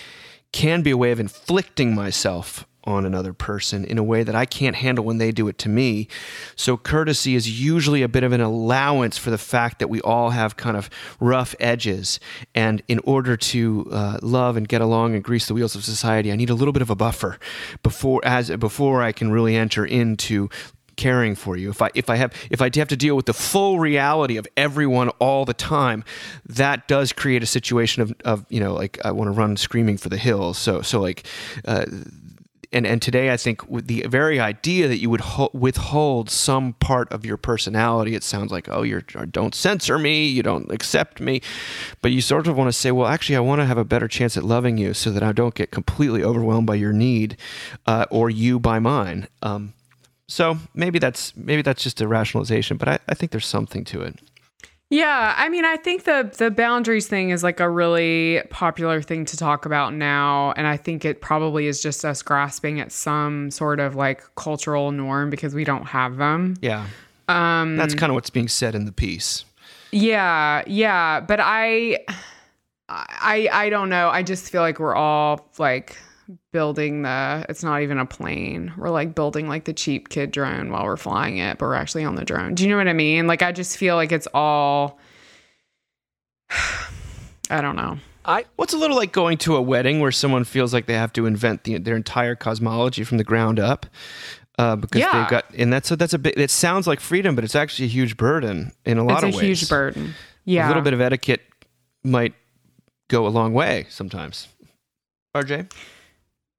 can 0.51 0.81
be 0.81 0.91
a 0.91 0.97
way 0.97 1.11
of 1.11 1.19
inflicting 1.19 1.93
myself 1.93 2.65
on 2.83 3.05
another 3.05 3.33
person 3.33 3.83
in 3.85 3.97
a 3.97 4.03
way 4.03 4.23
that 4.23 4.35
I 4.35 4.45
can't 4.45 4.75
handle 4.75 5.03
when 5.03 5.17
they 5.17 5.31
do 5.31 5.47
it 5.47 5.57
to 5.59 5.69
me. 5.69 6.07
So, 6.55 6.77
courtesy 6.77 7.35
is 7.35 7.61
usually 7.61 8.01
a 8.01 8.07
bit 8.07 8.23
of 8.23 8.31
an 8.31 8.41
allowance 8.41 9.17
for 9.17 9.29
the 9.29 9.37
fact 9.37 9.79
that 9.79 9.89
we 9.89 10.01
all 10.01 10.31
have 10.31 10.57
kind 10.57 10.77
of 10.77 10.89
rough 11.19 11.55
edges. 11.59 12.19
And 12.55 12.81
in 12.87 12.99
order 12.99 13.35
to 13.37 13.87
uh, 13.91 14.19
love 14.21 14.57
and 14.57 14.67
get 14.67 14.81
along 14.81 15.15
and 15.15 15.23
grease 15.23 15.47
the 15.47 15.53
wheels 15.53 15.75
of 15.75 15.83
society, 15.83 16.31
I 16.31 16.35
need 16.35 16.49
a 16.49 16.55
little 16.55 16.73
bit 16.73 16.81
of 16.81 16.89
a 16.89 16.95
buffer 16.95 17.39
before, 17.83 18.21
as, 18.23 18.49
before 18.51 19.01
I 19.01 19.11
can 19.11 19.31
really 19.31 19.55
enter 19.55 19.85
into 19.85 20.49
caring 20.99 21.33
for 21.33 21.55
you 21.55 21.69
if 21.69 21.81
i 21.81 21.89
if 21.95 22.09
i 22.09 22.17
have 22.17 22.33
if 22.49 22.61
i 22.61 22.69
have 22.75 22.89
to 22.89 22.97
deal 22.97 23.15
with 23.15 23.25
the 23.25 23.33
full 23.33 23.79
reality 23.79 24.35
of 24.35 24.45
everyone 24.57 25.07
all 25.19 25.45
the 25.45 25.53
time 25.53 26.03
that 26.45 26.89
does 26.89 27.13
create 27.13 27.41
a 27.41 27.45
situation 27.45 28.01
of 28.01 28.13
of 28.25 28.45
you 28.49 28.59
know 28.59 28.73
like 28.73 28.99
i 29.05 29.09
want 29.09 29.29
to 29.29 29.31
run 29.31 29.55
screaming 29.55 29.97
for 29.97 30.09
the 30.09 30.17
hills 30.17 30.57
so 30.57 30.81
so 30.81 30.99
like 30.99 31.25
uh, 31.63 31.85
and 32.71 32.85
and 32.85 33.01
today 33.01 33.31
I 33.31 33.37
think 33.37 33.67
with 33.69 33.87
the 33.87 34.05
very 34.07 34.39
idea 34.39 34.87
that 34.87 34.97
you 34.99 35.09
would 35.09 35.21
ho- 35.21 35.49
withhold 35.53 36.29
some 36.29 36.73
part 36.73 37.11
of 37.11 37.25
your 37.25 37.37
personality, 37.37 38.15
it 38.15 38.23
sounds 38.23 38.51
like 38.51 38.69
oh 38.69 38.83
you're 38.83 39.01
don't 39.01 39.55
censor 39.55 39.97
me, 39.97 40.27
you 40.27 40.43
don't 40.43 40.71
accept 40.71 41.19
me, 41.19 41.41
but 42.01 42.11
you 42.11 42.21
sort 42.21 42.47
of 42.47 42.57
want 42.57 42.67
to 42.67 42.73
say 42.73 42.91
well 42.91 43.07
actually 43.07 43.35
I 43.35 43.41
want 43.41 43.61
to 43.61 43.65
have 43.65 43.77
a 43.77 43.85
better 43.85 44.07
chance 44.07 44.37
at 44.37 44.43
loving 44.43 44.77
you 44.77 44.93
so 44.93 45.11
that 45.11 45.23
I 45.23 45.31
don't 45.31 45.55
get 45.55 45.71
completely 45.71 46.23
overwhelmed 46.23 46.67
by 46.67 46.75
your 46.75 46.93
need, 46.93 47.37
uh, 47.85 48.05
or 48.09 48.29
you 48.29 48.59
by 48.59 48.79
mine. 48.79 49.27
Um, 49.41 49.73
so 50.27 50.59
maybe 50.75 50.99
that's 50.99 51.35
maybe 51.35 51.63
that's 51.63 51.83
just 51.83 52.01
a 52.01 52.07
rationalization, 52.07 52.77
but 52.77 52.87
I, 52.87 52.99
I 53.07 53.15
think 53.15 53.31
there's 53.31 53.47
something 53.47 53.83
to 53.85 54.01
it. 54.01 54.19
Yeah, 54.91 55.35
I 55.37 55.49
mean, 55.49 55.65
I 55.65 55.77
think 55.77 56.05
the 56.05 56.31
the 56.35 56.49
boundaries 56.49 57.07
thing 57.07 57.29
is 57.29 57.43
like 57.43 57.59
a 57.59 57.69
really 57.69 58.41
popular 58.49 59.03
thing 59.03 59.23
to 59.25 59.37
talk 59.37 59.67
about 59.67 59.93
now, 59.93 60.51
and 60.53 60.65
I 60.65 60.77
think 60.77 61.05
it 61.05 61.21
probably 61.21 61.67
is 61.67 61.79
just 61.79 62.03
us 62.03 62.23
grasping 62.23 62.79
at 62.79 62.91
some 62.91 63.51
sort 63.51 63.79
of 63.79 63.95
like 63.95 64.23
cultural 64.35 64.91
norm 64.91 65.29
because 65.29 65.53
we 65.53 65.63
don't 65.63 65.85
have 65.85 66.17
them. 66.17 66.55
Yeah, 66.61 66.87
um, 67.27 67.77
that's 67.77 67.93
kind 67.93 68.09
of 68.09 68.15
what's 68.15 68.31
being 68.31 68.47
said 68.47 68.73
in 68.73 68.85
the 68.85 68.91
piece. 68.91 69.45
Yeah, 69.91 70.63
yeah, 70.65 71.19
but 71.19 71.39
I 71.39 71.99
I 72.89 73.47
I 73.51 73.69
don't 73.69 73.89
know. 73.89 74.09
I 74.09 74.23
just 74.23 74.49
feel 74.49 74.61
like 74.61 74.79
we're 74.79 74.95
all 74.95 75.47
like 75.59 75.97
building 76.51 77.01
the 77.03 77.45
it's 77.49 77.63
not 77.63 77.81
even 77.81 77.97
a 77.97 78.05
plane. 78.05 78.73
We're 78.77 78.89
like 78.89 79.15
building 79.15 79.47
like 79.47 79.65
the 79.65 79.73
cheap 79.73 80.09
kid 80.09 80.31
drone 80.31 80.71
while 80.71 80.83
we're 80.85 80.97
flying 80.97 81.37
it, 81.37 81.57
but 81.57 81.65
we're 81.65 81.73
actually 81.75 82.03
on 82.05 82.15
the 82.15 82.25
drone. 82.25 82.55
Do 82.55 82.63
you 82.63 82.69
know 82.69 82.77
what 82.77 82.87
I 82.87 82.93
mean? 82.93 83.27
Like 83.27 83.41
I 83.41 83.51
just 83.51 83.77
feel 83.77 83.95
like 83.95 84.11
it's 84.11 84.27
all 84.33 84.99
I 87.49 87.61
don't 87.61 87.75
know. 87.75 87.97
I 88.25 88.45
What's 88.57 88.73
a 88.73 88.77
little 88.77 88.97
like 88.97 89.11
going 89.11 89.37
to 89.39 89.55
a 89.55 89.61
wedding 89.61 89.99
where 90.01 90.11
someone 90.11 90.43
feels 90.43 90.73
like 90.73 90.85
they 90.85 90.93
have 90.93 91.13
to 91.13 91.25
invent 91.25 91.63
the, 91.63 91.77
their 91.77 91.95
entire 91.95 92.35
cosmology 92.35 93.03
from 93.03 93.17
the 93.17 93.23
ground 93.23 93.59
up, 93.59 93.85
uh, 94.59 94.75
because 94.75 94.99
Yeah. 94.99 95.19
they've 95.21 95.29
got, 95.29 95.45
and 95.57 95.71
that's 95.73 95.89
a, 95.89 95.95
that's 95.95 96.13
a 96.13 96.19
bit. 96.19 96.37
It 96.37 96.51
sounds 96.51 96.85
like 96.85 96.99
freedom, 96.99 97.33
but 97.33 97.43
it's 97.43 97.55
actually 97.55 97.85
a 97.85 97.89
huge 97.89 98.17
burden 98.17 98.71
in 98.85 98.97
a 98.97 99.03
lot 99.03 99.23
it's 99.23 99.35
of 99.35 99.41
a 99.41 99.45
ways. 99.47 99.59
huge 99.61 99.69
burden. 99.69 100.13
Yeah. 100.45 100.67
A 100.67 100.69
little 100.69 100.83
bit 100.83 100.93
of 100.93 101.01
etiquette 101.01 101.41
might 102.03 102.33
go 103.07 103.25
a 103.25 103.29
long 103.29 103.53
way 103.53 103.87
sometimes. 103.89 104.47
RJ, 105.35 105.71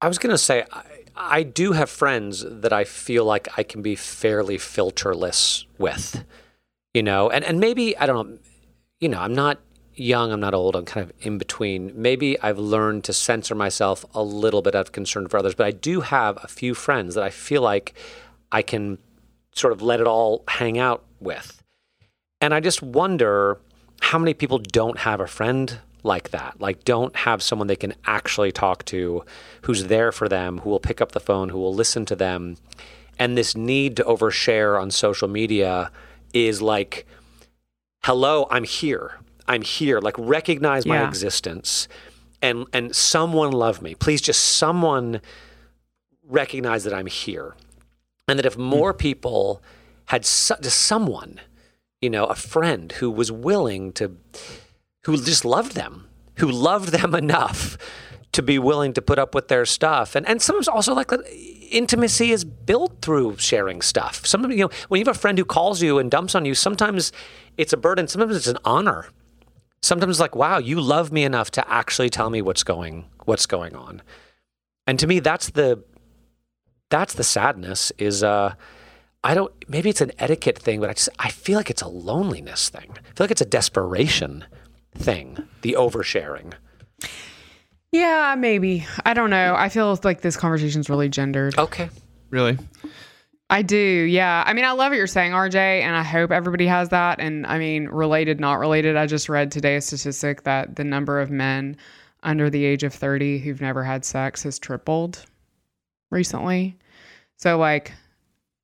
I 0.01 0.09
was 0.09 0.19
going 0.19 0.31
to 0.31 0.39
say, 0.39 0.65
I, 0.73 0.83
I 1.17 1.43
do 1.43 1.73
have 1.73 1.91
friends 1.91 2.45
that 2.49 2.73
I 2.73 2.85
feel 2.85 3.25
like 3.25 3.49
I 3.59 3.63
can 3.63 3.83
be 3.83 3.95
fairly 3.95 4.57
filterless 4.57 5.67
with, 5.79 6.25
you 6.95 7.03
know, 7.03 7.31
and, 7.31 7.45
and 7.45 7.61
maybe, 7.61 7.97
I 7.97 8.07
don't 8.07 8.31
know, 8.31 8.39
you 9.01 9.09
know, 9.09 9.21
I'm 9.21 9.35
not 9.35 9.61
young, 9.95 10.33
I'm 10.33 10.41
not 10.41 10.55
old, 10.55 10.77
I'm 10.77 10.85
kind 10.85 11.09
of 11.09 11.13
in 11.21 11.37
between. 11.37 11.93
Maybe 11.95 12.41
I've 12.41 12.59
learned 12.59 13.05
to 13.05 13.13
censor 13.13 13.55
myself 13.55 14.05
a 14.15 14.23
little 14.23 14.63
bit 14.63 14.75
out 14.75 14.87
of 14.87 14.93
concern 14.93 15.29
for 15.29 15.39
others, 15.39 15.55
but 15.55 15.67
I 15.67 15.73
do 15.73 16.01
have 16.01 16.39
a 16.43 16.49
few 16.49 16.75
friends 16.75 17.15
that 17.15 17.25
I 17.25 17.31
feel 17.31 17.63
like 17.63 17.95
I 18.51 18.63
can 18.63 18.99
sort 19.53 19.73
of 19.73 19.83
let 19.83 20.01
it 20.01 20.07
all 20.07 20.45
hang 20.49 20.79
out 20.79 21.05
with. 21.21 21.63
And 22.41 22.55
I 22.55 22.61
just 22.61 22.83
wonder 22.83 23.59
how 24.01 24.19
many 24.19 24.33
people 24.33 24.59
don't 24.59 25.01
have 25.01 25.21
a 25.21 25.27
friend 25.27 25.79
like 26.03 26.31
that, 26.31 26.61
like 26.61 26.85
don't 26.85 27.15
have 27.15 27.43
someone 27.43 27.67
they 27.69 27.77
can 27.77 27.95
actually 28.07 28.53
talk 28.53 28.85
to 28.87 29.25
who's 29.63 29.85
there 29.85 30.13
for 30.13 30.29
them, 30.29 30.59
who 30.59 30.71
will 30.71 30.81
pick 30.81 31.01
up 31.01 31.13
the 31.13 31.21
phone, 31.21 31.49
who 31.49 31.59
will 31.59 31.75
listen 31.75 32.05
to 32.07 32.17
them. 32.17 32.57
And 33.19 33.37
this 33.37 33.57
need 33.57 33.97
to 33.97 34.05
overshare 34.05 34.81
on 34.81 34.91
social 34.91 35.29
media 35.29 35.91
is 36.33 36.63
like, 36.63 37.07
hello, 38.05 38.47
I'm 38.51 38.65
here. 38.65 39.19
I'm 39.47 39.63
here. 39.63 40.01
Like 40.01 40.17
recognize 40.19 40.87
my 40.87 40.97
Yeah. 40.97 41.09
existence 41.09 41.89
and 42.41 42.67
and 42.73 42.95
someone 42.95 43.53
love 43.53 43.83
me. 43.83 43.95
Please 43.95 44.21
just 44.21 44.43
someone 44.43 45.21
recognize 46.23 46.85
that 46.85 46.95
I'm 46.95 47.07
here. 47.07 47.55
And 48.29 48.39
that 48.39 48.47
if 48.47 48.55
hmm. 48.55 48.63
more 48.63 48.95
people 48.95 49.63
had 50.07 50.25
su- 50.25 50.55
just 50.61 50.81
someone 50.81 51.41
you 52.01 52.09
know, 52.09 52.25
a 52.27 52.35
friend 52.35 52.93
who 52.93 53.11
was 53.11 53.31
willing 53.31 53.93
to, 53.93 54.17
who 55.05 55.17
just 55.17 55.45
loved 55.45 55.75
them, 55.75 56.09
who 56.37 56.51
loved 56.51 56.91
them 56.91 57.15
enough 57.25 57.77
to 58.33 58.43
be 58.43 58.59
willing 58.59 58.93
to 58.93 59.03
put 59.03 59.19
up 59.19 59.35
with 59.35 59.49
their 59.49 59.65
stuff. 59.65 60.15
And 60.15 60.27
and 60.29 60.41
sometimes 60.41 60.69
also 60.69 60.95
like 60.95 61.11
intimacy 61.71 62.31
is 62.31 62.45
built 62.45 63.03
through 63.03 63.37
sharing 63.39 63.83
stuff. 63.83 64.27
Sometimes 64.27 64.55
you 64.55 64.65
know 64.65 64.71
when 64.89 65.01
you 65.01 65.07
have 65.07 65.17
a 65.17 65.19
friend 65.19 65.37
who 65.39 65.45
calls 65.45 65.83
you 65.83 65.99
and 65.99 66.11
dumps 66.11 66.35
on 66.35 66.45
you, 66.45 66.55
sometimes 66.55 67.13
it's 67.57 67.73
a 67.73 67.77
burden, 67.77 68.09
sometimes 68.09 68.37
it's 68.37 68.47
an 68.47 68.59
honor. 68.65 69.09
Sometimes 69.83 70.17
it's 70.17 70.21
like, 70.21 70.37
wow, 70.37 70.59
you 70.59 70.79
love 70.79 71.11
me 71.11 71.25
enough 71.25 71.51
to 71.53 71.73
actually 71.73 72.11
tell 72.11 72.31
me 72.31 72.43
what's 72.43 72.63
going 72.63 73.07
what's 73.25 73.47
going 73.47 73.75
on. 73.75 74.03
And 74.87 74.99
to 74.99 75.07
me 75.07 75.21
that's 75.21 75.51
the 75.51 75.83
that's 76.91 77.15
the 77.15 77.25
sadness 77.25 77.93
is 77.99 78.23
uh 78.23 78.55
I 79.23 79.35
don't 79.35 79.53
maybe 79.69 79.91
it's 79.91 80.01
an 80.01 80.13
etiquette 80.19 80.59
thing, 80.59 80.81
but 80.81 80.91
I 80.91 80.93
just 80.93 81.09
I 81.19 81.31
feel 81.31 81.57
like 81.57 81.71
it's 81.71 81.83
a 81.83 81.89
loneliness 81.89 82.69
thing. 82.69 82.91
I 82.91 83.15
feel 83.15 83.25
like 83.25 83.31
it's 83.31 83.41
a 83.41 83.47
desperation 83.47 84.45
thing, 84.95 85.39
the 85.63 85.77
oversharing. 85.79 86.53
Yeah, 87.93 88.37
maybe. 88.39 88.87
I 89.05 89.15
don't 89.15 89.31
know. 89.31 89.55
I 89.57 89.69
feel 89.69 89.99
like 90.05 90.21
this 90.21 90.37
conversation's 90.37 90.89
really 90.89 91.09
gendered. 91.09 91.59
Okay. 91.59 91.89
Really? 92.31 92.57
I 93.49 93.63
do. 93.63 93.77
Yeah. 93.77 94.45
I 94.47 94.53
mean, 94.53 94.65
I 94.65 94.71
love 94.71 94.91
what 94.91 94.97
you're 94.97 95.09
saying, 95.09 95.33
RJ, 95.33 95.57
and 95.57 95.97
I 95.97 96.05
hope 96.05 96.31
everybody 96.31 96.69
has 96.69 96.91
that. 96.91 97.19
And 97.19 97.45
I 97.47 97.59
mean, 97.59 97.89
related, 97.89 98.39
not 98.39 98.61
related. 98.61 98.97
I 98.97 99.07
just 99.07 99.29
read 99.29 99.51
today 99.51 99.75
a 99.75 99.81
statistic 99.81 100.45
that 100.45 100.77
the 100.77 100.85
number 100.85 101.21
of 101.21 101.33
men 101.33 101.77
under 102.23 102.49
the 102.49 102.65
age 102.65 102.85
of 102.85 102.95
30 102.95 103.41
who've 103.41 103.61
never 103.61 103.83
had 103.83 104.05
sex 104.05 104.45
has 104.45 104.61
tripled 104.61 105.25
recently. 106.13 106.77
So, 107.39 107.59
like, 107.59 107.93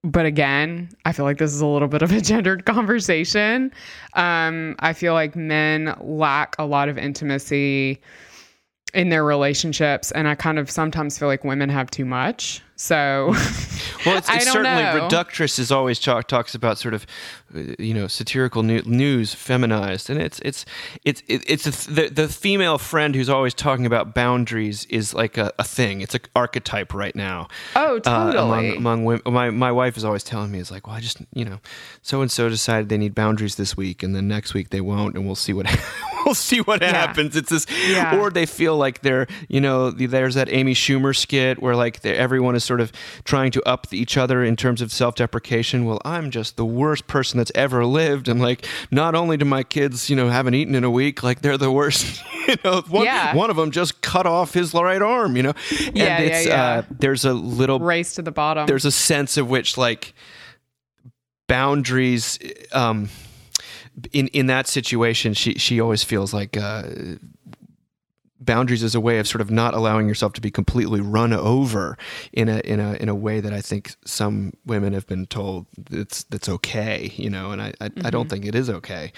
but 0.06 0.24
again, 0.24 0.88
I 1.04 1.12
feel 1.12 1.24
like 1.24 1.38
this 1.38 1.52
is 1.52 1.60
a 1.60 1.66
little 1.66 1.88
bit 1.88 2.00
of 2.00 2.12
a 2.12 2.20
gendered 2.22 2.64
conversation. 2.64 3.72
Um, 4.14 4.76
I 4.78 4.92
feel 4.92 5.14
like 5.14 5.34
men 5.34 5.96
lack 6.00 6.54
a 6.58 6.64
lot 6.64 6.88
of 6.88 6.96
intimacy 6.96 8.00
in 8.94 9.08
their 9.10 9.24
relationships, 9.24 10.10
and 10.12 10.26
I 10.28 10.34
kind 10.34 10.58
of 10.58 10.70
sometimes 10.70 11.18
feel 11.18 11.28
like 11.28 11.44
women 11.44 11.68
have 11.68 11.90
too 11.90 12.04
much. 12.04 12.62
So, 12.78 13.28
Well, 14.04 14.18
it's, 14.18 14.28
it's 14.30 14.50
certainly 14.52 14.82
know. 14.82 15.08
reductress 15.08 15.58
is 15.58 15.72
always 15.72 15.98
talk, 15.98 16.28
talks 16.28 16.54
about 16.54 16.76
sort 16.78 16.92
of, 16.92 17.06
uh, 17.54 17.72
you 17.78 17.94
know, 17.94 18.06
satirical 18.06 18.62
new, 18.62 18.82
news 18.82 19.32
feminized, 19.34 20.10
and 20.10 20.20
it's 20.20 20.38
it's 20.40 20.64
it's 21.04 21.22
it- 21.26 21.42
it's 21.46 21.66
a, 21.88 21.90
the 21.90 22.08
the 22.10 22.28
female 22.28 22.76
friend 22.78 23.14
who's 23.14 23.30
always 23.30 23.54
talking 23.54 23.86
about 23.86 24.14
boundaries 24.14 24.84
is 24.86 25.14
like 25.14 25.38
a, 25.38 25.52
a 25.58 25.64
thing. 25.64 26.02
It's 26.02 26.14
an 26.14 26.20
archetype 26.34 26.92
right 26.92 27.16
now. 27.16 27.48
oh, 27.74 27.96
uh, 27.96 28.00
totally. 28.32 28.68
among 28.70 28.76
among 28.76 29.04
women. 29.04 29.22
My 29.32 29.50
my 29.50 29.72
wife 29.72 29.96
is 29.96 30.04
always 30.04 30.22
telling 30.22 30.52
me, 30.52 30.58
"Is 30.58 30.70
like, 30.70 30.86
well, 30.86 30.96
I 30.96 31.00
just 31.00 31.18
you 31.34 31.46
know, 31.46 31.60
so 32.02 32.20
and 32.20 32.30
so 32.30 32.48
decided 32.50 32.90
they 32.90 32.98
need 32.98 33.14
boundaries 33.14 33.56
this 33.56 33.74
week, 33.76 34.02
and 34.02 34.14
then 34.14 34.28
next 34.28 34.52
week 34.52 34.68
they 34.70 34.82
won't, 34.82 35.16
and 35.16 35.24
we'll 35.24 35.34
see 35.34 35.54
what 35.54 35.66
we'll 36.26 36.34
see 36.34 36.58
what 36.60 36.82
happens." 36.82 37.36
It's 37.36 37.48
this, 37.50 37.66
Yeah. 37.88 38.18
or 38.18 38.30
they 38.30 38.44
feel 38.44 38.76
like 38.76 39.00
they're 39.02 39.26
you 39.48 39.60
know, 39.60 39.90
there's 39.90 40.34
that 40.34 40.52
Amy 40.52 40.74
Schumer 40.74 41.16
skit 41.16 41.62
where 41.62 41.74
like 41.76 42.04
everyone 42.04 42.54
is 42.56 42.64
sort 42.64 42.80
of 42.82 42.92
trying 43.24 43.50
to 43.52 43.62
up 43.66 43.86
each 43.92 44.16
other 44.18 44.44
in 44.44 44.56
terms 44.56 44.82
of 44.82 44.92
self 44.92 45.14
deprecation. 45.14 45.84
Well, 45.86 46.00
I'm 46.04 46.30
just 46.30 46.56
the 46.56 46.66
worst 46.66 47.06
person 47.06 47.38
that's 47.38 47.52
ever 47.54 47.86
lived, 47.86 48.28
and 48.28 48.40
like 48.40 48.66
not 48.90 49.14
only 49.14 49.36
do 49.38 49.44
my 49.46 49.62
kids 49.62 50.10
you 50.10 50.16
know 50.16 50.28
haven't 50.28 50.54
eaten 50.54 50.74
in 50.74 50.84
a 50.84 50.90
week, 50.90 51.22
like 51.22 51.40
they're 51.40 51.56
the 51.56 51.70
worst. 51.72 52.20
you 52.48 52.56
know, 52.64 52.82
one 52.88 53.04
Yeah. 53.04 53.34
one 53.34 53.48
of 53.50 53.56
them 53.56 53.70
just 53.70 54.02
cut 54.02 54.26
off 54.26 54.52
his 54.52 54.74
right 54.74 55.00
arm. 55.00 55.36
You 55.36 55.44
know, 55.44 55.54
and 55.86 55.96
Yeah, 55.96 56.20
yeah, 56.20 56.40
yeah. 56.40 56.62
uh, 56.64 56.82
there's 56.98 57.24
a 57.24 57.32
little 57.32 57.78
Race 57.78 58.14
to 58.14 58.22
the 58.22 58.32
bottom. 58.32 58.66
there's 58.66 58.84
a 58.84 58.90
sense 58.92 59.36
of 59.36 59.48
which 59.48 59.76
like 59.78 60.12
boundaries 61.48 62.38
um 62.72 63.08
in 64.12 64.28
in 64.28 64.46
that 64.46 64.66
situation 64.66 65.32
she 65.34 65.54
she 65.54 65.80
always 65.80 66.02
feels 66.04 66.34
like 66.34 66.56
uh 66.56 66.82
boundaries 68.38 68.82
is 68.82 68.94
a 68.94 69.00
way 69.00 69.18
of 69.18 69.26
sort 69.26 69.40
of 69.40 69.50
not 69.50 69.74
allowing 69.74 70.06
yourself 70.06 70.32
to 70.34 70.40
be 70.40 70.50
completely 70.50 71.00
run 71.00 71.32
over 71.32 71.96
in 72.32 72.48
a 72.48 72.58
in 72.60 72.80
a 72.80 72.92
in 72.94 73.08
a 73.08 73.14
way 73.14 73.40
that 73.40 73.52
I 73.52 73.60
think 73.62 73.94
some 74.04 74.52
women 74.66 74.92
have 74.92 75.06
been 75.06 75.26
told 75.26 75.66
that's 75.90 76.24
that's 76.24 76.48
okay, 76.48 77.12
you 77.16 77.30
know, 77.30 77.50
and 77.52 77.62
I 77.62 77.72
I, 77.80 77.86
I 77.86 77.88
Mm-hmm. 77.88 78.10
don't 78.10 78.28
think 78.28 78.44
it 78.44 78.54
is 78.54 78.68
okay. 78.68 79.12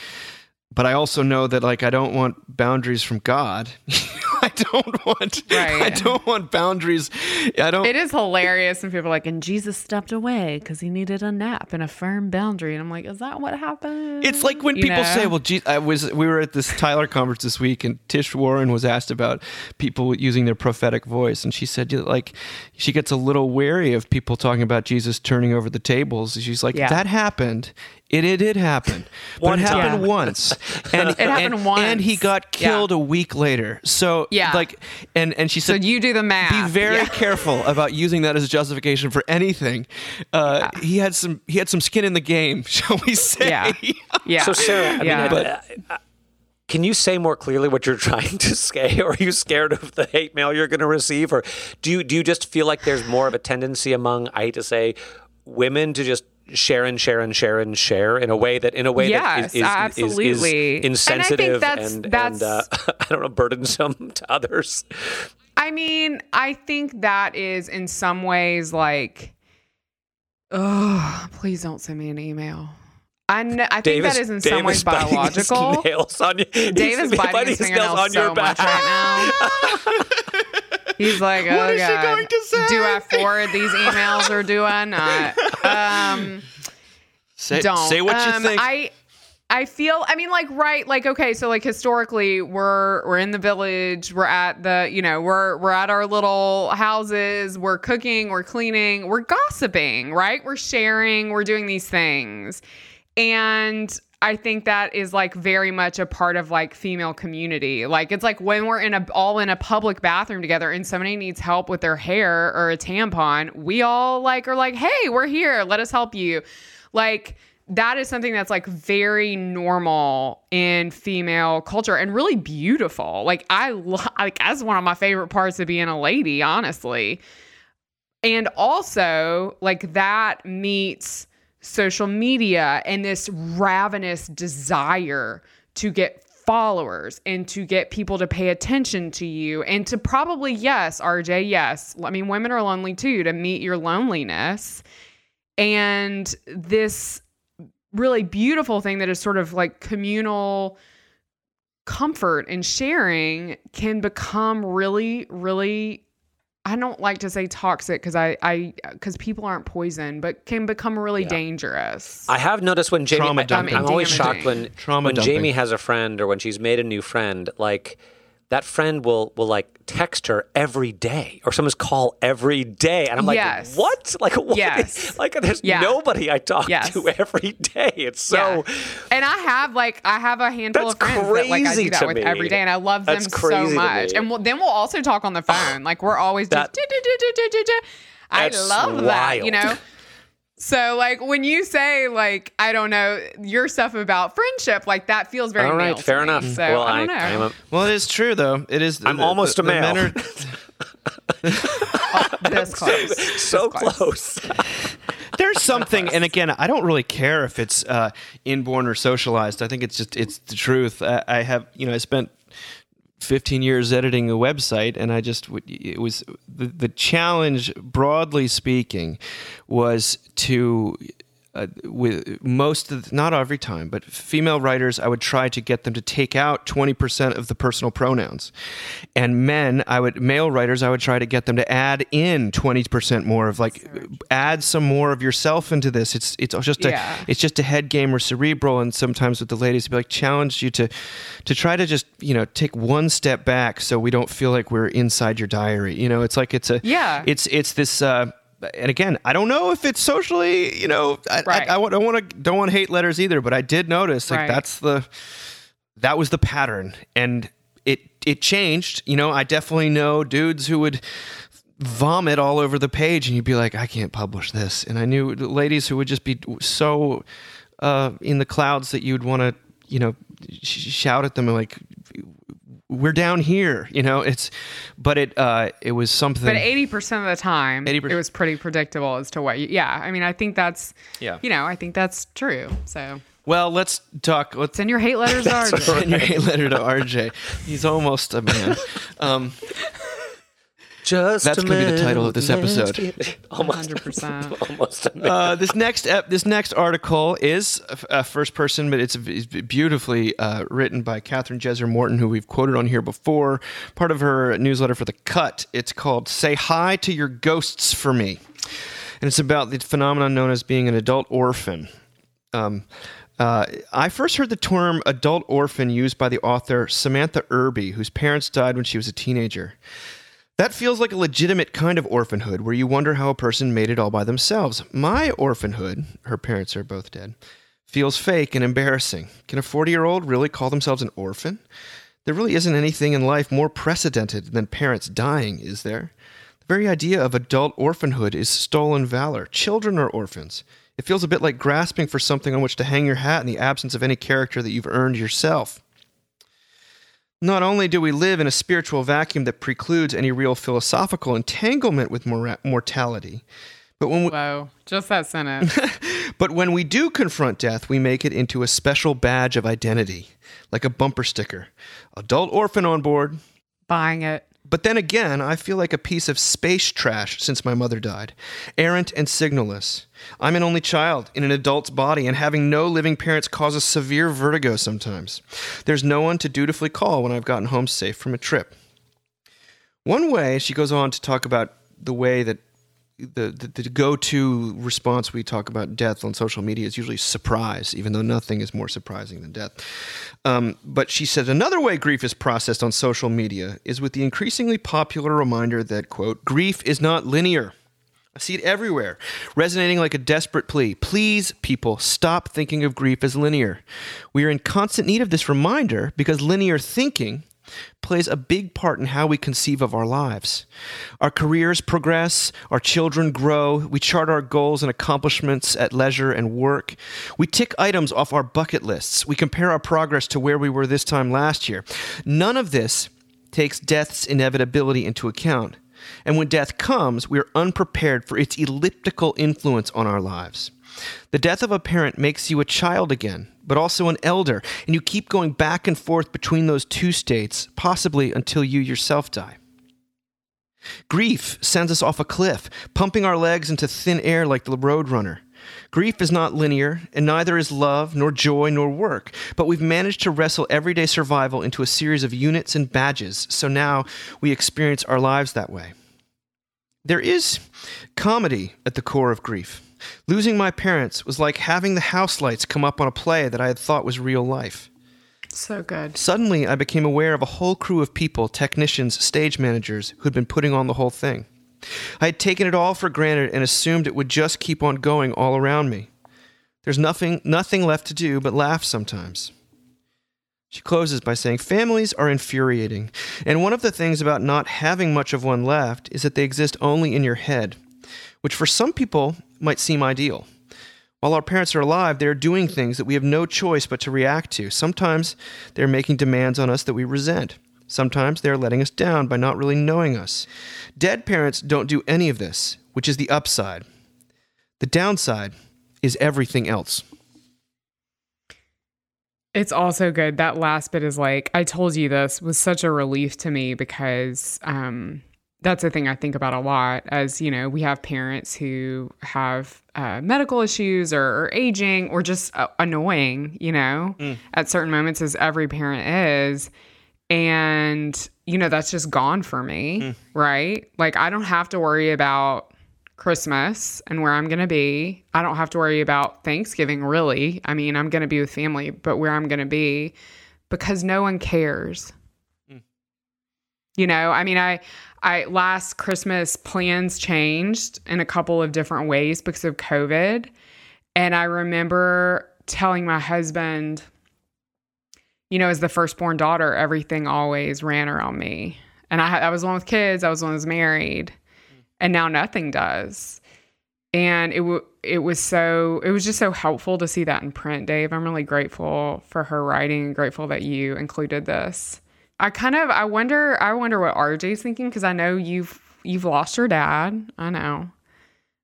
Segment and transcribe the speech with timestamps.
[0.73, 3.69] But I also know that like I don't want boundaries from God.
[4.61, 7.11] I don't want I don't want boundaries.
[7.59, 10.91] I don't It is hilarious when people are like, and Jesus stepped away because he
[10.91, 12.75] needed a nap and a firm boundary.
[12.75, 14.25] And I'm like, is that what happened?
[14.25, 15.15] It's like when You people know?
[15.15, 18.35] say, "Well, gee, I was." We were at this Tyler conference this week, and Tish
[18.35, 19.43] Warren was asked about
[19.79, 22.33] people using their prophetic voice, and she said, "Like,
[22.77, 26.63] she gets a little wary of people talking about Jesus turning over the tables." She's
[26.63, 26.89] like, Yeah.
[26.89, 27.73] "That happened.
[28.11, 29.05] It it did happen.
[29.41, 30.03] But One it happened time.
[30.03, 30.53] once,
[30.93, 31.81] and It happened and, once.
[31.83, 32.69] and he got Yeah.
[32.71, 33.81] killed a week later.
[33.85, 34.51] So Yeah.
[34.53, 34.81] like,
[35.15, 36.51] and and she So said, you do the math.
[36.51, 37.05] be very Yeah.
[37.07, 39.87] careful about using that as a justification for anything.
[40.33, 43.49] Uh, He had some he had some skin in the game, shall we say?
[43.51, 43.73] Yeah.
[44.27, 44.43] Yeah.
[44.45, 45.29] So Sarah, I Yeah.
[45.29, 45.61] mean, I-
[45.95, 45.99] I-
[46.67, 49.95] can you say more clearly what you're trying to say, or are you scared of
[49.95, 51.43] the hate mail you're going to receive, or
[51.83, 54.55] do you do you just feel like there's more of a tendency among I hate
[54.55, 54.95] to say
[55.45, 56.25] women to just
[56.55, 59.23] share and share and share and share in a way that in a way Yes,
[59.23, 60.29] that is, is, absolutely.
[60.29, 64.11] is, And I is think insensitive that's- and, that's- and uh, I don't know burdensome
[64.15, 64.85] to others.
[65.57, 69.35] I mean, I think that is in some ways like,
[70.51, 72.69] oh, please don't send me an email.
[73.31, 75.83] I, kn- I think Davis, that is in some Davis ways biological.
[75.85, 76.45] nails on you.
[76.47, 79.31] Dave is He's biting his fingernails so much right
[79.85, 80.43] now.
[80.99, 82.67] He's like, oh What is she going to say?
[82.69, 85.39] Do I forward these emails or do I not?
[85.65, 86.43] Um,
[87.37, 88.61] Say, don't say what Um, you think.
[88.61, 88.91] I
[89.51, 93.39] I feel I mean like right like okay so like historically we're we're in the
[93.39, 98.43] village we're at the you know we're we're at our little houses we're cooking we're
[98.43, 102.61] cleaning we're gossiping right we're sharing we're doing these things
[103.17, 107.87] and I think that is like very much a part of like female community.
[107.87, 111.17] Like it's like when we're in a all in a public bathroom together and somebody
[111.17, 115.27] needs help with their hair or a tampon, we all like are like, "Hey, we're
[115.29, 115.63] here.
[115.63, 116.43] Let us help you."
[116.93, 117.37] Like
[117.69, 123.23] that is something that's like very normal in female culture and really beautiful.
[123.25, 127.21] Like I like that's one of my favorite parts of being a lady, honestly.
[128.25, 131.28] And also, like that meets
[131.61, 135.43] social media and this ravenous desire
[135.75, 140.53] to get followers and to get people to pay attention to you and to probably,
[140.53, 141.95] yes, RJ, yes.
[142.03, 144.83] I mean, women are lonely too, to meet your loneliness.
[145.59, 147.21] And this
[147.93, 150.79] really beautiful thing that is sort of like communal
[151.85, 156.05] comfort and sharing can become really, really
[156.69, 160.67] I don't like to say toxic because I I because people aren't poison, but can
[160.67, 162.29] become really dangerous.
[162.29, 163.69] I have noticed when Jamie, Trauma I, am.
[163.69, 165.35] I'm always shocked when Trauma when dumping.
[165.35, 167.99] Jamie has a friend or when she's made a new friend, like
[168.51, 173.19] that friend will will like text her every day or someone's call every day, and
[173.19, 173.77] I'm like, Yes.
[173.77, 174.17] what?
[174.21, 174.57] Like what?
[174.57, 175.17] Yes.
[175.19, 175.81] Like there's Yeah.
[175.81, 176.91] nobody I talk Yes.
[176.93, 177.93] to every day.
[177.97, 178.65] It's so.
[178.67, 178.75] Yeah.
[179.11, 181.91] and I have like I have a handful That's of friends that like I do
[181.91, 182.23] that with me.
[182.23, 184.13] every day, and I love them That's crazy so much.
[184.15, 185.85] And we'll, then we'll also talk on the oh, phone.
[185.85, 186.79] like we're always just.
[188.31, 189.45] I love that.
[189.45, 189.75] You know.
[190.59, 195.31] So like when you say like I don't know your stuff about friendship, like that
[195.31, 196.23] feels very All right, male to fair me.
[196.25, 196.45] enough.
[196.45, 197.15] So well, I don't know.
[197.15, 198.67] I'm a, Well, it is true though.
[198.69, 199.05] It is.
[199.05, 200.05] I'm almost a the men male.
[200.07, 200.13] are-
[202.51, 203.41] this close.
[203.41, 204.39] so close.
[204.39, 204.41] close.
[205.39, 208.11] there's something, and again, I don't really care if it's uh,
[208.45, 209.63] inborn or socialized.
[209.63, 211.03] I think it's just it's the truth.
[211.03, 212.31] I, I have you know I spent
[213.21, 219.19] 15 years editing a website, and I just it was the, the challenge, broadly speaking,
[219.67, 220.97] was to.
[221.59, 225.61] Uh, with most of the, not every time, but female writers, I would try to
[225.61, 228.53] get them to take out 20% of the personal pronouns.
[229.17, 232.53] And men, I would, male writers, I would try to get them to add in
[232.53, 233.85] 20% more of like,
[234.31, 236.15] add some more of yourself into this.
[236.15, 237.17] It's, it's just a, Yeah.
[237.27, 238.79] it's just a head game or cerebral.
[238.81, 240.89] And sometimes with the ladies, be like challenge you to,
[241.45, 244.71] to try to just, you know, take one step back so we don't feel like
[244.71, 245.95] we're inside your diary.
[245.95, 247.25] You know, it's like, it's a, Yeah.
[247.27, 248.31] it's, it's this, uh,
[248.75, 251.69] and again, I don't know if it's socially, you know, I, Right.
[251.71, 254.41] I, I don't want to don't want hate letters either, but I did notice like
[254.41, 254.49] Right.
[254.49, 255.07] that's the
[255.97, 257.51] that was the pattern, and
[257.85, 259.03] it it changed.
[259.07, 261.01] You know, I definitely know dudes who would
[261.81, 265.05] vomit all over the page, and you'd be like, I can't publish this, and I
[265.05, 267.25] knew ladies who would just be so
[267.81, 269.55] uh, in the clouds that you'd want to,
[269.87, 270.17] you know,
[270.51, 271.79] sh- shout at them and like.
[272.89, 274.23] We're down here, you know.
[274.23, 274.51] It's,
[274.97, 276.45] but it uh, it was something.
[276.45, 278.11] But eighty percent of the time, 80%.
[278.11, 279.59] it was pretty predictable as to what.
[279.59, 280.95] You, yeah, I mean, I think that's.
[281.21, 281.39] Yeah.
[281.43, 282.71] You know, I think that's true.
[282.87, 284.55] So well, let's talk.
[284.55, 285.81] Let's send your hate letters to RJ.
[285.81, 287.33] send your hate letter to RJ.
[287.65, 288.77] He's almost a man.
[289.21, 289.53] Um,
[291.09, 293.15] Just That's gonna be the title of this episode.
[293.51, 294.71] Almost, Hundred percent.
[294.71, 299.15] almost uh, this next ep- this next article is a, a first person, but it's,
[299.15, 303.59] it's beautifully uh, written by Kathryn Jezer-Morton, who we've quoted on here before.
[303.95, 305.65] Part of her newsletter for the Cut.
[305.73, 308.39] It's called "Say Hi to Your Ghosts for Me,"
[309.23, 311.89] and it's about the phenomenon known as being an adult orphan.
[312.53, 312.85] Um,
[313.39, 318.11] uh, I first heard the term adult orphan used by the author Samantha Irby, whose
[318.11, 319.73] parents died when she was a teenager.
[320.59, 323.91] That feels like a legitimate kind of orphanhood where you wonder how a person made
[323.91, 324.83] it all by themselves.
[324.93, 327.37] My orphanhood, her parents are both dead,
[327.87, 329.29] feels fake and embarrassing.
[329.47, 331.61] Can a 40 year old really call themselves an orphan?
[332.25, 336.13] There really isn't anything in life more precedented than parents dying, is there?
[336.59, 339.47] The very idea of adult orphanhood is stolen valor.
[339.47, 340.65] Children are orphans.
[340.99, 343.47] It feels a bit like grasping for something on which to hang your hat in
[343.47, 345.81] the absence of any character that you've earned yourself.
[347.41, 352.11] Not only do we live in a spiritual vacuum that precludes any real philosophical entanglement
[352.11, 353.45] with mora- mortality,
[354.01, 355.77] but when we, Whoa, just that sentence.
[356.39, 360.29] but when we do confront death, we make it into a special badge of identity,
[360.73, 361.69] like a bumper sticker.
[362.17, 363.39] Adult orphan on board.
[363.87, 364.47] Buying it.
[364.71, 368.35] But then again, I feel like a piece of space trash since my mother died.
[368.77, 370.07] Errant and signalless.
[370.41, 374.29] I'm an only child in an adult's body, and having no living parents causes severe
[374.29, 375.41] vertigo sometimes.
[375.87, 378.75] There's no one to dutifully call when I've gotten home safe from a trip.
[380.05, 382.59] One way, she goes on to talk about the way that
[383.19, 387.95] the, the, the go-to response we talk about death on social media is usually surprise,
[387.95, 389.73] even though nothing is more surprising than death.
[390.45, 394.23] Um, but she said another way grief is processed on social media is with the
[394.23, 397.75] increasingly popular reminder that quote grief is not linear.
[398.37, 399.19] I see it everywhere,
[399.57, 400.95] resonating like a desperate plea.
[400.95, 403.81] Please, people, stop thinking of grief as linear.
[404.33, 407.43] We are in constant need of this reminder because linear thinking
[408.03, 410.67] plays a big part in how we conceive of our lives.
[411.21, 416.53] Our careers progress, our children grow, we chart our goals and accomplishments at leisure and
[416.53, 416.95] work.
[417.37, 419.27] We tick items off our bucket lists.
[419.27, 421.85] We compare our progress to where we were this time last year.
[422.25, 423.09] None of this
[423.51, 425.77] takes death's inevitability into account.
[426.25, 430.71] And when death comes, we are unprepared for its elliptical influence on our lives.
[431.31, 434.95] The death of a parent makes you a child again, but also an elder, and
[434.95, 439.57] you keep going back and forth between those two states, possibly until you yourself die.
[441.09, 445.41] Grief sends us off a cliff, pumping our legs into thin air like the roadrunner.
[445.91, 450.23] Grief is not linear, and neither is love, nor joy, nor work, but we've managed
[450.23, 454.05] to wrestle everyday survival into a series of units and badges, so now
[454.41, 455.93] we experience our lives that way.
[457.05, 457.59] There is
[458.17, 459.83] comedy at the core of grief.
[460.27, 463.61] Losing my parents was like having the house lights come up on a play that
[463.61, 464.91] I had thought was real life.
[465.51, 466.17] So good.
[466.17, 470.47] Suddenly, I became aware of a whole crew of people, technicians, stage managers, who'd been
[470.47, 471.47] putting on the whole thing.
[472.21, 475.33] I had taken it all for granted and assumed it would just keep on going
[475.33, 476.11] all around me.
[476.85, 479.53] There's nothing, nothing left to do but laugh sometimes.
[480.71, 483.11] She closes by saying, Families are infuriating,
[483.47, 486.45] and one of the things about not having much of one left is that they
[486.45, 487.77] exist only in your head,
[488.43, 490.47] which for some people might seem ideal.
[491.21, 494.01] While our parents are alive, they are doing things that we have no choice but
[494.01, 494.71] to react to.
[494.71, 495.35] Sometimes
[495.75, 497.59] they're making demands on us that we resent.
[497.89, 500.47] Sometimes they're letting us down by not really knowing us.
[500.97, 503.85] Dead parents don't do any of this, which is the upside.
[504.79, 505.55] The downside
[506.03, 507.03] is everything else.
[509.55, 510.37] It's also good.
[510.37, 513.75] That last bit is like, I told you this was such a relief to me
[513.75, 515.23] because um,
[515.61, 517.03] that's the thing I think about a lot.
[517.09, 522.23] As you know, we have parents who have uh, medical issues or, or aging or
[522.23, 524.15] just uh, annoying, you know,
[524.55, 526.71] at certain moments, as every parent is.
[527.31, 530.89] And, you know, that's just gone for me, right?
[530.97, 532.73] Like, I don't have to worry about
[533.17, 535.25] Christmas and where I'm going to be.
[535.35, 537.61] I don't have to worry about Thanksgiving, really.
[537.65, 540.15] I mean, I'm going to be with family, but where I'm going to be
[540.71, 542.13] because no one cares.
[543.97, 544.79] You know, I mean, I,
[545.23, 550.49] I last Christmas plans changed in a couple of different ways because of COVID.
[551.17, 554.03] And I remember telling my husband,
[555.51, 558.79] you know, as the firstborn daughter, everything always ran around me.
[559.11, 561.33] And I, I was one with kids, I was one who was married,
[562.01, 563.41] and now nothing does.
[564.13, 567.53] And it w- it was so it was just so helpful to see that in
[567.53, 568.13] print, Dave.
[568.13, 572.01] I'm really grateful for her writing and grateful that you included this.
[572.41, 576.25] I kind of I wonder I wonder what RJ's thinking because I know you've you've
[576.25, 577.31] lost your dad.
[577.39, 577.91] I know.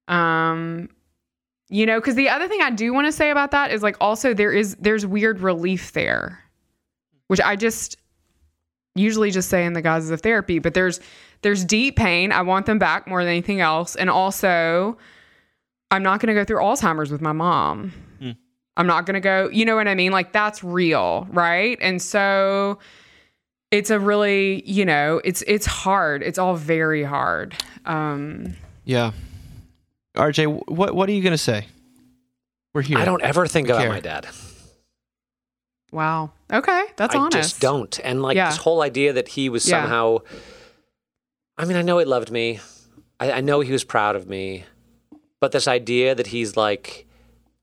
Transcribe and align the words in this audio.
Um 0.08 0.88
you 1.70 1.86
know, 1.86 1.98
because 1.98 2.14
the 2.14 2.28
other 2.28 2.46
thing 2.46 2.60
I 2.62 2.70
do 2.70 2.92
want 2.92 3.06
to 3.06 3.12
say 3.12 3.30
about 3.30 3.50
that 3.52 3.72
is 3.72 3.82
like 3.82 3.96
also 4.00 4.34
there 4.34 4.52
is 4.52 4.76
there's 4.76 5.04
weird 5.04 5.40
relief 5.40 5.92
there, 5.92 6.38
which 7.28 7.40
I 7.40 7.56
just 7.56 7.96
usually 8.94 9.30
just 9.30 9.48
say 9.48 9.64
in 9.64 9.72
the 9.72 9.82
guises 9.82 10.10
of 10.10 10.20
therapy, 10.20 10.58
but 10.60 10.74
there's 10.74 11.00
there's 11.42 11.64
deep 11.64 11.96
pain. 11.96 12.32
I 12.32 12.42
want 12.42 12.66
them 12.66 12.78
back 12.78 13.08
more 13.08 13.24
than 13.24 13.30
anything 13.32 13.60
else. 13.60 13.96
And 13.96 14.08
also 14.08 14.96
I'm 15.90 16.02
not 16.02 16.20
gonna 16.20 16.34
go 16.34 16.44
through 16.44 16.58
Alzheimer's 16.58 17.10
with 17.10 17.20
my 17.20 17.32
mom. 17.32 17.92
I'm 18.76 18.86
not 18.86 19.06
gonna 19.06 19.20
go, 19.20 19.48
you 19.50 19.64
know 19.64 19.74
what 19.76 19.88
I 19.88 19.94
mean? 19.94 20.12
Like 20.12 20.32
that's 20.32 20.62
real, 20.62 21.26
right? 21.30 21.78
And 21.80 22.00
so 22.00 22.78
it's 23.74 23.90
a 23.90 23.98
really, 23.98 24.62
you 24.64 24.84
know, 24.84 25.20
it's 25.24 25.42
it's 25.46 25.66
hard. 25.66 26.22
It's 26.22 26.38
all 26.38 26.54
very 26.56 27.02
hard. 27.02 27.54
Um 27.84 28.54
Yeah. 28.84 29.12
RJ, 30.16 30.68
what 30.68 30.94
what 30.94 31.08
are 31.08 31.12
you 31.12 31.22
going 31.22 31.32
to 31.32 31.38
say? 31.52 31.66
We're 32.72 32.82
here. 32.82 32.98
I 32.98 33.04
don't 33.04 33.22
ever 33.22 33.46
think 33.46 33.68
about 33.68 33.80
care. 33.82 33.88
my 33.90 34.00
dad. 34.00 34.26
wow. 35.92 36.30
Okay, 36.52 36.84
that's 36.96 37.14
honest. 37.14 37.34
I 37.34 37.38
honest. 37.38 37.50
just 37.50 37.60
don't. 37.60 38.00
And 38.04 38.22
like 38.22 38.36
Yeah. 38.36 38.48
this 38.50 38.58
whole 38.58 38.82
idea 38.82 39.12
that 39.12 39.28
he 39.28 39.48
was 39.48 39.68
Yeah. 39.68 39.80
somehow, 39.82 40.18
I 41.58 41.64
mean, 41.64 41.76
I 41.76 41.82
know 41.82 41.98
he 41.98 42.04
loved 42.04 42.30
me. 42.30 42.60
I, 43.20 43.32
I 43.32 43.40
know 43.40 43.60
he 43.60 43.72
was 43.72 43.84
proud 43.84 44.16
of 44.16 44.28
me. 44.28 44.64
But 45.40 45.52
this 45.52 45.68
idea 45.68 46.14
that 46.14 46.28
he's 46.28 46.56
like 46.56 47.06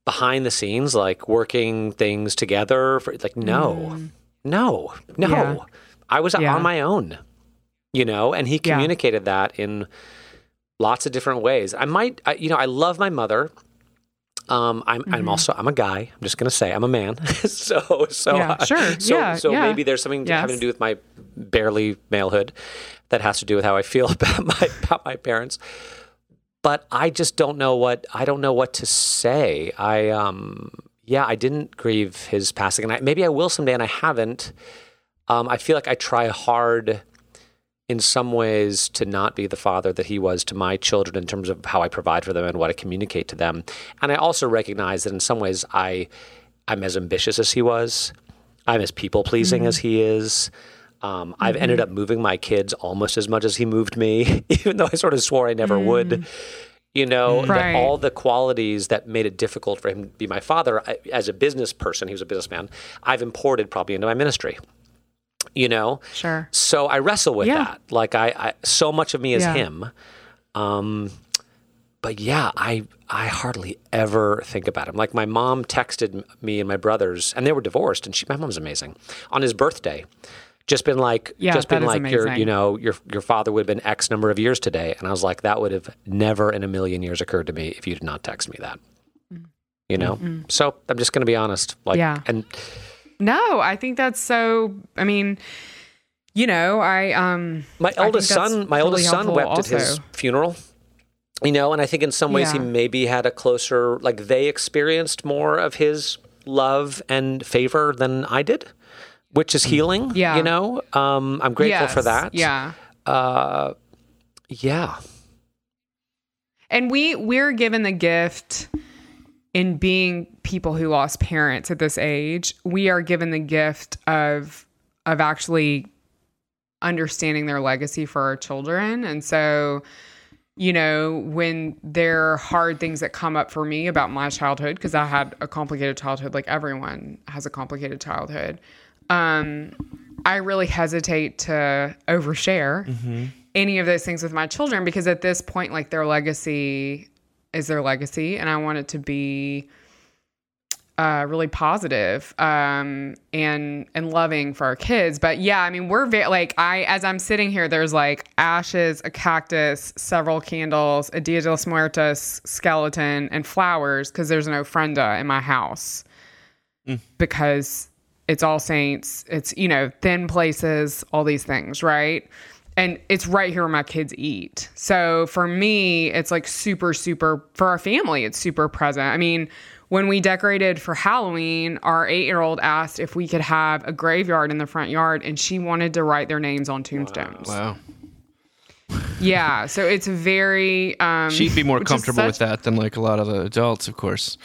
behind 0.04 0.44
the 0.46 0.50
scenes, 0.50 0.94
like 0.94 1.28
working 1.28 1.92
things 1.92 2.34
together, 2.34 3.00
for, 3.00 3.14
like, 3.22 3.36
no, 3.36 3.96
no, 4.44 4.94
no. 5.16 5.28
Mm. 5.28 5.30
Yeah. 5.30 5.64
I 6.16 6.20
was 6.20 6.34
Yeah. 6.38 6.54
on 6.54 6.62
my 6.62 6.80
own, 6.80 7.18
you 7.92 8.04
know, 8.04 8.32
and 8.34 8.46
he 8.46 8.54
Yeah. 8.62 8.74
communicated 8.74 9.24
that 9.24 9.48
in 9.58 9.86
lots 10.78 11.06
of 11.06 11.12
different 11.12 11.42
ways. 11.42 11.74
I 11.74 11.84
might, 11.86 12.20
I, 12.26 12.34
you 12.34 12.48
know, 12.50 12.56
I 12.56 12.66
love 12.66 12.98
my 12.98 13.10
mother. 13.10 13.50
Um, 14.48 14.82
I'm, 14.86 15.02
Mm-hmm. 15.02 15.14
I'm 15.14 15.28
also, 15.28 15.54
I'm 15.56 15.68
a 15.68 15.72
guy. 15.72 16.10
I'm 16.12 16.22
just 16.22 16.36
gonna 16.36 16.50
say, 16.50 16.72
I'm 16.72 16.84
a 16.84 16.88
man. 16.88 17.14
so, 17.46 18.06
so, 18.10 18.36
Yeah, 18.36 18.56
uh, 18.60 18.64
sure. 18.64 18.78
So, 19.00 19.18
Yeah, 19.18 19.34
so 19.36 19.52
yeah. 19.52 19.62
maybe 19.62 19.82
there's 19.84 20.02
something 20.02 20.26
Yes. 20.26 20.40
having 20.40 20.56
to 20.56 20.60
do 20.60 20.66
with 20.66 20.80
my 20.80 20.96
barely 21.36 21.96
malehood 22.10 22.50
that 23.10 23.20
has 23.20 23.38
to 23.38 23.44
do 23.44 23.56
with 23.56 23.64
how 23.64 23.76
I 23.76 23.82
feel 23.82 24.10
about 24.16 24.44
my 24.44 24.68
about 24.82 25.04
my 25.04 25.16
parents. 25.16 25.58
But 26.62 26.86
I 26.92 27.10
just 27.10 27.36
don't 27.36 27.56
know 27.58 27.74
what 27.76 28.04
I 28.14 28.24
don't 28.24 28.40
know 28.40 28.52
what 28.52 28.72
to 28.74 28.86
say. 28.86 29.72
I 29.78 30.10
um 30.10 30.70
yeah, 31.04 31.24
I 31.26 31.34
didn't 31.36 31.76
grieve 31.76 32.14
his 32.26 32.52
passing, 32.52 32.84
and 32.84 32.92
I, 32.92 33.00
maybe 33.00 33.24
I 33.24 33.28
will 33.28 33.48
someday, 33.48 33.74
and 33.74 33.82
I 33.82 33.86
haven't. 34.04 34.52
Um, 35.32 35.48
I 35.48 35.56
feel 35.56 35.76
like 35.76 35.88
I 35.88 35.94
try 35.94 36.28
hard 36.28 37.00
in 37.88 38.00
some 38.00 38.32
ways 38.32 38.88
to 38.90 39.06
not 39.06 39.34
be 39.34 39.46
the 39.46 39.56
father 39.56 39.92
that 39.92 40.06
he 40.06 40.18
was 40.18 40.44
to 40.44 40.54
my 40.54 40.76
children 40.76 41.16
in 41.16 41.26
terms 41.26 41.48
of 41.48 41.64
how 41.64 41.80
I 41.80 41.88
provide 41.88 42.24
for 42.24 42.32
them 42.34 42.44
and 42.44 42.58
what 42.58 42.68
I 42.68 42.74
communicate 42.74 43.28
to 43.28 43.36
them. 43.36 43.64
And 44.02 44.12
I 44.12 44.16
also 44.16 44.46
recognize 44.46 45.04
that 45.04 45.12
in 45.12 45.20
some 45.20 45.40
ways 45.40 45.64
I 45.72 46.08
I'm 46.68 46.84
as 46.84 46.96
ambitious 46.96 47.38
as 47.38 47.52
he 47.52 47.62
was. 47.62 48.12
I'm 48.66 48.80
as 48.80 48.90
people 48.90 49.24
pleasing 49.24 49.66
as 49.66 49.78
he 49.78 50.02
is. 50.02 50.50
Um, 51.00 51.34
I've 51.40 51.56
ended 51.56 51.80
up 51.80 51.88
moving 51.88 52.22
my 52.22 52.36
kids 52.36 52.72
almost 52.74 53.16
as 53.16 53.28
much 53.28 53.44
as 53.44 53.56
he 53.56 53.64
moved 53.64 53.96
me, 53.96 54.44
even 54.48 54.76
though 54.76 54.88
I 54.92 54.96
sort 54.96 55.14
of 55.14 55.22
swore 55.22 55.48
I 55.48 55.54
never 55.54 55.78
would. 55.78 56.26
You 56.94 57.06
know, 57.06 57.44
that 57.46 57.48
Right. 57.48 57.74
all 57.74 57.96
the 57.96 58.10
qualities 58.10 58.88
that 58.88 59.08
made 59.08 59.24
it 59.26 59.38
difficult 59.38 59.80
for 59.80 59.88
him 59.88 60.02
to 60.02 60.08
be 60.10 60.26
my 60.26 60.40
father, 60.40 60.82
I, 60.86 60.98
as 61.10 61.26
a 61.26 61.32
business 61.32 61.72
person, 61.72 62.06
he 62.06 62.12
was 62.12 62.20
a 62.20 62.26
businessman, 62.26 62.68
I've 63.02 63.22
imported 63.22 63.70
probably 63.70 63.94
into 63.94 64.06
my 64.06 64.14
ministry. 64.14 64.58
You 65.54 65.68
know, 65.68 66.00
Sure. 66.14 66.48
so 66.50 66.86
I 66.86 66.98
wrestle 67.00 67.34
with 67.34 67.46
Yeah. 67.48 67.64
that. 67.64 67.80
Like 67.90 68.14
I, 68.14 68.28
I, 68.36 68.52
so 68.64 68.92
much 68.92 69.14
of 69.14 69.20
me 69.20 69.34
is 69.34 69.42
Yeah. 69.42 69.54
him. 69.54 69.90
Um, 70.54 71.10
but 72.00 72.18
yeah, 72.20 72.50
I, 72.56 72.84
I 73.08 73.26
hardly 73.28 73.78
ever 73.92 74.42
think 74.44 74.66
about 74.66 74.88
him. 74.88 74.96
Like 74.96 75.14
my 75.14 75.24
mom 75.26 75.64
texted 75.64 76.24
me 76.40 76.58
and 76.60 76.68
my 76.68 76.76
brothers, 76.76 77.32
and 77.36 77.46
they 77.46 77.52
were 77.52 77.60
divorced, 77.60 78.06
and 78.06 78.14
she, 78.14 78.26
my 78.28 78.36
mom's 78.36 78.56
amazing. 78.56 78.96
On 79.30 79.40
his 79.42 79.52
birthday, 79.54 80.04
just 80.66 80.84
been 80.84 80.98
like, 80.98 81.32
Yeah, 81.38 81.52
just 81.52 81.68
been 81.68 81.84
like, 81.84 82.08
your, 82.10 82.32
you 82.34 82.44
know, 82.44 82.76
your 82.76 82.94
your 83.12 83.20
father 83.22 83.52
would 83.52 83.60
have 83.60 83.66
been 83.66 83.86
X 83.86 84.10
number 84.10 84.30
of 84.30 84.38
years 84.38 84.58
today, 84.58 84.94
and 84.98 85.06
I 85.06 85.10
was 85.10 85.22
like, 85.22 85.42
that 85.42 85.60
would 85.60 85.72
have 85.72 85.94
never 86.06 86.50
in 86.50 86.64
a 86.64 86.68
million 86.68 87.02
years 87.02 87.20
occurred 87.20 87.46
to 87.48 87.52
me 87.52 87.68
if 87.68 87.86
you 87.86 87.94
did 87.94 88.04
not 88.04 88.22
text 88.24 88.48
me 88.48 88.56
that. 88.60 88.80
You 89.88 89.98
know, 89.98 90.18
so 90.48 90.74
I'm 90.88 90.96
just 90.98 91.12
going 91.12 91.20
to 91.20 91.26
be 91.26 91.36
honest. 91.36 91.76
Like, 91.84 91.98
Yeah. 91.98 92.20
and 92.26 92.44
No, 93.20 93.60
I 93.60 93.76
think 93.76 93.96
that's 93.96 94.20
so. 94.20 94.74
I 94.96 95.04
mean, 95.04 95.38
you 96.34 96.46
know, 96.46 96.80
I 96.80 97.12
um, 97.12 97.64
My 97.78 97.92
I 97.96 98.06
eldest 98.06 98.28
son, 98.28 98.68
my 98.68 98.78
really 98.78 98.90
oldest 98.90 99.10
son 99.10 99.32
wept 99.34 99.58
at 99.58 99.66
his 99.66 100.00
funeral. 100.12 100.56
You 101.44 101.50
know, 101.50 101.72
and 101.72 101.82
I 101.82 101.86
think 101.86 102.04
in 102.04 102.12
some 102.12 102.32
ways 102.32 102.52
he 102.52 102.60
maybe 102.60 103.06
had 103.06 103.26
a 103.26 103.30
closer, 103.32 103.98
like 103.98 104.28
they 104.28 104.46
experienced 104.46 105.24
more 105.24 105.58
of 105.58 105.74
his 105.74 106.18
love 106.46 107.02
and 107.08 107.44
favor 107.44 107.92
than 107.96 108.24
I 108.26 108.42
did, 108.42 108.66
which 109.32 109.52
is 109.54 109.64
healing. 109.64 110.12
Yeah. 110.14 110.36
you 110.36 110.44
know, 110.44 110.82
um, 110.92 111.40
I'm 111.42 111.52
grateful 111.52 111.88
for 111.88 112.02
that. 112.02 112.34
Yeah. 112.34 112.74
uh, 113.06 113.74
yeah. 114.48 114.98
And 116.70 116.90
we 116.90 117.16
we're 117.16 117.52
given 117.52 117.82
the 117.82 117.92
gift 117.92 118.68
in 119.54 119.76
being 119.76 120.26
people 120.42 120.74
who 120.74 120.88
lost 120.88 121.20
parents 121.20 121.70
at 121.70 121.78
this 121.78 121.98
age. 121.98 122.54
We 122.64 122.88
are 122.88 123.02
given 123.02 123.30
the 123.30 123.38
gift 123.38 123.98
of 124.06 124.66
of 125.04 125.20
actually 125.20 125.86
understanding 126.80 127.46
their 127.46 127.60
legacy 127.60 128.06
for 128.06 128.22
our 128.22 128.36
children. 128.36 129.04
And 129.04 129.24
so, 129.24 129.82
you 130.56 130.72
know, 130.72 131.22
when 131.26 131.76
there 131.82 132.32
are 132.32 132.36
hard 132.36 132.80
things 132.80 133.00
that 133.00 133.12
come 133.12 133.36
up 133.36 133.50
for 133.50 133.64
me 133.64 133.86
about 133.86 134.10
my 134.10 134.28
childhood, 134.30 134.76
because 134.76 134.94
I 134.94 135.04
had 135.06 135.34
a 135.40 135.48
complicated 135.48 135.96
childhood, 135.96 136.34
like 136.34 136.46
everyone 136.48 137.18
has 137.28 137.46
a 137.46 137.50
complicated 137.50 138.00
childhood, 138.00 138.60
um, 139.10 139.72
I 140.24 140.36
really 140.36 140.66
hesitate 140.66 141.38
to 141.38 141.96
overshare 142.08 142.86
any 143.54 143.78
of 143.78 143.86
those 143.86 144.04
things 144.04 144.22
with 144.22 144.32
my 144.32 144.46
children 144.46 144.84
because 144.84 145.06
at 145.06 145.20
this 145.20 145.40
point, 145.40 145.72
like 145.72 145.90
their 145.90 146.06
legacy 146.06 147.08
is 147.52 147.66
their 147.66 147.82
legacy, 147.82 148.38
and 148.38 148.48
I 148.48 148.56
want 148.56 148.78
it 148.78 148.88
to 148.88 148.98
be 148.98 149.68
uh, 150.98 151.24
really 151.28 151.46
positive 151.46 152.34
um, 152.38 153.14
and 153.32 153.86
and 153.94 154.10
loving 154.10 154.54
for 154.54 154.66
our 154.66 154.76
kids. 154.76 155.18
But 155.18 155.38
yeah, 155.38 155.60
I 155.62 155.70
mean, 155.70 155.88
we're 155.88 156.06
very 156.06 156.26
like 156.26 156.54
I 156.58 156.82
as 156.82 157.02
I'm 157.04 157.18
sitting 157.18 157.50
here, 157.50 157.66
there's 157.66 157.92
like 157.92 158.28
ashes, 158.38 159.00
a 159.04 159.10
cactus, 159.10 159.92
several 159.96 160.40
candles, 160.40 161.10
a 161.12 161.20
Dia 161.20 161.40
de 161.40 161.50
los 161.50 161.66
Muertos 161.66 162.40
skeleton, 162.44 163.28
and 163.32 163.46
flowers 163.46 164.10
because 164.10 164.28
there's 164.28 164.46
an 164.46 164.54
ofrenda 164.54 165.18
in 165.20 165.26
my 165.26 165.40
house 165.40 166.04
because 167.18 167.88
it's 168.28 168.42
All 168.42 168.58
Saints. 168.58 169.24
It's 169.28 169.54
you 169.56 169.68
know 169.68 169.90
thin 170.02 170.28
places, 170.28 171.04
all 171.12 171.24
these 171.24 171.44
things, 171.44 171.82
right? 171.82 172.28
And 172.76 172.98
it's 173.08 173.26
right 173.26 173.52
here 173.52 173.62
where 173.62 173.68
my 173.68 173.82
kids 173.82 174.14
eat. 174.16 174.70
So 174.74 175.26
for 175.26 175.46
me, 175.46 176.10
it's 176.10 176.30
like 176.30 176.46
super, 176.46 176.94
super, 176.94 177.44
for 177.54 177.68
our 177.68 177.78
family, 177.78 178.24
it's 178.24 178.38
super 178.38 178.68
present. 178.68 179.06
I 179.06 179.18
mean, 179.18 179.48
when 179.88 180.08
we 180.08 180.20
decorated 180.20 180.80
for 180.80 180.94
Halloween, 180.94 181.78
our 181.82 182.08
eight 182.08 182.24
year 182.24 182.40
old 182.40 182.60
asked 182.60 182.98
if 182.98 183.14
we 183.14 183.28
could 183.28 183.42
have 183.42 183.86
a 183.86 183.92
graveyard 183.92 184.50
in 184.50 184.56
the 184.56 184.66
front 184.66 184.90
yard 184.90 185.22
and 185.22 185.38
she 185.38 185.58
wanted 185.58 185.92
to 185.94 186.02
write 186.02 186.28
their 186.28 186.40
names 186.40 186.70
on 186.70 186.82
tombstones. 186.82 187.46
Wow. 187.48 187.76
Yeah. 189.20 189.66
So 189.66 189.86
it's 189.86 190.06
very. 190.06 190.98
Um, 190.98 191.30
She'd 191.30 191.54
be 191.54 191.62
more 191.62 191.80
comfortable 191.80 192.24
with 192.24 192.38
that 192.38 192.62
than 192.62 192.76
like 192.76 192.96
a 192.96 193.00
lot 193.00 193.20
of 193.20 193.26
the 193.26 193.42
adults, 193.42 193.86
of 193.86 193.96
course. 193.96 194.38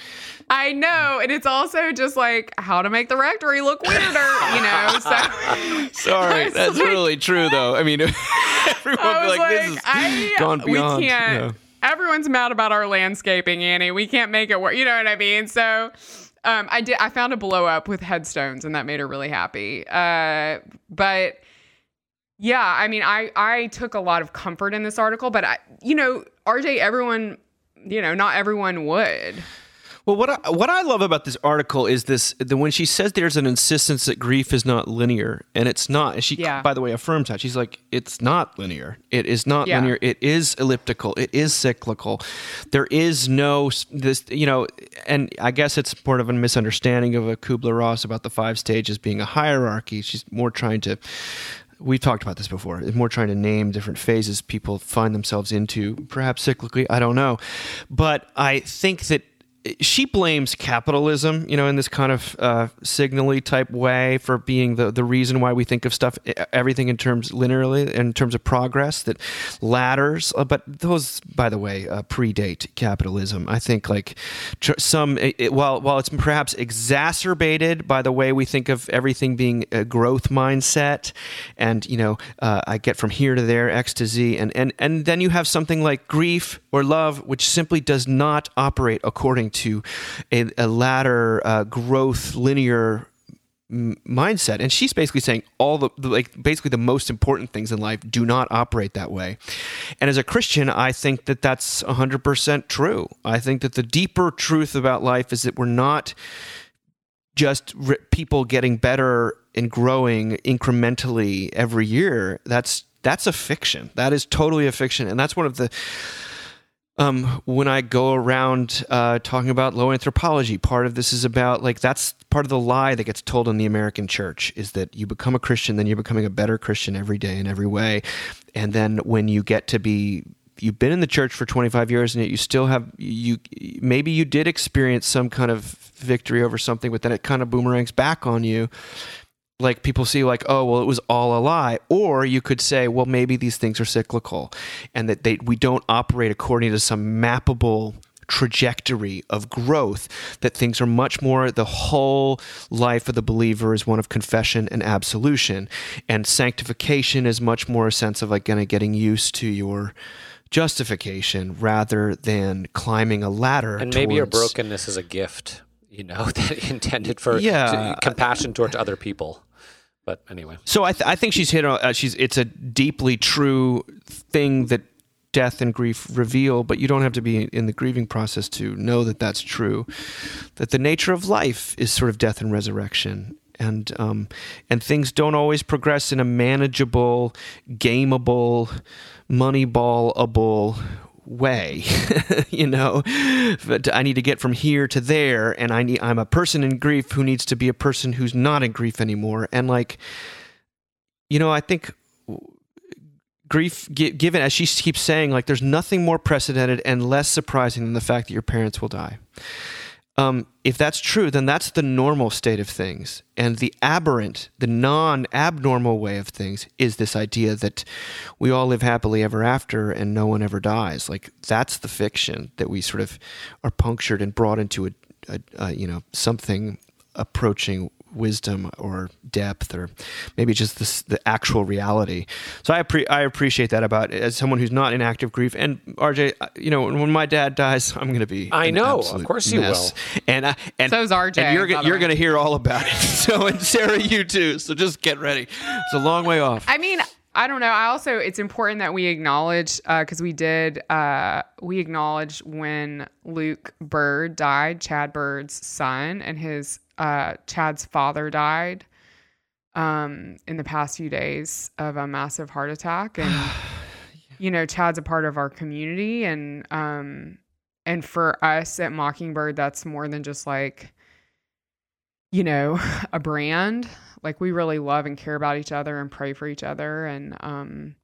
I 0.50 0.72
know. 0.72 1.20
And 1.22 1.32
it's 1.32 1.46
also 1.46 1.92
just 1.92 2.16
like 2.16 2.54
how 2.58 2.82
to 2.82 2.90
make 2.90 3.10
the 3.10 3.18
rectory 3.18 3.62
look 3.62 3.82
weirder, 3.82 4.04
you 4.06 4.62
know? 4.62 4.98
So. 5.00 5.88
Sorry, 5.94 6.50
that's 6.50 6.78
like- 6.78 6.88
really 6.88 7.18
true, 7.18 7.50
though. 7.50 7.76
I 7.76 7.84
mean, 7.84 8.02
everyone 8.02 9.06
I 9.06 9.22
be 9.24 9.38
like, 9.38 9.50
"This 9.50 9.76
is 9.76 9.82
I, 9.86 10.36
gone 10.40 10.62
beyond." 10.66 11.02
We 11.02 11.08
can't. 11.10 11.34
you 11.34 11.40
know. 11.40 11.54
Everyone's 11.84 12.28
mad 12.28 12.52
about 12.52 12.72
our 12.72 12.88
landscaping, 12.88 13.64
Annie. 13.64 13.92
We 13.92 14.08
can't 14.08 14.32
make 14.32 14.50
it 14.50 14.60
work. 14.60 14.76
You 14.76 14.86
know 14.86 14.98
what 14.98 15.08
I 15.08 15.16
mean? 15.16 15.48
So, 15.48 15.92
um, 16.44 16.68
I 16.72 16.82
did. 16.82 16.98
I 17.00 17.10
found 17.10 17.34
a 17.34 17.38
blow 17.38 17.66
up 17.66 17.88
with 17.88 18.02
headstones, 18.02 18.66
and 18.66 18.74
that 18.74 18.86
made 18.86 19.00
her 19.00 19.08
really 19.08 19.30
happy. 19.30 19.86
Uh, 19.88 20.60
but 20.90 21.36
yeah, 22.40 22.64
I 22.64 22.88
mean, 22.88 23.04
I 23.04 23.32
I 23.36 23.68
took 23.68 23.94
a 23.94 24.00
lot 24.00 24.22
of 24.22 24.34
comfort 24.34 24.74
in 24.74 24.84
this 24.84 24.98
article, 24.98 25.30
but 25.30 25.44
I, 25.44 25.58
you 25.82 25.94
know, 25.96 26.24
RJ, 26.48 26.78
everyone, 26.78 27.38
you 27.86 28.02
know, 28.02 28.14
not 28.16 28.36
everyone 28.36 28.86
would. 28.86 29.36
Well, 30.08 30.16
what 30.16 30.30
I, 30.30 30.50
what 30.52 30.70
I 30.70 30.84
love 30.84 31.02
about 31.02 31.26
this 31.26 31.36
article 31.44 31.86
is 31.86 32.06
this: 32.06 32.34
the, 32.40 32.56
when 32.56 32.72
she 32.72 32.86
says 32.86 33.12
there's 33.12 33.36
an 33.36 33.46
insistence 33.46 34.06
that 34.06 34.18
grief 34.18 34.54
is 34.54 34.66
not 34.66 34.88
linear, 34.88 35.44
and 35.54 35.68
it's 35.68 35.90
not. 35.90 36.14
And 36.16 36.24
she, 36.24 36.36
Yeah. 36.36 36.62
by 36.62 36.74
the 36.74 36.80
way, 36.80 36.94
affirms 36.94 37.28
that. 37.28 37.42
She's 37.42 37.58
like, 37.58 37.80
it's 37.92 38.22
not 38.22 38.58
linear. 38.58 39.00
It 39.12 39.26
is 39.26 39.46
not 39.46 39.68
Yeah. 39.68 39.80
linear. 39.82 39.98
It 40.02 40.18
is 40.22 40.54
elliptical. 40.54 41.14
It 41.18 41.30
is 41.34 41.54
cyclical. 41.54 42.22
There 42.72 42.88
is 42.90 43.28
no 43.28 43.70
this, 43.92 44.24
you 44.30 44.46
know, 44.46 44.66
and 45.08 45.30
I 45.42 45.52
guess 45.52 45.78
it's 45.78 45.94
part 45.94 46.22
of 46.22 46.30
a 46.30 46.34
misunderstanding 46.34 47.16
of 47.16 47.28
a 47.28 47.36
Kubler 47.36 47.78
Ross 47.78 48.06
about 48.06 48.24
the 48.24 48.30
five 48.30 48.58
stages 48.58 48.98
being 48.98 49.20
a 49.20 49.26
hierarchy. 49.26 50.02
She's 50.02 50.24
more 50.32 50.52
trying 50.52 50.80
to. 50.82 50.98
We've 51.82 52.00
talked 52.00 52.24
about 52.24 52.38
this 52.38 52.48
before. 52.48 52.80
It's 52.82 52.96
more 52.96 53.10
trying 53.10 53.28
to 53.28 53.36
name 53.36 53.72
different 53.72 54.00
phases 54.00 54.42
people 54.42 54.80
find 54.80 55.14
themselves 55.14 55.52
into, 55.52 55.96
perhaps 56.08 56.48
cyclically. 56.48 56.86
I 56.90 56.98
don't 57.00 57.14
know, 57.16 57.38
but 57.92 58.30
I 58.38 58.62
think 58.62 59.02
that 59.08 59.22
she 59.82 60.06
blames 60.06 60.56
capitalism, 60.56 61.46
you 61.50 61.58
know, 61.58 61.68
in 61.68 61.76
this 61.76 61.88
kind 61.88 62.12
of 62.12 62.36
uh, 62.40 62.68
signally 62.84 63.42
type 63.42 63.70
way 63.72 64.18
for 64.20 64.38
being 64.38 64.76
the, 64.76 64.92
the 64.92 65.04
reason 65.04 65.40
why 65.40 65.54
we 65.54 65.64
think 65.64 65.86
of 65.86 65.94
stuff, 65.94 66.18
everything 66.54 66.90
in 66.90 66.98
terms 66.98 67.32
linearly, 67.32 67.90
in 67.92 68.14
terms 68.14 68.36
of 68.36 68.44
progress, 68.44 69.04
that 69.04 69.18
ladders. 69.62 70.34
Uh, 70.38 70.44
but 70.44 70.62
those, 70.68 71.20
by 71.36 71.50
the 71.50 71.58
way, 71.58 71.88
uh, 71.88 72.02
predate 72.04 72.68
capitalism. 72.76 73.48
I 73.50 73.60
think 73.60 73.90
like 73.90 74.16
tr- 74.60 74.74
some, 74.78 75.18
it, 75.18 75.36
it- 75.38 75.54
while 75.54 75.82
while 75.82 75.98
it's 75.98 76.10
perhaps 76.10 76.54
exacerbated 76.56 77.88
by 77.88 78.02
the 78.02 78.12
way 78.12 78.32
we 78.34 78.46
think 78.46 78.70
of 78.70 78.90
everything 78.90 79.36
being 79.36 79.66
a 79.72 79.84
growth 79.86 80.30
mindset, 80.30 81.12
and 81.58 81.86
you 81.88 81.98
know, 81.98 82.18
uh, 82.40 82.62
I 82.68 82.78
get 82.78 82.98
from 82.98 83.10
here 83.10 83.34
to 83.36 83.42
there, 83.42 83.70
X 83.70 83.94
to 83.96 84.06
Z, 84.06 84.38
and 84.38 84.56
and 84.56 84.74
and 84.80 85.06
then 85.06 85.22
you 85.22 85.30
have 85.30 85.48
something 85.48 85.82
like 85.84 86.08
grief 86.08 86.60
or 86.72 86.84
love, 86.84 87.26
which 87.26 87.48
simply 87.48 87.80
does 87.80 88.08
not 88.08 88.50
operate 88.58 89.02
according 89.04 89.50
to 89.52 89.57
a, 89.66 90.50
a 90.58 90.68
ladder 90.68 91.42
uh, 91.46 91.64
growth 91.64 92.36
linear 92.36 93.08
mindset. 93.70 94.60
And 94.62 94.72
she's 94.72 94.94
basically 94.94 95.20
saying 95.20 95.44
all 95.58 95.78
the, 95.78 95.90
the 95.98 96.08
like 96.08 96.42
basically 96.42 96.70
the 96.70 96.78
most 96.78 97.10
important 97.10 97.52
things 97.52 97.72
in 97.72 97.80
life 97.80 98.00
do 98.10 98.26
not 98.26 98.48
operate 98.50 98.94
that 98.94 99.12
way. 99.12 99.38
And 100.00 100.10
as 100.10 100.18
a 100.18 100.24
christian 100.24 100.70
i 100.70 100.92
think 100.92 101.26
that 101.26 101.42
that's 101.42 101.84
100% 101.84 102.68
true. 102.68 103.10
I 103.26 103.40
think 103.40 103.62
that 103.62 103.74
the 103.74 103.84
deeper 103.84 104.32
truth 104.32 104.74
about 104.74 105.04
life 105.04 105.34
is 105.34 105.42
that 105.42 105.58
we're 105.58 105.66
not 105.66 106.14
just 107.36 107.74
r- 107.86 107.98
people 108.12 108.46
getting 108.46 108.78
better 108.78 109.36
and 109.54 109.70
growing 109.70 110.38
incrementally 110.38 111.50
every 111.54 111.86
year. 111.86 112.40
That's 112.46 112.86
that's 113.04 113.28
a 113.28 113.34
fiction. 113.34 113.92
That 113.96 114.12
is 114.12 114.26
totally 114.26 114.68
a 114.68 114.72
fiction. 114.72 115.08
And 115.08 115.20
that's 115.20 115.36
one 115.36 115.46
of 115.46 115.58
the 115.58 115.70
um, 116.98 117.26
when 117.46 117.68
I 117.68 117.82
go 117.82 118.14
around 118.14 118.84
uh, 118.90 119.20
talking 119.20 119.50
about 119.50 119.74
low 119.76 119.92
anthropology, 119.92 120.58
part 120.58 120.86
of 120.86 120.96
this 120.96 121.14
is 121.14 121.26
about 121.26 121.62
like 121.62 121.80
that's 121.80 122.14
part 122.30 122.46
of 122.46 122.50
the 122.50 122.60
lie 122.60 122.96
that 122.96 123.04
gets 123.04 123.22
told 123.22 123.48
in 123.48 123.58
the 123.58 123.66
American 123.66 124.08
church 124.08 124.52
is 124.56 124.72
that 124.72 124.96
you 124.96 125.06
become 125.06 125.36
a 125.36 125.40
Christian, 125.40 125.76
then 125.76 125.86
you're 125.86 125.96
becoming 125.96 126.26
a 126.26 126.30
better 126.30 126.58
Christian 126.58 126.96
every 126.96 127.18
day 127.18 127.38
in 127.38 127.46
every 127.46 127.68
way, 127.68 128.02
and 128.56 128.74
then 128.74 128.98
when 129.00 129.28
you 129.28 129.44
get 129.44 129.68
to 129.68 129.80
be 129.80 130.24
you've 130.60 130.80
been 130.80 130.92
in 130.92 131.02
the 131.02 131.08
church 131.08 131.34
for 131.34 131.46
25 131.46 131.92
years 131.92 132.16
and 132.16 132.24
yet 132.24 132.32
you 132.32 132.38
still 132.38 132.66
have 132.66 132.92
you 132.98 133.38
maybe 133.80 134.10
you 134.10 134.26
did 134.26 134.48
experience 134.48 135.06
some 135.06 135.30
kind 135.30 135.52
of 135.52 135.62
victory 135.98 136.42
over 136.42 136.58
something 136.58 136.92
but 136.92 137.04
then 137.04 137.12
it 137.12 137.22
kind 137.22 137.44
of 137.44 137.50
boomerangs 137.52 137.92
back 137.92 138.26
on 138.26 138.44
you 138.44 138.68
like 139.60 139.82
people 139.82 140.06
see 140.06 140.24
like 140.24 140.44
oh 140.48 140.64
well 140.66 140.82
it 140.82 140.86
was 140.86 141.00
all 141.10 141.38
a 141.38 141.42
lie 141.42 141.80
or 141.90 142.24
you 142.26 142.42
could 142.42 142.62
say 142.62 142.88
well 142.88 143.08
maybe 143.08 143.36
these 143.36 143.58
things 143.58 143.80
are 143.80 143.86
cyclical 143.86 144.52
and 144.94 145.10
that 145.10 145.24
they 145.24 145.38
we 145.44 145.56
don't 145.56 145.84
operate 145.90 146.32
according 146.32 146.72
to 146.72 146.80
some 146.80 147.20
mappable 147.20 147.96
trajectory 148.28 149.24
of 149.32 149.50
growth 149.50 150.08
that 150.42 150.54
things 150.54 150.80
are 150.80 150.86
much 150.86 151.22
more 151.24 151.50
the 151.50 151.66
whole 151.66 152.40
life 152.70 153.10
of 153.10 153.16
the 153.16 153.22
believer 153.22 153.74
is 153.74 153.88
one 153.88 153.98
of 153.98 154.10
confession 154.10 154.68
and 154.70 154.84
absolution 154.84 155.68
and 156.08 156.28
sanctification 156.28 157.26
is 157.26 157.42
much 157.42 157.68
more 157.68 157.88
a 157.88 157.92
sense 157.92 158.22
of 158.22 158.30
like 158.30 158.46
kind 158.46 158.60
of 158.60 158.68
getting 158.68 158.94
used 158.94 159.34
to 159.34 159.48
your 159.48 159.94
justification 160.52 161.56
rather 161.60 162.16
than 162.16 162.68
climbing 162.74 163.24
a 163.24 163.30
ladder 163.30 163.78
And 163.78 163.94
maybe 163.94 164.16
your 164.16 164.26
brokenness 164.26 164.88
is 164.88 164.96
a 164.98 165.04
gift, 165.04 165.62
you 165.90 166.04
know, 166.04 166.26
that 166.26 166.70
intended 166.72 167.20
for 167.20 167.38
Yeah. 167.38 167.96
compassion 168.02 168.54
towards 168.54 168.76
other 168.76 168.96
people. 168.96 169.42
But 170.08 170.22
anyway, 170.30 170.58
So 170.64 170.86
I, 170.86 170.94
th- 170.94 171.06
I 171.06 171.18
think 171.18 171.34
she's 171.34 171.52
hit 171.52 171.66
on. 171.66 171.80
Uh, 171.82 171.92
she's 171.92 172.16
it's 172.16 172.38
a 172.38 172.46
deeply 172.46 173.18
true 173.18 173.84
thing 174.06 174.68
that 174.68 174.84
death 175.34 175.62
and 175.62 175.74
grief 175.74 176.08
reveal, 176.14 176.64
but 176.64 176.80
you 176.80 176.88
don't 176.88 177.02
have 177.02 177.12
to 177.12 177.22
be 177.22 177.44
in 177.44 177.66
the 177.66 177.74
grieving 177.74 178.08
process 178.08 178.48
to 178.48 178.74
know 178.78 179.04
that 179.04 179.20
that's 179.20 179.42
true. 179.42 179.86
That 180.56 180.70
the 180.70 180.80
nature 180.80 181.12
of 181.12 181.28
life 181.28 181.76
is 181.78 181.92
sort 181.92 182.10
of 182.10 182.18
death 182.18 182.40
and 182.40 182.54
resurrection, 182.54 183.36
and 183.60 183.92
um, 184.00 184.30
and 184.70 184.82
things 184.82 185.12
don't 185.12 185.36
always 185.36 185.62
progress 185.62 186.14
in 186.14 186.22
a 186.22 186.24
manageable, 186.24 187.36
gameable, 187.70 188.72
moneyballable 189.30 190.82
way 191.28 191.84
you 192.50 192.66
know? 192.66 193.04
But 193.68 193.94
i 193.94 194.02
need 194.02 194.16
to 194.16 194.22
get 194.22 194.40
from 194.40 194.54
here 194.54 194.88
to 194.88 195.02
there 195.02 195.60
and 195.60 195.72
i 195.72 195.84
need 195.84 196.02
i'm 196.02 196.20
a 196.20 196.26
person 196.26 196.64
in 196.64 196.78
grief 196.78 197.12
who 197.12 197.24
needs 197.24 197.46
to 197.46 197.56
be 197.56 197.68
a 197.68 197.74
person 197.74 198.14
who's 198.14 198.34
not 198.34 198.64
in 198.64 198.72
grief 198.72 199.02
anymore. 199.02 199.50
And 199.52 199.68
like 199.68 199.98
you 201.30 201.40
know 201.40 201.52
i 201.52 201.60
think 201.60 201.94
grief 203.48 203.90
given 203.94 204.42
as 204.42 204.52
she 204.52 204.66
keeps 204.66 205.00
saying 205.00 205.32
like 205.32 205.46
there's 205.46 205.62
nothing 205.62 206.04
more 206.04 206.20
precedented 206.20 206.82
and 206.86 207.08
less 207.10 207.28
surprising 207.28 207.84
than 207.86 207.94
the 207.94 208.02
fact 208.02 208.28
that 208.28 208.34
your 208.34 208.42
parents 208.42 208.82
will 208.82 208.90
die 208.90 209.18
um, 210.18 210.48
if 210.64 210.78
that's 210.78 211.00
true 211.00 211.30
then 211.30 211.46
that's 211.46 211.72
the 211.72 211.82
normal 211.82 212.30
state 212.30 212.60
of 212.60 212.70
things. 212.70 213.24
And 213.36 213.58
the 213.58 213.74
aberrant 213.82 214.50
the 214.58 214.68
non-abnormal 214.68 216.00
way 216.00 216.18
of 216.18 216.30
things 216.30 216.68
is 216.78 216.96
this 216.98 217.16
idea 217.16 217.56
that 217.56 217.84
we 218.40 218.52
all 218.52 218.68
live 218.68 218.82
happily 218.82 219.24
ever 219.24 219.44
after 219.44 219.92
and 219.92 220.14
no 220.14 220.26
one 220.26 220.42
ever 220.42 220.60
dies. 220.60 221.10
Like 221.10 221.32
that's 221.46 221.78
the 221.78 221.88
fiction 221.88 222.52
that 222.58 222.70
we 222.70 222.82
sort 222.82 223.02
of 223.02 223.20
are 223.64 223.72
punctured 223.72 224.22
and 224.22 224.34
brought 224.34 224.60
into 224.60 224.88
a, 224.88 224.92
a, 225.30 225.40
a 225.58 225.74
you 225.74 225.88
know 225.88 226.04
something 226.14 226.80
approaching 227.16 227.90
wisdom 228.18 228.70
or 228.78 229.10
depth 229.30 229.74
or 229.76 229.90
maybe 230.36 230.54
just 230.54 230.80
this, 230.80 231.02
the 231.04 231.20
actual 231.28 231.64
reality. 231.66 232.26
So 232.64 232.74
I 232.74 232.84
appre- 232.84 233.06
I 233.10 233.22
appreciate 233.22 233.70
that 233.70 233.84
about 233.84 234.12
as 234.12 234.36
someone 234.36 234.60
who's 234.60 234.72
not 234.72 234.94
in 234.94 235.02
active 235.02 235.32
grief. 235.32 235.56
And 235.58 235.80
RJ, 235.98 236.34
uh, 236.42 236.48
you 236.58 236.72
know, 236.72 236.82
when 236.84 237.12
my 237.12 237.26
dad 237.26 237.56
dies, 237.56 237.96
I'm 237.96 238.08
going 238.10 238.20
to 238.20 238.28
be 238.28 238.50
I 238.52 238.72
know. 238.72 239.00
Of 239.00 239.24
course 239.24 239.52
you 239.52 239.62
mess. 239.62 239.94
will. 239.94 240.22
And 240.28 240.46
uh, 240.46 240.54
and 240.80 240.90
So's 240.90 241.12
RJ, 241.12 241.38
And 241.38 241.54
you're 241.56 241.68
by 241.68 241.74
go- 241.74 241.82
the 241.84 241.88
you're 241.88 242.00
going 242.00 242.10
to 242.12 242.18
hear 242.18 242.38
all 242.38 242.56
about 242.56 242.86
it. 242.86 242.94
So 243.28 243.48
and 243.48 243.62
Sarah, 243.62 244.00
you 244.00 244.24
too. 244.24 244.58
So 244.60 244.74
just 244.74 245.02
get 245.02 245.20
ready. 245.20 245.42
It's 245.44 245.94
a 245.94 246.00
long 246.00 246.24
way 246.26 246.40
off. 246.40 246.64
I 246.68 246.78
mean, 246.78 247.00
I 247.36 247.48
don't 247.48 247.60
know. 247.60 247.68
I 247.68 247.86
also 247.88 248.18
it's 248.18 248.40
important 248.40 248.80
that 248.80 248.94
we 248.94 249.06
acknowledge 249.08 249.82
because 249.86 250.22
we 250.22 250.32
did 250.34 250.82
uh, 250.90 251.44
we 251.62 251.80
acknowledged 251.80 252.42
when 252.46 253.08
Luke 253.26 253.74
Bird 253.82 254.36
died, 254.38 254.80
Chad 254.82 255.12
Bird's 255.14 255.54
son, 255.66 256.22
and 256.22 256.40
his 256.40 256.80
uh, 256.98 257.36
Chad's 257.48 257.86
father 257.86 258.30
died 258.30 258.86
um, 259.76 260.38
in 260.48 260.58
the 260.58 260.64
past 260.64 260.98
few 260.98 261.10
days 261.10 261.72
of 261.78 261.98
a 261.98 262.08
massive 262.08 262.50
heart 262.50 262.70
attack, 262.70 263.18
and 263.18 263.34
you 264.40 264.52
know 264.52 264.66
Chad's 264.66 264.98
a 264.98 265.02
part 265.02 265.26
of 265.26 265.38
our 265.38 265.50
community, 265.50 266.26
and 266.26 266.68
um, 266.72 267.38
and 267.86 268.04
for 268.04 268.44
us 268.44 268.80
at 268.80 268.92
Mockingbird, 268.92 269.56
that's 269.56 269.86
more 269.86 270.08
than 270.08 270.24
just 270.24 270.46
like 270.46 270.94
you 272.32 272.44
know 272.44 272.80
a 273.14 273.20
brand. 273.20 273.88
Like 274.24 274.42
we 274.42 274.52
really 274.52 274.80
love 274.80 275.06
and 275.06 275.18
care 275.18 275.36
about 275.36 275.58
each 275.58 275.72
other 275.72 276.00
and 276.00 276.12
pray 276.12 276.34
for 276.34 276.48
each 276.48 276.64
other. 276.64 277.06
And 277.06 277.36
um 277.42 277.96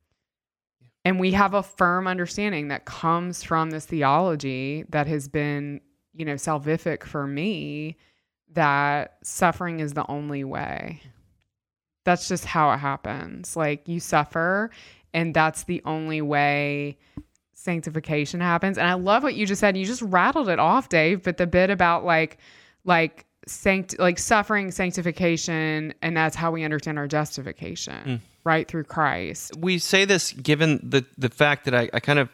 and 1.05 1.19
we 1.19 1.31
have 1.31 1.53
a 1.53 1.63
firm 1.63 2.07
understanding 2.07 2.69
that 2.69 2.85
comes 2.85 3.43
from 3.43 3.71
this 3.71 3.85
theology 3.85 4.85
that 4.89 5.07
has 5.07 5.27
been 5.27 5.81
you 6.13 6.25
know 6.25 6.35
salvific 6.35 7.03
for 7.03 7.27
me 7.27 7.97
that 8.53 9.17
suffering 9.23 9.79
is 9.79 9.93
the 9.93 10.09
only 10.09 10.43
way. 10.43 11.01
That's 12.05 12.27
just 12.27 12.45
how 12.45 12.71
it 12.71 12.77
happens. 12.77 13.55
Like 13.55 13.87
you 13.87 13.99
suffer 13.99 14.71
and 15.13 15.33
that's 15.33 15.63
the 15.63 15.81
only 15.85 16.21
way 16.21 16.97
sanctification 17.53 18.41
happens. 18.41 18.77
And 18.77 18.87
i 18.87 18.93
love 18.93 19.23
what 19.23 19.35
you 19.35 19.45
just 19.45 19.61
said. 19.61 19.77
You 19.77 19.85
just 19.85 20.01
rattled 20.01 20.49
it 20.49 20.59
off 20.59 20.89
dave 20.89 21.23
but 21.23 21.37
the 21.37 21.47
bit 21.47 21.69
about 21.69 22.03
like 22.03 22.37
like 22.83 23.25
sanct 23.47 23.97
like 23.99 24.19
suffering 24.19 24.71
sanctification 24.71 25.93
and 26.01 26.15
that's 26.15 26.35
how 26.35 26.51
we 26.51 26.63
understand 26.63 26.97
our 26.97 27.07
justification 27.07 28.03
mm. 28.05 28.19
right 28.43 28.67
through 28.67 28.83
christ. 28.83 29.55
We 29.57 29.79
say 29.79 30.05
this 30.05 30.33
given 30.33 30.79
the 30.83 31.05
the 31.17 31.29
fact 31.29 31.65
that 31.65 31.75
I, 31.75 31.89
I 31.93 31.99
kind 31.99 32.19
of 32.19 32.29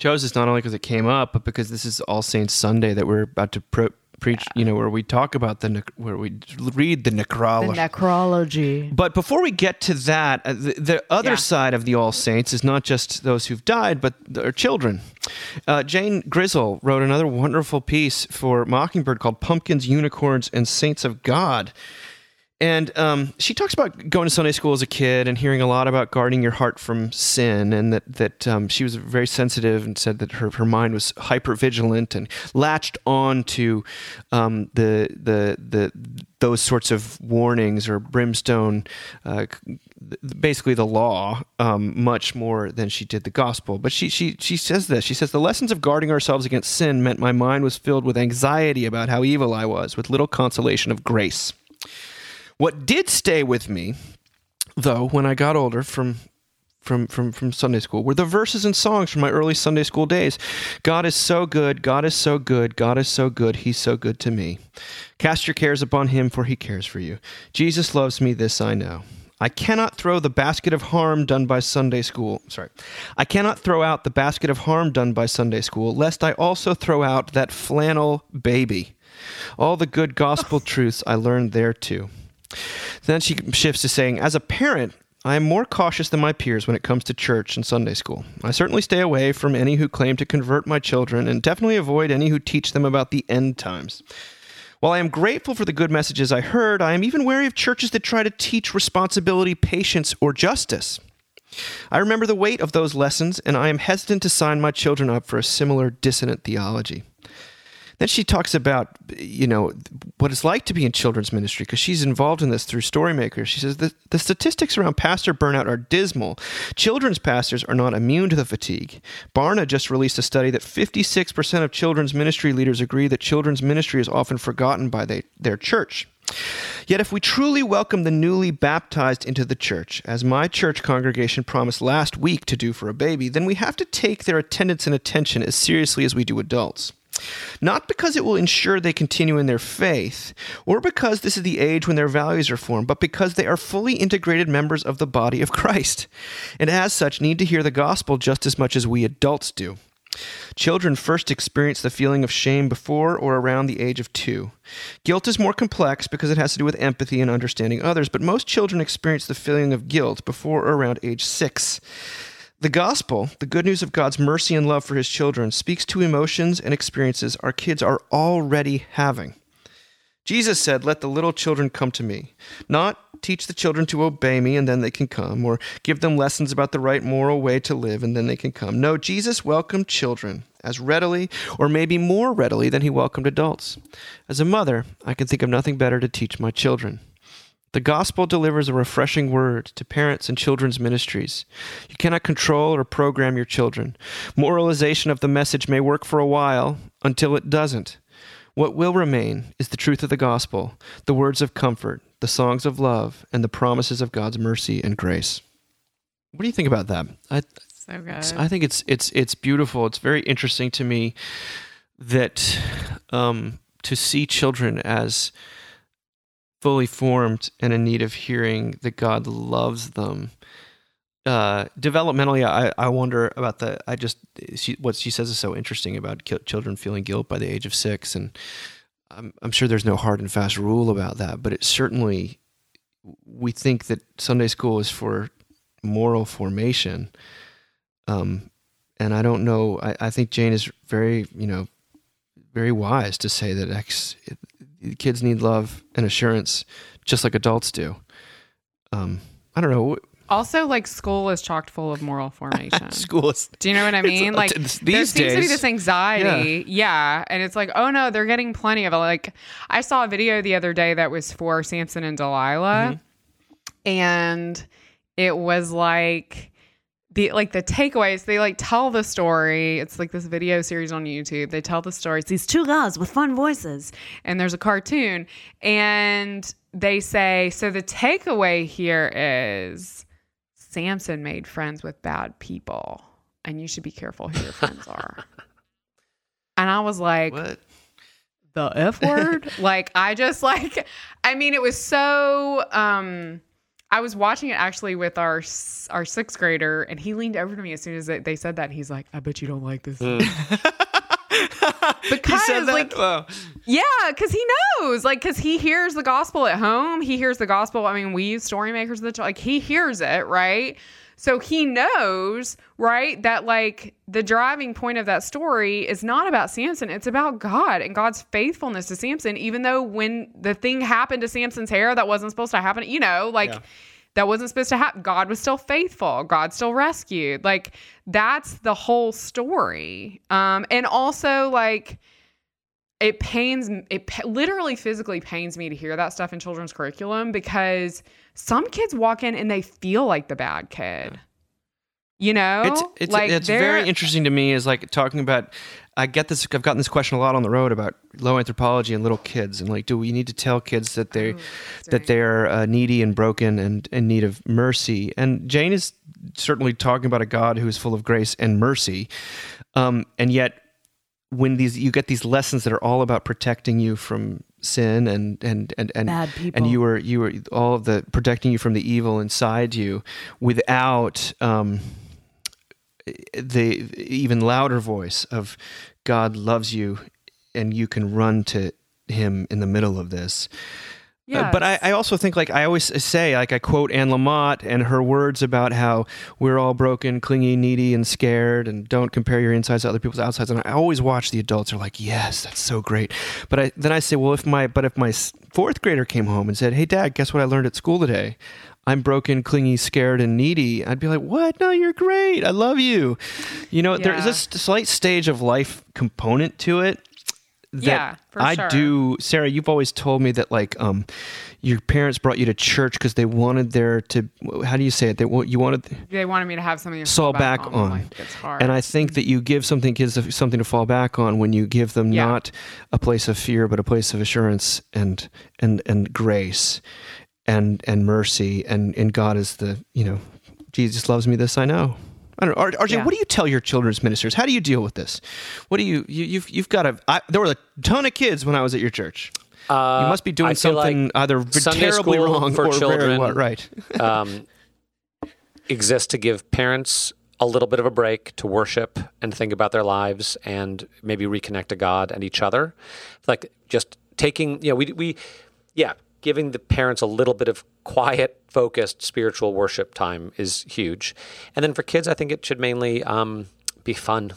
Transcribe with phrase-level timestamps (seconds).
[0.00, 2.94] chose this not only because it came up, but because this is All Saints Sunday
[2.94, 4.44] that we're about to pro- preach.
[4.54, 6.32] You know, where we talk about the nec- where we
[6.74, 7.74] read the necrology.
[7.74, 11.36] The necrology but before we get to that, uh, the, the other Yeah.
[11.36, 15.00] side of the All Saints is not just those who've died, but their children.
[15.66, 21.22] Uh, Jane Grizzle wrote another wonderful piece for Mockingbird called "Pumpkins, Unicorns, and Saints of
[21.22, 21.72] God."
[22.60, 25.66] And um, she talks about going to Sunday school as a kid and hearing a
[25.66, 29.86] lot about guarding your heart from sin, and that that um, she was very sensitive
[29.86, 33.82] and said that her, her mind was hyper vigilant and latched on to
[34.30, 35.92] um, the the the
[36.40, 38.84] those sorts of warnings or brimstone,
[39.24, 39.46] uh,
[40.38, 43.78] basically the law, um, much more than she did the gospel.
[43.78, 45.02] But she she she says this.
[45.02, 48.18] She says the lessons of guarding ourselves against sin meant my mind was filled with
[48.18, 51.54] anxiety about how evil I was, with little consolation of grace.
[52.60, 53.94] What did stay with me,
[54.76, 56.16] though, when I got older from
[56.82, 60.04] from from from Sunday school were the verses and songs from my early Sunday school
[60.04, 60.38] days.
[60.82, 64.20] God is so good, God is so good, God is so good, he's so good
[64.20, 64.58] to me.
[65.16, 67.18] Cast your cares upon him for he cares for you.
[67.54, 69.04] Jesus loves me, this I know.
[69.40, 72.42] I cannot throw the basket of harm done by Sunday school.
[72.48, 72.68] Sorry.
[73.16, 76.74] I cannot throw out the basket of harm done by Sunday school, lest I also
[76.74, 78.96] throw out that flannel baby.
[79.58, 82.10] All the good gospel truths I learned there too.
[83.04, 84.94] Then she shifts to saying, As a parent,
[85.24, 88.24] I am more cautious than my peers when it comes to church and Sunday school.
[88.42, 92.10] I certainly stay away from any who claim to convert my children and definitely avoid
[92.10, 94.02] any who teach them about the end times.
[94.80, 97.54] While I am grateful for the good messages I heard, I am even wary of
[97.54, 100.98] churches that try to teach responsibility, patience, or justice.
[101.90, 105.10] I remember the weight of those lessons, and I am hesitant to sign my children
[105.10, 107.02] up for a similar dissonant theology.
[108.00, 108.88] Then she talks about,
[109.18, 109.72] you know,
[110.16, 113.46] what it's like to be in children's ministry because she's involved in this through Storymaker.
[113.46, 116.38] She says the, the statistics around pastor burnout are dismal.
[116.76, 119.02] Children's pastors are not immune to the fatigue.
[119.34, 124.00] Barna just released a study that 56% of children's ministry leaders agree that children's ministry
[124.00, 126.08] is often forgotten by they, their church.
[126.86, 131.44] Yet, if we truly welcome the newly baptized into the church, as my church congregation
[131.44, 134.86] promised last week to do for a baby, then we have to take their attendance
[134.86, 136.94] and attention as seriously as we do adults.
[137.60, 140.32] Not because it will ensure they continue in their faith,
[140.64, 143.56] or because this is the age when their values are formed, but because they are
[143.56, 146.06] fully integrated members of the body of Christ,
[146.58, 149.76] and as such need to hear the gospel just as much as we adults do.
[150.56, 154.50] Children first experience the feeling of shame before or around the age of two.
[155.04, 158.20] Guilt is more complex because it has to do with empathy and understanding others, but
[158.20, 161.80] most children experience the feeling of guilt before or around age six.
[162.62, 166.02] The gospel, the good news of God's mercy and love for his children, speaks to
[166.02, 169.36] emotions and experiences our kids are already having.
[170.26, 172.34] Jesus said, Let the little children come to me.
[172.68, 176.18] Not teach the children to obey me and then they can come, or give them
[176.18, 178.78] lessons about the right moral way to live and then they can come.
[178.78, 183.78] No, Jesus welcomed children as readily, or maybe more readily, than he welcomed adults.
[184.28, 187.00] As a mother, I can think of nothing better to teach my children.
[187.72, 191.44] The gospel delivers a refreshing word to parents and children's ministries.
[191.88, 193.96] You cannot control or program your children.
[194.36, 197.98] Moralization of the message may work for a while until it doesn't.
[198.54, 202.66] What will remain is the truth of the gospel, the words of comfort, the songs
[202.66, 205.40] of love, and the promises of God's mercy and grace.
[206.32, 207.06] What do you think about that?
[207.30, 209.86] I, so good I think it's it's it's beautiful.
[209.86, 211.14] It's very interesting to me
[211.98, 212.60] that
[213.10, 215.32] um, to see children as
[216.60, 220.30] fully formed and in need of hearing that God loves them.
[221.26, 223.78] Uh, developmentally, I, I wonder about the.
[223.86, 224.18] I just
[224.54, 227.74] she, what she says is so interesting about children feeling guilt by the age of
[227.74, 228.36] six, and
[229.10, 232.38] I'm, I'm sure there's no hard and fast rule about that, but it certainly
[233.26, 235.30] we think that Sunday school is for
[235.82, 237.10] moral formation.
[238.06, 238.50] Um,
[238.98, 239.78] and I don't know.
[239.82, 241.68] I, I think Jane is very, you know,
[242.52, 244.16] very wise to say that ex,
[244.98, 246.64] kids need love and assurance
[247.04, 247.96] just like adults do.
[248.92, 249.20] Um,
[249.54, 249.96] I don't know.
[250.28, 252.90] Also, like school is chocked full of moral formation.
[252.92, 254.32] School is Do you know what I mean?
[254.32, 257.24] Like these there seems to be this anxiety, yeah.
[257.26, 258.96] and it's like, oh no, they're getting plenty of it.
[258.96, 259.34] Like
[259.68, 263.00] I saw a video the other day that was for Samson and Delilah,
[263.84, 264.64] and
[265.16, 266.52] it was like
[267.12, 268.24] the like the takeaways.
[268.24, 269.80] They like tell the story.
[269.80, 271.50] It's like this video series on YouTube.
[271.50, 272.20] They tell the story.
[272.20, 273.92] It's these two guys with fun voices,
[274.24, 275.26] and there's a cartoon,
[275.62, 280.04] and they say, so the takeaway here is.
[280.54, 283.02] Samson made friends with bad people,
[283.44, 285.24] and you should be careful who your friends are.
[286.56, 287.58] And I was like, what?
[288.52, 289.50] the F word?
[289.58, 290.86] like, I just like,
[291.24, 293.40] I mean, it was so, um,
[293.92, 295.42] I was watching it actually with our
[295.90, 298.56] our sixth grader, and he leaned over to me as soon as they, they said
[298.56, 298.70] that.
[298.70, 300.54] He's like, "I bet you don't like this." he hmm.
[302.10, 303.26] Because, like- Wow.
[303.64, 304.44] Yeah, because he
[304.80, 307.00] knows, like, because he hears the gospel at home.
[307.00, 307.86] He hears the gospel.
[307.86, 310.76] I mean, we use story makers, of the like, he hears it, right?
[311.20, 316.50] So he knows, right, that like the driving point of that story is not about
[316.50, 316.88] Samson.
[316.88, 321.28] It's about God and God's faithfulness to Samson, even though when the thing happened to
[321.28, 323.58] Samson's hair that wasn't supposed to happen, you know, like Yeah.
[324.14, 325.02] that wasn't supposed to happen.
[325.02, 326.24] God was still faithful.
[326.24, 327.44] God still rescued.
[327.44, 327.74] Like
[328.06, 330.22] that's the whole story.
[330.30, 331.98] Um, and also like
[333.00, 338.02] it pains it literally physically pains me to hear that stuff in children's curriculum because
[338.34, 341.18] some kids walk in and they feel like the bad kid.
[342.18, 345.54] You know, It's it's like it's very interesting to me is like talking about
[345.96, 348.92] I get this I've gotten this question a lot on the road about low anthropology
[348.92, 351.34] and little kids and like do we need to tell kids that they
[351.86, 355.14] that they're uh, needy and broken and in need of mercy?
[355.16, 355.94] And Jane is
[356.36, 359.08] certainly talking about a God who is full of grace and mercy
[359.74, 360.60] um, and yet
[361.30, 365.42] when these you get these lessons that are all about protecting you from sin and
[365.42, 366.58] and and and Bad people.
[366.62, 370.02] and you were you were all the protecting you from the evil inside you
[370.40, 371.80] without um
[373.34, 375.56] the even louder voice of
[376.04, 376.98] God loves you
[377.54, 378.72] and you can run to
[379.08, 380.48] him in the middle of this.
[381.32, 384.62] Uh, but I, I also think, like I always say, like I quote Anne Lamott
[384.64, 386.06] and her words about how
[386.38, 390.18] we're all broken, clingy, needy, and scared, and don't compare your insides to other people's
[390.20, 390.50] outsides.
[390.50, 393.12] And I always watch the adults are like, "Yes, that's so great."
[393.48, 395.12] But I, then I say, "Well, if my but if my
[395.52, 398.36] fourth grader came home and said, "Hey, Dad, guess what I learned at school today?"
[398.86, 400.84] I'm broken, clingy, scared, and needy.
[400.84, 401.60] I'd be like, "What?
[401.60, 402.44] No, you're great.
[402.44, 403.18] I love you."
[403.70, 404.30] You know, there is Yeah.
[404.30, 406.98] a slight stage of life component to it
[407.72, 408.68] that Yeah, for I sure.
[408.68, 409.16] do.
[409.20, 411.04] Sarah, you've always told me that like um,
[411.60, 414.28] your parents brought you to church because they wanted there to.
[414.64, 415.18] How do you say it?
[415.18, 415.82] They want you wanted.
[416.10, 417.74] they wanted me to have something to Fall fall back on.
[417.74, 417.90] on.
[417.90, 418.62] when life hard.
[418.62, 421.66] And I think that you give something kids something to fall back on when you
[421.66, 422.26] give them Yeah.
[422.26, 422.50] not
[422.92, 425.28] a place of fear, but a place of assurance and
[425.60, 426.80] and and grace,
[427.46, 430.18] and and mercy, and and God is the you know,
[430.72, 431.36] Jesus loves me.
[431.36, 431.94] This I know.
[432.40, 432.64] I don't know.
[432.64, 433.04] RJ, Yeah.
[433.04, 434.34] what do you tell your children's ministers?
[434.34, 435.20] How do you deal with this?
[435.68, 438.44] What do you, you you've you've got a I, there were a ton of kids
[438.46, 439.32] when I was at your church.
[439.68, 443.18] Uh, You must be doing feel like something either Sunday terribly wrong for or children,
[443.20, 443.68] what, right.
[444.00, 444.46] um,
[445.68, 449.72] exists to give parents a little bit of a break to worship and think about
[449.72, 452.74] their lives and maybe reconnect to God and each other.
[453.26, 455.16] Like just taking, you know, we, we,
[455.74, 461.14] yeah, giving the parents a little bit of quiet, focused spiritual worship time is huge.
[461.54, 463.46] And then for kids, I think it should mainly um,
[463.84, 464.32] be fun,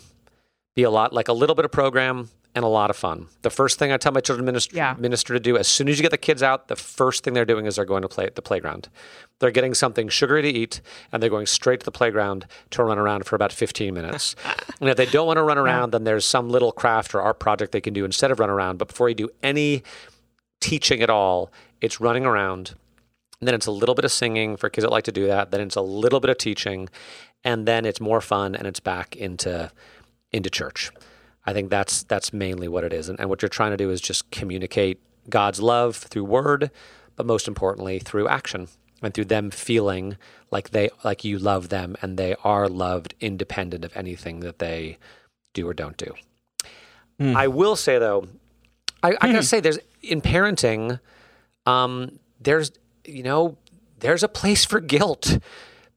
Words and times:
be 0.75 0.83
a 0.83 0.91
lot 0.91 1.13
like 1.13 1.27
a 1.27 1.33
little 1.33 1.55
bit 1.55 1.65
of 1.65 1.71
program 1.71 2.29
and 2.55 2.63
a 2.63 2.67
lot 2.67 2.91
of 2.91 2.95
fun. 2.95 3.27
The 3.41 3.49
first 3.49 3.79
thing 3.79 3.91
I 3.91 3.97
tell 3.97 4.11
my 4.11 4.19
children 4.19 4.45
minister, 4.45 4.75
Yeah. 4.75 4.95
minister 4.99 5.33
to 5.33 5.39
do 5.39 5.57
as 5.57 5.67
soon 5.67 5.89
as 5.89 5.97
you 5.97 6.03
get 6.03 6.11
the 6.11 6.19
kids 6.19 6.43
out, 6.43 6.67
the 6.67 6.75
first 6.75 7.23
thing 7.23 7.33
they're 7.33 7.45
doing 7.45 7.65
is 7.65 7.77
they're 7.77 7.85
going 7.85 8.03
to 8.03 8.07
play 8.07 8.25
at 8.25 8.35
the 8.35 8.43
playground. 8.43 8.89
They're 9.39 9.49
getting 9.49 9.73
something 9.73 10.07
sugary 10.07 10.43
to 10.43 10.47
eat 10.47 10.79
and 11.11 11.21
they're 11.21 11.31
going 11.31 11.47
straight 11.47 11.79
to 11.79 11.85
the 11.85 11.91
playground 11.91 12.45
to 12.69 12.83
run 12.83 12.99
around 12.99 13.25
for 13.25 13.35
about 13.35 13.51
15 13.51 13.91
minutes. 13.91 14.35
and 14.79 14.87
if 14.87 14.95
they 14.97 15.07
don't 15.07 15.25
want 15.25 15.37
to 15.37 15.43
run 15.43 15.57
around, 15.57 15.93
then 15.93 16.03
there's 16.03 16.25
some 16.25 16.47
little 16.49 16.71
craft 16.71 17.15
or 17.15 17.21
art 17.21 17.39
project 17.39 17.71
they 17.71 17.81
can 17.81 17.93
do 17.93 18.05
instead 18.05 18.29
of 18.29 18.39
run 18.39 18.51
around. 18.51 18.77
But 18.77 18.89
before 18.89 19.09
you 19.09 19.15
do 19.15 19.29
any 19.41 19.81
teaching 20.61 21.01
at 21.01 21.09
all, 21.09 21.51
it's 21.81 21.99
running 21.99 22.23
around. 22.25 22.75
And 23.43 23.47
then 23.49 23.55
it's 23.55 23.65
a 23.65 23.71
little 23.71 23.93
bit 23.93 24.05
of 24.05 24.11
singing 24.13 24.55
for 24.55 24.69
kids 24.69 24.85
that 24.85 24.89
like 24.89 25.03
to 25.03 25.11
do 25.11 25.27
that. 25.27 25.51
Then 25.51 25.59
it's 25.59 25.75
a 25.75 25.81
little 25.81 26.21
bit 26.21 26.29
of 26.29 26.37
teaching, 26.37 26.87
and 27.43 27.67
then 27.67 27.83
it's 27.83 27.99
more 27.99 28.21
fun 28.21 28.55
and 28.55 28.65
it's 28.65 28.79
back 28.79 29.17
into 29.17 29.69
into 30.31 30.49
church. 30.49 30.91
I 31.45 31.51
think 31.51 31.69
that's 31.69 32.03
that's 32.03 32.31
mainly 32.31 32.69
what 32.69 32.85
it 32.85 32.93
is. 32.93 33.09
And, 33.09 33.19
and 33.19 33.29
what 33.29 33.41
you're 33.41 33.49
trying 33.49 33.71
to 33.71 33.75
do 33.75 33.89
is 33.89 33.99
just 33.99 34.31
communicate 34.31 35.01
God's 35.29 35.59
love 35.61 35.97
through 35.97 36.23
word, 36.23 36.71
but 37.17 37.25
most 37.25 37.49
importantly 37.49 37.99
through 37.99 38.29
action 38.29 38.69
and 39.01 39.13
through 39.13 39.25
them 39.25 39.51
feeling 39.51 40.15
like 40.49 40.69
they 40.69 40.89
like 41.03 41.25
you 41.25 41.37
love 41.37 41.67
them 41.67 41.97
and 42.01 42.17
they 42.17 42.37
are 42.45 42.69
loved 42.69 43.13
independent 43.19 43.83
of 43.83 43.91
anything 43.93 44.39
that 44.39 44.59
they 44.59 44.97
do 45.51 45.67
or 45.67 45.73
don't 45.73 45.97
do. 45.97 46.13
I 47.19 47.49
will 47.49 47.75
say 47.75 47.99
though, 47.99 48.25
I, 49.03 49.17
I 49.19 49.27
gotta 49.27 49.43
say, 49.43 49.59
there's 49.59 49.79
in 50.01 50.21
parenting, 50.21 51.01
um, 51.65 52.19
there's 52.39 52.71
you 53.05 53.23
know 53.23 53.57
there's 53.99 54.23
a 54.23 54.27
place 54.27 54.65
for 54.65 54.79
guilt 54.79 55.39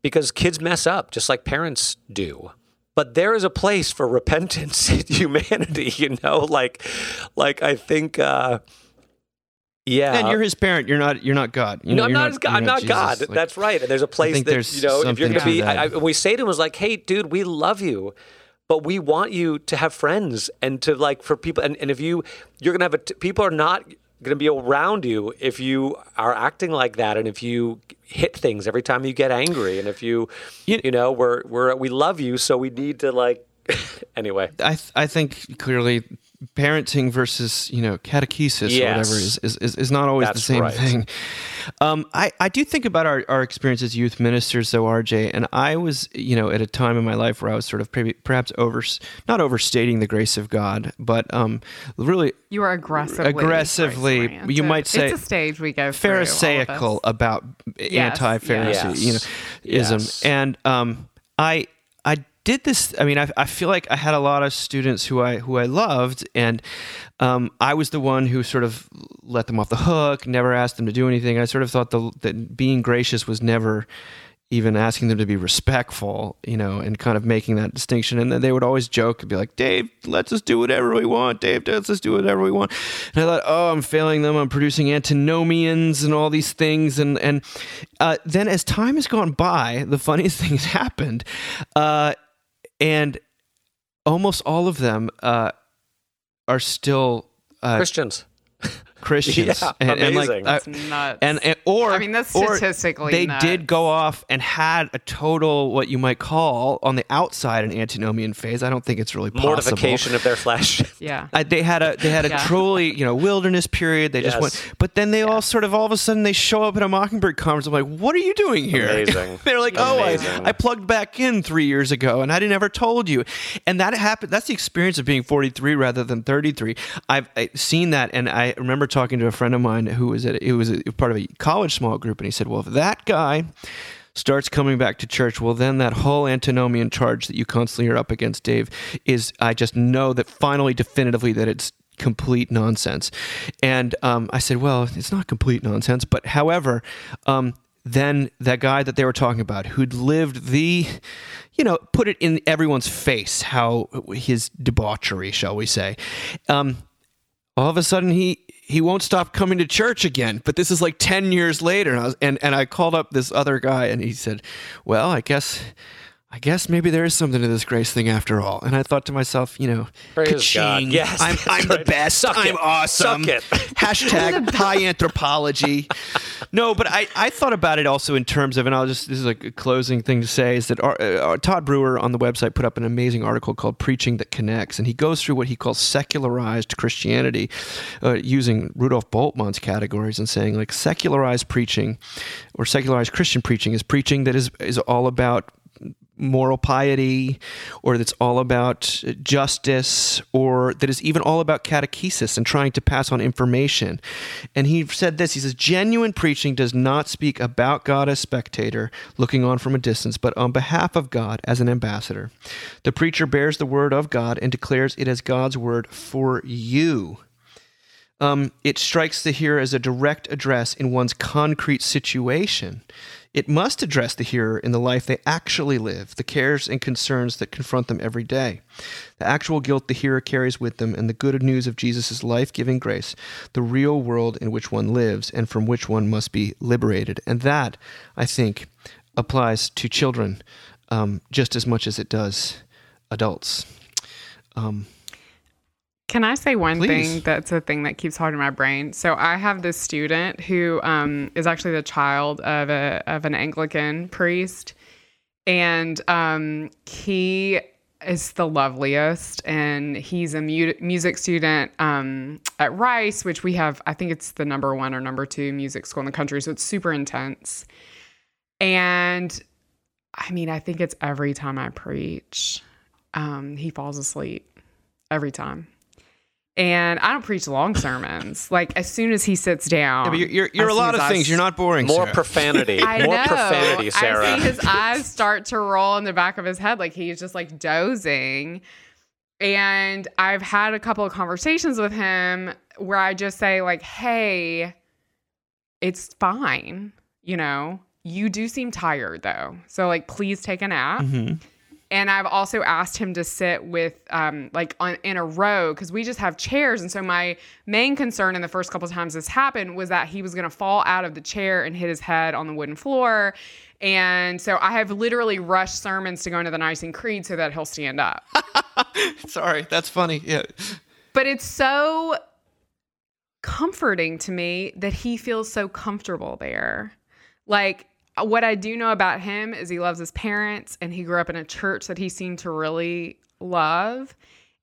because 0.02 0.30
kids 0.30 0.60
mess 0.60 0.86
up 0.86 1.10
just 1.10 1.28
like 1.28 1.44
parents 1.44 1.96
do 2.12 2.50
but 2.94 3.14
there 3.14 3.34
is 3.34 3.44
a 3.44 3.50
place 3.50 3.90
for 3.92 4.08
repentance 4.08 4.88
in 4.90 5.04
humanity 5.06 5.92
you 5.96 6.16
know 6.22 6.38
like 6.38 6.82
like 7.36 7.62
i 7.62 7.74
think 7.74 8.18
uh 8.18 8.58
yeah 9.84 10.18
and 10.18 10.28
you're 10.28 10.42
his 10.42 10.56
parent. 10.56 10.88
You're 10.88 10.98
not. 10.98 11.22
You're 11.22 11.36
not 11.36 11.52
God. 11.52 11.80
You 11.84 11.94
no, 11.94 12.02
know, 12.02 12.06
I'm 12.06 12.12
not, 12.32 12.40
God. 12.40 12.52
I'm 12.52 12.64
not 12.64 12.80
Jesus. 12.80 12.88
God. 12.88 13.20
Like, 13.20 13.28
That's 13.28 13.56
right. 13.56 13.80
And 13.80 13.88
there's 13.88 14.02
a 14.02 14.08
place 14.08 14.42
that 14.42 14.74
you 14.74 14.82
know 14.82 15.08
if 15.08 15.16
you're 15.16 15.28
going 15.28 15.38
to 15.38 15.38
to 15.38 15.44
be. 15.44 15.62
I, 15.62 15.84
I, 15.84 15.86
we 15.86 16.12
say 16.12 16.34
to 16.34 16.42
him 16.42 16.48
was 16.48 16.58
like, 16.58 16.74
"Hey, 16.74 16.96
dude, 16.96 17.30
we 17.30 17.44
love 17.44 17.80
you, 17.80 18.12
but 18.68 18.84
we 18.84 18.98
want 18.98 19.32
you 19.32 19.58
to 19.60 19.76
have 19.76 19.94
friends 19.94 20.50
and 20.60 20.82
to 20.82 20.94
like 20.94 21.22
for 21.22 21.36
people. 21.36 21.62
And, 21.62 21.76
and 21.76 21.90
if 21.90 22.00
you 22.00 22.24
you're 22.60 22.72
going 22.72 22.80
to 22.80 22.84
have 22.84 22.94
a 22.94 22.98
t- 22.98 23.14
people 23.14 23.44
are 23.44 23.50
not 23.50 23.84
going 24.22 24.30
to 24.30 24.36
be 24.36 24.48
around 24.48 25.04
you 25.04 25.32
if 25.40 25.60
you 25.60 25.96
are 26.16 26.34
acting 26.34 26.70
like 26.70 26.96
that, 26.96 27.16
and 27.16 27.26
if 27.28 27.42
you 27.42 27.80
hit 28.02 28.36
things 28.36 28.66
every 28.66 28.82
time 28.82 29.04
you 29.04 29.12
get 29.12 29.30
angry, 29.30 29.78
and 29.78 29.88
if 29.88 30.02
you 30.02 30.28
You- 30.66 30.80
you 30.84 30.90
know 30.90 31.12
we're 31.12 31.42
we're 31.44 31.74
we 31.76 31.88
love 31.88 32.20
you, 32.20 32.36
so 32.38 32.56
we 32.56 32.70
need 32.70 33.00
to 33.00 33.12
like 33.12 33.46
anyway. 34.16 34.50
I 34.60 34.74
th- 34.76 34.92
I 34.94 35.06
think 35.06 35.58
clearly 35.58 36.04
parenting 36.54 37.10
versus 37.10 37.70
you 37.70 37.80
know 37.80 37.98
catechesis 37.98 38.78
or 38.78 38.84
whatever 38.84 39.14
is, 39.16 39.38
is, 39.38 39.56
is, 39.58 39.76
is 39.76 39.90
not 39.90 40.08
always 40.08 40.30
the 40.32 40.38
same 40.38 40.62
right. 40.62 40.74
thing. 40.74 41.06
Um, 41.80 42.06
I, 42.14 42.30
I 42.38 42.48
do 42.48 42.64
think 42.64 42.84
about 42.84 43.06
our, 43.06 43.24
our 43.28 43.42
experience 43.42 43.82
as 43.82 43.96
youth 43.96 44.20
ministers 44.20 44.70
though 44.70 44.84
RJ 44.84 45.30
and 45.32 45.46
I 45.52 45.76
was 45.76 46.08
you 46.14 46.36
know 46.36 46.50
at 46.50 46.60
a 46.60 46.66
time 46.66 46.96
in 46.96 47.04
my 47.04 47.14
life 47.14 47.42
where 47.42 47.50
I 47.50 47.54
was 47.54 47.66
sort 47.66 47.80
of 47.80 47.88
maybe, 47.94 48.12
perhaps 48.12 48.52
over 48.58 48.82
not 49.26 49.40
overstating 49.40 50.00
the 50.00 50.06
grace 50.06 50.36
of 50.36 50.48
God 50.48 50.92
but 50.98 51.32
um, 51.34 51.60
really 51.96 52.32
You 52.50 52.62
are 52.62 52.72
aggressively, 52.72 53.30
Aggressively, 53.30 54.40
you 54.48 54.62
might 54.62 54.86
say 54.86 55.10
it's 55.10 55.22
a 55.22 55.24
stage 55.24 55.58
we 55.58 55.72
go 55.72 55.90
through. 55.90 56.10
pharisaical 56.10 56.96
us. 56.96 57.00
about 57.04 57.44
anti-Pharisee, 57.78 58.72
yes. 58.72 59.00
you 59.00 59.12
know, 59.12 59.18
ism. 59.64 59.98
Yes. 60.00 60.24
And 60.24 60.58
um, 60.64 61.08
I 61.38 61.66
I 62.04 62.16
did 62.46 62.62
this. 62.62 62.94
I 62.98 63.04
mean, 63.04 63.18
I, 63.18 63.28
I 63.36 63.44
feel 63.44 63.68
like 63.68 63.88
I 63.90 63.96
had 63.96 64.14
a 64.14 64.20
lot 64.20 64.44
of 64.44 64.52
students 64.52 65.04
who 65.04 65.20
I 65.20 65.38
who 65.38 65.58
I 65.58 65.66
loved, 65.66 66.26
and 66.34 66.62
um, 67.18 67.50
I 67.60 67.74
was 67.74 67.90
the 67.90 67.98
one 67.98 68.26
who 68.26 68.44
sort 68.44 68.62
of 68.62 68.88
let 69.22 69.48
them 69.48 69.58
off 69.58 69.68
the 69.68 69.76
hook, 69.76 70.28
never 70.28 70.54
asked 70.54 70.76
them 70.76 70.86
to 70.86 70.92
do 70.92 71.08
anything. 71.08 71.38
I 71.38 71.44
sort 71.44 71.62
of 71.62 71.72
thought 71.72 71.90
the, 71.90 72.12
that 72.20 72.56
being 72.56 72.82
gracious 72.82 73.26
was 73.26 73.42
never 73.42 73.88
even 74.50 74.76
asking 74.76 75.08
them 75.08 75.18
to 75.18 75.26
be 75.26 75.34
respectful, 75.34 76.36
you 76.46 76.56
know, 76.56 76.78
and 76.78 76.96
kind 77.00 77.16
of 77.16 77.24
making 77.24 77.56
that 77.56 77.74
distinction. 77.74 78.20
And 78.20 78.30
then 78.30 78.42
they 78.42 78.52
would 78.52 78.62
always 78.62 78.86
joke 78.86 79.22
and 79.22 79.28
be 79.28 79.34
like, 79.34 79.56
Dave, 79.56 79.90
let's 80.04 80.30
just 80.30 80.44
do 80.44 80.56
whatever 80.56 80.94
we 80.94 81.04
want. 81.04 81.40
Dave, 81.40 81.66
let's 81.66 81.88
just 81.88 82.04
do 82.04 82.12
whatever 82.12 82.40
we 82.40 82.52
want. 82.52 82.70
And 83.12 83.24
I 83.24 83.26
thought, 83.26 83.42
oh, 83.44 83.72
I'm 83.72 83.82
failing 83.82 84.22
them. 84.22 84.36
I'm 84.36 84.48
producing 84.48 84.92
antinomians 84.92 86.04
and 86.04 86.14
all 86.14 86.30
these 86.30 86.52
things. 86.52 87.00
And, 87.00 87.18
and 87.18 87.42
uh, 87.98 88.18
then 88.24 88.46
as 88.46 88.62
time 88.62 88.94
has 88.94 89.08
gone 89.08 89.32
by, 89.32 89.84
the 89.88 89.98
funniest 89.98 90.40
things 90.40 90.64
happened. 90.64 91.24
Uh, 91.74 92.14
and 92.80 93.18
almost 94.04 94.42
all 94.46 94.68
of 94.68 94.78
them 94.78 95.10
uh, 95.22 95.52
are 96.48 96.60
still 96.60 97.28
uh, 97.62 97.76
Christians. 97.76 98.24
Christians. 99.06 99.62
Yeah, 99.62 99.72
and, 99.80 99.90
and 100.00 100.16
like, 100.16 100.28
amazing. 100.28 100.46
uh, 100.46 100.52
That's 100.52 100.66
nuts. 100.66 101.18
and, 101.22 101.44
and 101.44 101.56
or 101.64 101.92
I 101.92 101.98
mean, 101.98 102.12
that's 102.12 102.28
statistically 102.28 103.12
they 103.12 103.26
nuts. 103.26 103.44
did 103.44 103.66
go 103.66 103.86
off 103.86 104.24
and 104.28 104.42
had 104.42 104.90
a 104.92 104.98
total 104.98 105.72
what 105.72 105.88
you 105.88 105.96
might 105.98 106.18
call 106.18 106.78
on 106.82 106.96
the 106.96 107.04
outside 107.10 107.64
an 107.64 107.72
antinomian 107.72 108.32
phase. 108.32 108.62
I 108.62 108.70
don't 108.70 108.84
think 108.84 108.98
it's 109.00 109.14
really 109.14 109.30
possible. 109.30 109.50
Mortification 109.50 110.14
of 110.14 110.22
their 110.24 110.36
flesh. 110.36 110.82
yeah. 111.00 111.28
I, 111.32 111.44
they 111.44 111.62
had 111.62 111.82
a 111.82 111.96
they 111.96 112.10
had 112.10 112.24
a 112.24 112.28
Yeah. 112.30 112.38
truly 112.46 112.92
you 112.96 113.04
know 113.04 113.14
wilderness 113.14 113.66
period. 113.66 114.12
They 114.12 114.22
just 114.22 114.40
went, 114.40 114.74
but 114.78 114.94
then 114.96 115.12
they 115.12 115.22
all 115.22 115.40
sort 115.40 115.62
of 115.64 115.72
all 115.72 115.86
of 115.86 115.92
a 115.92 115.96
sudden 115.96 116.24
they 116.24 116.32
show 116.32 116.64
up 116.64 116.76
at 116.76 116.82
a 116.82 116.88
Mockingbird 116.88 117.36
conference. 117.36 117.66
I'm 117.68 117.72
like, 117.72 117.86
what 118.00 118.14
are 118.14 118.18
you 118.18 118.34
doing 118.34 118.64
here? 118.64 118.88
Amazing. 118.88 119.38
They're 119.44 119.60
like, 119.60 119.74
oh, 119.76 119.98
I, 120.00 120.18
I 120.44 120.52
plugged 120.52 120.86
back 120.86 121.20
in 121.20 121.42
three 121.42 121.66
years 121.66 121.92
ago 121.92 122.22
and 122.22 122.32
I 122.32 122.38
didn't 122.40 122.52
ever 122.54 122.68
told 122.68 123.08
you. 123.08 123.24
And 123.66 123.78
that 123.80 123.94
happened. 123.94 124.32
That's 124.32 124.46
the 124.48 124.54
experience 124.54 124.98
of 124.98 125.04
being 125.04 125.22
43 125.22 125.74
rather 125.76 126.02
than 126.02 126.22
33. 126.22 126.74
I've 127.08 127.28
I, 127.36 127.50
seen 127.54 127.90
that, 127.90 128.10
and 128.12 128.28
I 128.28 128.54
remember 128.56 128.86
talking 128.96 129.18
to 129.18 129.26
a 129.26 129.30
friend 129.30 129.54
of 129.54 129.60
mine 129.60 129.84
who 129.84 130.06
was 130.06 130.24
at 130.24 130.42
it 130.42 130.54
was 130.54 130.70
a, 130.70 130.82
part 130.96 131.10
of 131.10 131.18
a 131.18 131.26
college 131.38 131.74
small 131.74 131.98
group, 131.98 132.18
and 132.18 132.24
he 132.24 132.30
said, 132.30 132.48
well, 132.48 132.60
if 132.60 132.66
that 132.66 133.04
guy 133.04 133.44
starts 134.14 134.48
coming 134.48 134.78
back 134.78 134.96
to 134.96 135.06
church, 135.06 135.38
well, 135.38 135.52
then 135.52 135.76
that 135.76 135.92
whole 135.92 136.26
antinomian 136.26 136.88
charge 136.88 137.26
that 137.26 137.36
you 137.36 137.44
constantly 137.44 137.92
are 137.92 137.98
up 137.98 138.10
against, 138.10 138.42
Dave, 138.42 138.70
is 139.04 139.34
I 139.38 139.52
just 139.52 139.76
know 139.76 140.14
that 140.14 140.30
finally, 140.30 140.72
definitively, 140.72 141.32
that 141.34 141.46
it's 141.46 141.72
complete 141.98 142.50
nonsense. 142.50 143.10
And 143.62 143.94
um, 144.02 144.30
I 144.32 144.38
said, 144.38 144.58
well, 144.58 144.84
it's 144.84 145.12
not 145.12 145.26
complete 145.26 145.62
nonsense, 145.62 146.06
but 146.06 146.24
however, 146.24 146.82
um, 147.26 147.52
then 147.84 148.30
that 148.40 148.60
guy 148.60 148.82
that 148.82 148.96
they 148.96 149.04
were 149.04 149.12
talking 149.12 149.42
about 149.42 149.66
who'd 149.66 149.92
lived 149.92 150.46
the, 150.46 150.86
you 151.52 151.64
know, 151.64 151.76
put 151.92 152.08
it 152.08 152.16
in 152.18 152.40
everyone's 152.46 152.88
face 152.88 153.42
how 153.42 153.90
his 154.14 154.48
debauchery, 154.48 155.32
shall 155.32 155.54
we 155.54 155.66
say, 155.66 155.96
um, 156.48 156.78
all 157.56 157.70
of 157.70 157.76
a 157.76 157.82
sudden 157.82 158.10
he 158.10 158.45
he 158.68 158.80
won't 158.80 159.02
stop 159.02 159.32
coming 159.32 159.58
to 159.58 159.66
church 159.66 160.04
again. 160.04 160.42
But 160.44 160.56
this 160.56 160.72
is 160.72 160.82
like 160.82 160.96
ten 160.98 161.30
years 161.30 161.62
later, 161.62 161.92
and 161.92 162.00
I 162.00 162.04
was, 162.04 162.16
and, 162.20 162.38
and 162.42 162.52
I 162.52 162.64
called 162.64 162.96
up 162.96 163.10
this 163.12 163.30
other 163.30 163.60
guy, 163.60 163.86
and 163.86 164.02
he 164.02 164.12
said, 164.12 164.42
"Well, 164.84 165.10
I 165.10 165.20
guess." 165.20 165.62
I 166.36 166.38
guess 166.38 166.68
maybe 166.68 166.90
there 166.90 167.06
is 167.06 167.14
something 167.14 167.40
to 167.40 167.48
this 167.48 167.64
grace 167.64 167.94
thing 167.94 168.10
after 168.10 168.42
all. 168.42 168.60
And 168.60 168.76
I 168.76 168.82
thought 168.82 169.06
to 169.06 169.12
myself, 169.12 169.58
you 169.58 169.68
know, 169.68 169.88
Praise 170.14 170.32
ka-ching, 170.32 170.62
God. 170.62 170.92
Yes, 170.92 171.18
I'm, 171.18 171.38
I'm 171.46 171.66
the 171.66 171.82
best. 171.82 172.18
Suck 172.18 172.36
I'm 172.36 172.48
it. 172.48 172.60
awesome. 172.60 173.24
Suck 173.24 173.36
it. 173.36 173.42
Hashtag 173.76 174.50
high 174.54 174.84
anthropology. 174.84 175.88
No, 176.52 176.74
but 176.74 176.88
I, 176.90 177.08
I 177.16 177.30
thought 177.30 177.54
about 177.54 177.78
it 177.78 177.86
also 177.86 178.14
in 178.14 178.26
terms 178.26 178.58
of, 178.58 178.66
and 178.66 178.74
I'll 178.74 178.86
just, 178.86 179.08
this 179.08 179.18
is 179.18 179.24
like 179.24 179.44
a 179.44 179.50
closing 179.50 180.02
thing 180.02 180.20
to 180.20 180.26
say, 180.26 180.56
is 180.56 180.68
that 180.68 180.78
our, 180.80 181.00
uh, 181.00 181.38
Todd 181.38 181.64
Brewer 181.64 181.98
on 181.98 182.12
the 182.12 182.18
website 182.18 182.52
put 182.52 182.66
up 182.66 182.76
an 182.76 182.84
amazing 182.84 183.24
article 183.24 183.54
called 183.54 183.78
Preaching 183.78 184.18
That 184.18 184.30
Connects. 184.30 184.78
And 184.78 184.86
he 184.86 184.92
goes 184.92 185.22
through 185.22 185.36
what 185.36 185.46
he 185.46 185.56
calls 185.56 185.78
secularized 185.78 186.76
Christianity 186.76 187.48
uh, 188.02 188.12
using 188.12 188.74
Rudolf 188.76 189.10
Bultmann's 189.10 189.58
categories 189.58 190.18
and 190.18 190.28
saying 190.28 190.54
like 190.54 190.70
secularized 190.70 191.48
preaching 191.48 191.96
or 192.56 192.66
secularized 192.66 193.14
Christian 193.14 193.40
preaching 193.40 193.72
is 193.72 193.82
preaching 193.82 194.24
that 194.24 194.34
is, 194.34 194.50
is 194.60 194.76
all 194.80 195.06
about 195.06 195.50
moral 196.16 196.58
piety 196.58 197.38
or 197.82 197.98
that's 197.98 198.14
all 198.20 198.38
about 198.38 199.02
justice 199.22 200.22
or 200.32 200.74
that 200.74 200.88
is 200.88 201.02
even 201.02 201.22
all 201.22 201.40
about 201.40 201.64
catechesis 201.64 202.36
and 202.36 202.46
trying 202.46 202.72
to 202.72 202.80
pass 202.80 203.12
on 203.12 203.20
information. 203.20 204.00
And 204.54 204.66
he 204.66 204.86
said 204.86 205.18
this 205.18 205.34
he 205.34 205.40
says, 205.40 205.54
genuine 205.54 206.12
preaching 206.12 206.54
does 206.54 206.74
not 206.74 207.08
speak 207.08 207.40
about 207.40 207.84
God 207.84 208.08
as 208.08 208.20
spectator 208.20 208.90
looking 209.16 209.44
on 209.44 209.58
from 209.58 209.74
a 209.74 209.78
distance, 209.78 210.16
but 210.16 210.36
on 210.36 210.52
behalf 210.52 210.96
of 210.96 211.10
God 211.10 211.40
as 211.44 211.60
an 211.60 211.68
ambassador. 211.68 212.30
The 212.82 212.92
preacher 212.92 213.26
bears 213.26 213.58
the 213.58 213.66
word 213.66 213.92
of 213.92 214.10
God 214.10 214.38
and 214.40 214.50
declares 214.50 214.94
it 214.98 215.08
as 215.08 215.20
God's 215.20 215.56
word 215.56 215.88
for 215.88 216.40
you. 216.44 217.18
Um, 218.20 218.52
it 218.64 218.78
strikes 218.78 219.22
the 219.22 219.30
hearer 219.30 219.58
as 219.58 219.74
a 219.74 219.78
direct 219.78 220.30
address 220.30 220.74
in 220.74 220.90
one's 220.90 221.12
concrete 221.12 221.82
situation. 221.82 222.82
It 223.34 223.48
must 223.50 223.82
address 223.82 224.14
the 224.14 224.24
hearer 224.24 224.58
in 224.58 224.72
the 224.72 224.80
life 224.80 225.04
they 225.04 225.18
actually 225.26 225.76
live, 225.76 226.16
the 226.16 226.24
cares 226.24 226.66
and 226.68 226.80
concerns 226.80 227.36
that 227.36 227.52
confront 227.52 227.88
them 227.88 228.00
every 228.02 228.24
day. 228.24 228.62
The 229.18 229.26
actual 229.26 229.60
guilt 229.60 229.88
the 229.88 229.94
hearer 229.94 230.22
carries 230.22 230.58
with 230.58 230.78
them, 230.78 230.94
and 230.94 231.06
the 231.06 231.12
good 231.12 231.42
news 231.42 231.66
of 231.66 231.76
Jesus' 231.76 232.24
life 232.24 232.50
giving 232.50 232.78
grace, 232.78 233.14
the 233.52 233.60
real 233.60 234.00
world 234.00 234.38
in 234.40 234.50
which 234.50 234.72
one 234.72 234.94
lives 234.94 235.28
and 235.28 235.50
from 235.50 235.66
which 235.66 235.86
one 235.86 236.08
must 236.08 236.32
be 236.32 236.54
liberated. 236.60 237.20
And 237.26 237.42
that, 237.42 237.76
I 238.16 238.24
think, 238.24 238.68
applies 239.18 239.68
to 239.68 239.86
children 239.86 240.42
um, 240.88 241.20
just 241.30 241.54
as 241.54 241.66
much 241.66 241.86
as 241.86 241.98
it 241.98 242.08
does 242.08 242.62
adults. 243.10 243.66
Um, 244.56 244.86
Can 246.08 246.22
I 246.22 246.36
say 246.36 246.54
one 246.54 246.78
Please. 246.78 246.86
thing 246.88 247.20
that's 247.22 247.50
a 247.50 247.60
thing 247.60 247.82
that 247.82 247.98
keeps 247.98 248.16
hard 248.16 248.32
in 248.32 248.38
my 248.38 248.50
brain? 248.50 248.92
So 248.92 249.14
I 249.16 249.36
have 249.36 249.62
this 249.62 249.76
student 249.76 250.40
who 250.40 250.80
um, 250.82 251.30
is 251.34 251.46
actually 251.46 251.72
the 251.72 251.82
child 251.82 252.40
of 252.42 252.70
a 252.70 253.02
of 253.06 253.24
an 253.24 253.34
Anglican 253.34 254.08
priest, 254.08 254.74
and 255.46 256.00
um, 256.08 256.70
he 256.86 257.60
is 258.06 258.32
the 258.32 258.46
loveliest, 258.46 259.42
and 259.44 259.96
he's 259.96 260.34
a 260.34 260.40
mu- 260.40 260.74
music 260.80 261.18
student 261.18 261.72
um, 261.80 262.40
at 262.60 262.72
Rice, 262.76 263.24
which 263.24 263.42
we 263.42 263.54
have. 263.54 263.82
I 263.86 263.92
think 263.92 264.12
it's 264.12 264.32
the 264.32 264.44
number 264.44 264.76
one 264.76 264.94
or 264.94 265.00
number 265.00 265.26
two 265.26 265.52
music 265.52 265.86
school 265.86 266.02
in 266.02 266.06
the 266.06 266.12
country, 266.12 266.40
so 266.40 266.52
it's 266.52 266.62
super 266.62 266.92
intense. 266.92 267.66
And 268.60 269.42
I 270.14 270.30
mean, 270.30 270.48
I 270.50 270.60
think 270.60 270.80
it's 270.80 270.94
every 271.00 271.34
time 271.34 271.58
I 271.58 271.70
preach, 271.70 272.62
um, 273.14 273.56
he 273.56 273.70
falls 273.70 273.98
asleep 273.98 274.60
every 275.10 275.32
time. 275.32 275.66
And 276.58 276.98
I 277.00 277.12
don't 277.12 277.22
preach 277.24 277.46
long 277.46 277.74
sermons. 277.74 278.50
Like 278.50 278.72
as 278.76 278.90
soon 278.90 279.12
as 279.12 279.22
he 279.24 279.36
sits 279.36 279.66
down, 279.68 280.06
yeah, 280.06 280.10
but 280.10 280.18
you're, 280.18 280.28
you're, 280.28 280.50
you're 280.54 280.68
a 280.68 280.74
lot 280.74 280.94
of 280.94 281.06
things. 281.08 281.24
s- 281.24 281.28
You're 281.28 281.36
not 281.36 281.54
boring. 281.56 281.86
More 281.86 282.04
Sarah. 282.04 282.14
profanity. 282.14 282.80
I 282.82 283.04
More 283.04 283.14
know. 283.16 283.24
profanity, 283.26 283.86
I 283.88 283.90
Sarah. 283.90 284.36
see 284.36 284.42
his 284.42 284.60
eyes 284.60 285.04
start 285.06 285.44
to 285.46 285.58
roll 285.58 285.98
in 285.98 286.04
the 286.04 286.14
back 286.14 286.38
of 286.38 286.46
his 286.46 286.56
head, 286.58 286.78
like 286.78 286.94
he's 286.94 287.20
just 287.20 287.34
like 287.34 287.58
dozing. 287.58 288.62
And 289.38 290.08
I've 290.16 290.40
had 290.40 290.72
a 290.72 290.80
couple 290.80 291.04
of 291.04 291.12
conversations 291.12 291.78
with 291.78 291.92
him 291.92 292.54
where 292.78 292.96
I 292.98 293.12
just 293.12 293.36
say, 293.38 293.60
like, 293.60 293.82
hey, 293.82 294.74
it's 295.82 296.14
fine. 296.18 296.92
You 297.22 297.36
know, 297.36 297.80
you 298.02 298.30
do 298.30 298.48
seem 298.48 298.70
tired 298.70 299.20
though. 299.22 299.56
So, 299.66 299.88
like, 299.88 300.06
please 300.06 300.40
take 300.40 300.62
a 300.62 300.68
nap. 300.68 301.02
Mm-hmm. 301.02 301.34
And 301.90 302.10
I've 302.10 302.26
also 302.26 302.62
asked 302.62 302.96
him 302.96 303.14
to 303.14 303.22
sit 303.22 303.64
with, 303.64 304.00
um, 304.10 304.50
like, 304.52 304.74
on, 304.80 304.96
in 305.04 305.16
a 305.16 305.24
row 305.24 305.72
because 305.72 305.92
we 305.92 306.02
just 306.02 306.18
have 306.18 306.36
chairs. 306.36 306.80
And 306.80 306.90
so 306.90 307.00
my 307.00 307.36
main 307.66 307.94
concern 307.94 308.34
in 308.34 308.42
the 308.42 308.48
first 308.48 308.72
couple 308.72 308.88
times 308.88 309.14
this 309.14 309.28
happened 309.28 309.76
was 309.76 309.88
that 309.90 310.08
he 310.08 310.20
was 310.20 310.34
going 310.34 310.44
to 310.44 310.50
fall 310.50 310.82
out 310.84 311.04
of 311.04 311.14
the 311.14 311.20
chair 311.20 311.64
and 311.64 311.76
hit 311.76 311.88
his 311.88 312.00
head 312.00 312.34
on 312.34 312.48
the 312.48 312.54
wooden 312.54 312.74
floor. 312.74 313.34
And 313.80 314.40
so 314.40 314.58
I 314.60 314.72
have 314.72 314.90
literally 314.90 315.38
rushed 315.38 315.80
sermons 315.80 316.22
to 316.24 316.30
go 316.30 316.38
into 316.38 316.50
the 316.50 316.58
Nicene 316.58 316.92
Creed 316.92 317.24
so 317.24 317.36
that 317.36 317.52
he'll 317.52 317.64
stand 317.64 318.00
up. 318.00 318.24
Sorry, 319.28 319.66
that's 319.68 319.88
funny. 319.88 320.22
Yeah. 320.24 320.42
but 321.12 321.26
it's 321.26 321.44
so 321.44 322.16
comforting 323.42 324.18
to 324.18 324.32
me 324.32 324.72
that 324.76 324.92
he 324.92 325.16
feels 325.16 325.52
so 325.52 325.68
comfortable 325.68 326.36
there. 326.40 326.92
Like 327.46 327.86
what 328.22 328.44
I 328.44 328.54
do 328.54 328.76
know 328.76 328.92
about 328.92 329.20
him 329.20 329.52
is 329.52 329.68
he 329.68 329.78
loves 329.78 329.98
his 329.98 330.10
parents 330.12 330.78
and 330.80 330.92
he 330.92 331.02
grew 331.02 331.20
up 331.20 331.30
in 331.30 331.36
a 331.36 331.44
church 331.44 331.86
that 331.86 331.98
he 331.98 332.08
seemed 332.08 332.38
to 332.40 332.50
really 332.50 333.18
love 333.40 334.16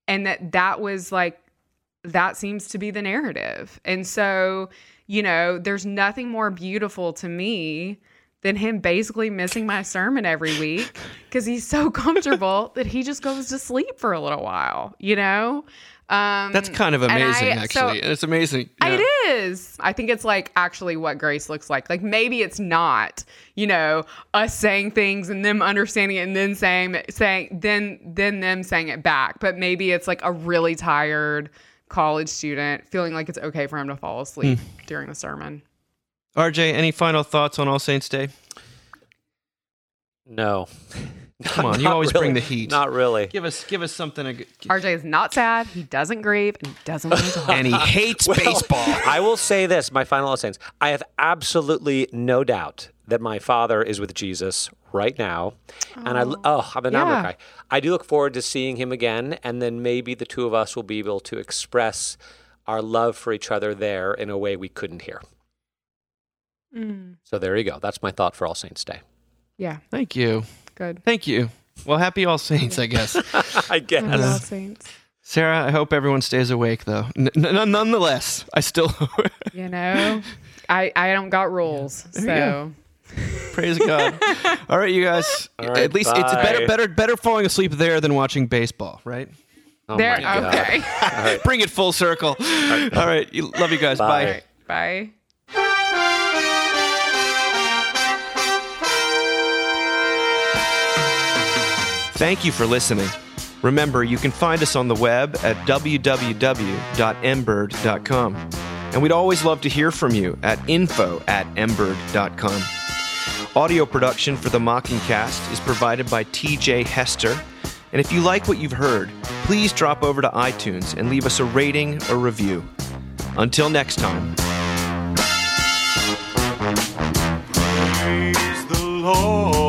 and 0.07 0.25
that 0.25 0.51
that 0.51 0.81
was 0.81 1.11
like 1.11 1.39
that 2.03 2.35
seems 2.35 2.67
to 2.69 2.77
be 2.77 2.91
the 2.91 3.01
narrative. 3.01 3.79
And 3.85 4.05
so, 4.05 4.69
you 5.07 5.23
know, 5.23 5.57
there's 5.57 5.85
nothing 5.85 6.29
more 6.29 6.51
beautiful 6.51 7.13
to 7.13 7.29
me 7.29 7.99
than 8.41 8.57
him 8.57 8.79
basically 8.79 9.29
missing 9.29 9.65
my 9.65 9.81
sermon 9.81 10.25
every 10.25 10.59
week 10.59 10.97
because 11.29 11.45
he's 11.45 11.65
so 11.65 11.89
comfortable 11.91 12.73
that 12.75 12.85
he 12.85 13.03
just 13.03 13.21
goes 13.21 13.47
to 13.49 13.57
sleep 13.57 13.97
for 13.97 14.11
a 14.11 14.19
little 14.19 14.43
while, 14.43 14.95
you 14.99 15.15
know? 15.15 15.63
Um, 16.09 16.51
That's 16.51 16.69
kind 16.69 16.93
of 16.95 17.01
and 17.01 17.11
I- 17.11 17.17
amazing, 17.17 17.53
so- 17.69 17.87
actually. 17.87 17.99
it's 18.01 18.23
amazing. 18.23 18.69
Yeah. 18.81 18.99
It 18.99 19.05
is. 19.29 19.77
I 19.79 19.93
think 19.93 20.09
it's 20.09 20.25
like 20.25 20.51
actually 20.55 20.95
what 20.97 21.17
grace 21.17 21.49
looks 21.49 21.69
like. 21.69 21.89
Like 21.89 22.01
maybe 22.03 22.41
it's 22.41 22.59
not, 22.59 23.23
you 23.55 23.65
know, 23.65 24.03
us 24.33 24.53
saying 24.53 24.91
things 24.91 25.29
and 25.29 25.43
them 25.45 25.61
understanding 25.61 26.17
it 26.17 26.21
and 26.21 26.35
then 26.35 26.55
saying 26.55 27.01
saying 27.09 27.57
then 27.61 27.99
then 28.03 28.41
them 28.41 28.63
saying 28.63 28.89
it 28.89 29.01
back. 29.01 29.39
But 29.39 29.57
maybe 29.57 29.91
it's 29.91 30.07
like 30.07 30.19
a 30.23 30.31
really 30.31 30.75
tired 30.75 31.49
college 31.89 32.29
student 32.29 32.87
feeling 32.89 33.13
like 33.13 33.29
it's 33.29 33.37
okay 33.39 33.65
for 33.67 33.77
him 33.77 33.87
to 33.87 33.95
fall 33.95 34.21
asleep 34.21 34.59
Hmm. 34.59 34.65
during 34.87 35.07
the 35.09 35.15
sermon. 35.15 35.61
RJ, 36.35 36.73
any 36.73 36.91
final 36.91 37.23
thoughts 37.23 37.59
on 37.59 37.67
All 37.67 37.79
Saints 37.79 38.09
Day? 38.09 38.29
No. 40.25 40.67
Come 41.43 41.65
on, 41.65 41.79
you 41.81 41.87
always 41.89 42.13
really. 42.13 42.25
bring 42.27 42.33
the 42.35 42.39
heat. 42.39 42.69
Not 42.71 42.91
really. 42.93 43.27
Give 43.27 43.43
us 43.43 43.63
give 43.65 43.81
us 43.81 43.91
something 43.91 44.23
to 44.25 44.33
g- 44.33 44.45
RJ 44.69 44.95
is 44.95 45.03
not 45.03 45.33
sad. 45.33 45.67
He 45.67 45.83
doesn't 45.83 46.21
grieve 46.21 46.55
and 46.59 46.67
he 46.67 46.73
doesn't 46.85 47.09
want 47.09 47.23
to 47.23 47.51
and 47.51 47.67
he 47.67 47.73
hates 47.73 48.27
baseball. 48.43 48.83
I 49.05 49.19
will 49.19 49.35
say 49.35 49.65
this, 49.65 49.91
my 49.91 50.03
final 50.05 50.35
sentence. 50.37 50.63
I 50.79 50.89
have 50.89 51.03
absolutely 51.17 52.07
no 52.13 52.43
doubt 52.43 52.89
that 53.07 53.19
my 53.19 53.39
father 53.39 53.81
is 53.81 53.99
with 53.99 54.13
Jesus 54.13 54.69
right 54.93 55.17
now. 55.17 55.53
And 55.95 56.17
I 56.17 56.23
oh, 56.45 56.71
I'm 56.75 56.85
an 56.85 56.93
Yeah. 56.93 57.03
Guy. 57.23 57.37
I 57.69 57.79
do 57.81 57.91
look 57.91 58.05
forward 58.05 58.33
to 58.35 58.41
seeing 58.41 58.77
him 58.77 58.91
again 58.91 59.39
and 59.43 59.61
then 59.61 59.81
maybe 59.81 60.13
the 60.13 60.25
two 60.25 60.45
of 60.45 60.53
us 60.53 60.75
will 60.75 60.83
be 60.83 60.99
able 60.99 61.19
to 61.21 61.37
express 61.39 62.15
our 62.67 62.81
love 62.81 63.17
for 63.17 63.33
each 63.33 63.51
other 63.51 63.75
there 63.75 64.13
in 64.13 64.29
a 64.29 64.37
way 64.37 64.55
we 64.55 64.69
couldn't 64.69 65.01
hear. 65.01 65.21
Mm, 66.75 67.17
So 67.23 67.37
there 67.37 67.55
you 67.57 67.63
go. 67.63 67.79
That's 67.79 68.01
my 68.01 68.11
thought 68.11 68.35
for 68.35 68.47
All 68.47 68.55
Saints 68.55 68.83
Day. 68.85 69.01
yeah, 69.57 69.77
Thank 69.91 70.15
you. 70.15 70.43
Good. 70.75 71.03
Thank 71.03 71.27
you. 71.27 71.49
Well, 71.85 71.97
happy 71.97 72.25
All 72.25 72.37
Saints, 72.37 72.77
I 72.79 72.85
guess. 72.85 73.15
I 73.69 73.79
guess. 73.79 74.03
Happy 74.03 74.23
All 74.23 74.39
Saints. 74.39 74.87
Sarah, 75.21 75.65
I 75.65 75.71
hope 75.71 75.93
everyone 75.93 76.21
stays 76.21 76.49
awake, 76.51 76.83
though. 76.85 77.05
N- 77.17 77.29
n- 77.35 77.71
nonetheless, 77.71 78.45
I 78.53 78.59
still 78.59 78.93
You 79.53 79.69
know, 79.69 80.21
I 80.69 80.91
I 80.95 81.13
don't 81.13 81.29
got 81.29 81.51
rules, 81.51 82.05
you 82.15 82.21
so. 82.21 82.71
praise 83.53 83.77
God. 83.79 84.17
All 84.69 84.77
right, 84.77 84.91
you 84.93 85.03
guys. 85.03 85.49
All 85.59 85.67
right, 85.69 85.77
At 85.83 85.93
least 85.93 86.11
it's 86.13 86.33
better, 86.33 86.67
better, 86.67 86.87
better 86.87 87.15
falling 87.17 87.45
asleep 87.45 87.71
there 87.73 88.01
than 88.01 88.13
watching 88.15 88.47
baseball, 88.47 88.99
right? 89.05 89.29
Oh 89.89 89.97
There, 89.97 90.15
my 90.17 90.21
God. 90.21 90.45
okay. 90.55 91.39
Bring 91.43 91.61
it 91.61 91.69
full 91.69 91.91
circle. 91.93 92.35
All 92.39 93.05
right, 93.07 93.31
you, 93.33 93.49
love 93.59 93.71
you 93.71 93.77
guys. 93.77 93.99
Bye. 93.99 94.25
Bye. 94.25 94.43
Bye. 94.67 95.09
Thank 102.13 102.45
you 102.45 102.51
for 102.51 102.65
listening. 102.65 103.09
Remember, 103.63 104.03
you 104.03 104.17
can 104.17 104.31
find 104.31 104.61
us 104.61 104.75
on 104.75 104.87
the 104.87 104.95
web 104.95 105.35
at 105.43 105.55
www.mbird.com. 105.67 108.49
And 108.93 109.01
we'd 109.01 109.11
always 109.11 109.43
love 109.43 109.61
to 109.61 109.69
hear 109.69 109.89
from 109.89 110.13
you 110.13 110.37
at 110.43 110.59
info 110.69 111.23
at 111.27 111.47
mbird.com. 111.55 112.61
Audio 113.55 113.85
production 113.85 114.35
for 114.37 114.49
the 114.49 114.59
Mockingcast 114.59 115.51
is 115.51 115.59
provided 115.61 116.09
by 116.09 116.23
TJ 116.25 116.85
Hester. 116.85 117.35
And 117.91 117.99
if 117.99 118.11
you 118.11 118.21
like 118.21 118.47
what 118.47 118.59
you've 118.59 118.71
heard, 118.71 119.09
please 119.45 119.73
drop 119.73 120.03
over 120.03 120.21
to 120.21 120.29
iTunes 120.29 120.95
and 120.97 121.09
leave 121.09 121.25
us 121.25 121.39
a 121.39 121.45
rating 121.45 121.99
or 122.09 122.17
review. 122.17 122.63
Until 123.37 123.69
next 123.69 123.97
time. 123.97 124.35
Praise 127.53 128.65
the 128.67 128.83
Lord. 128.83 129.62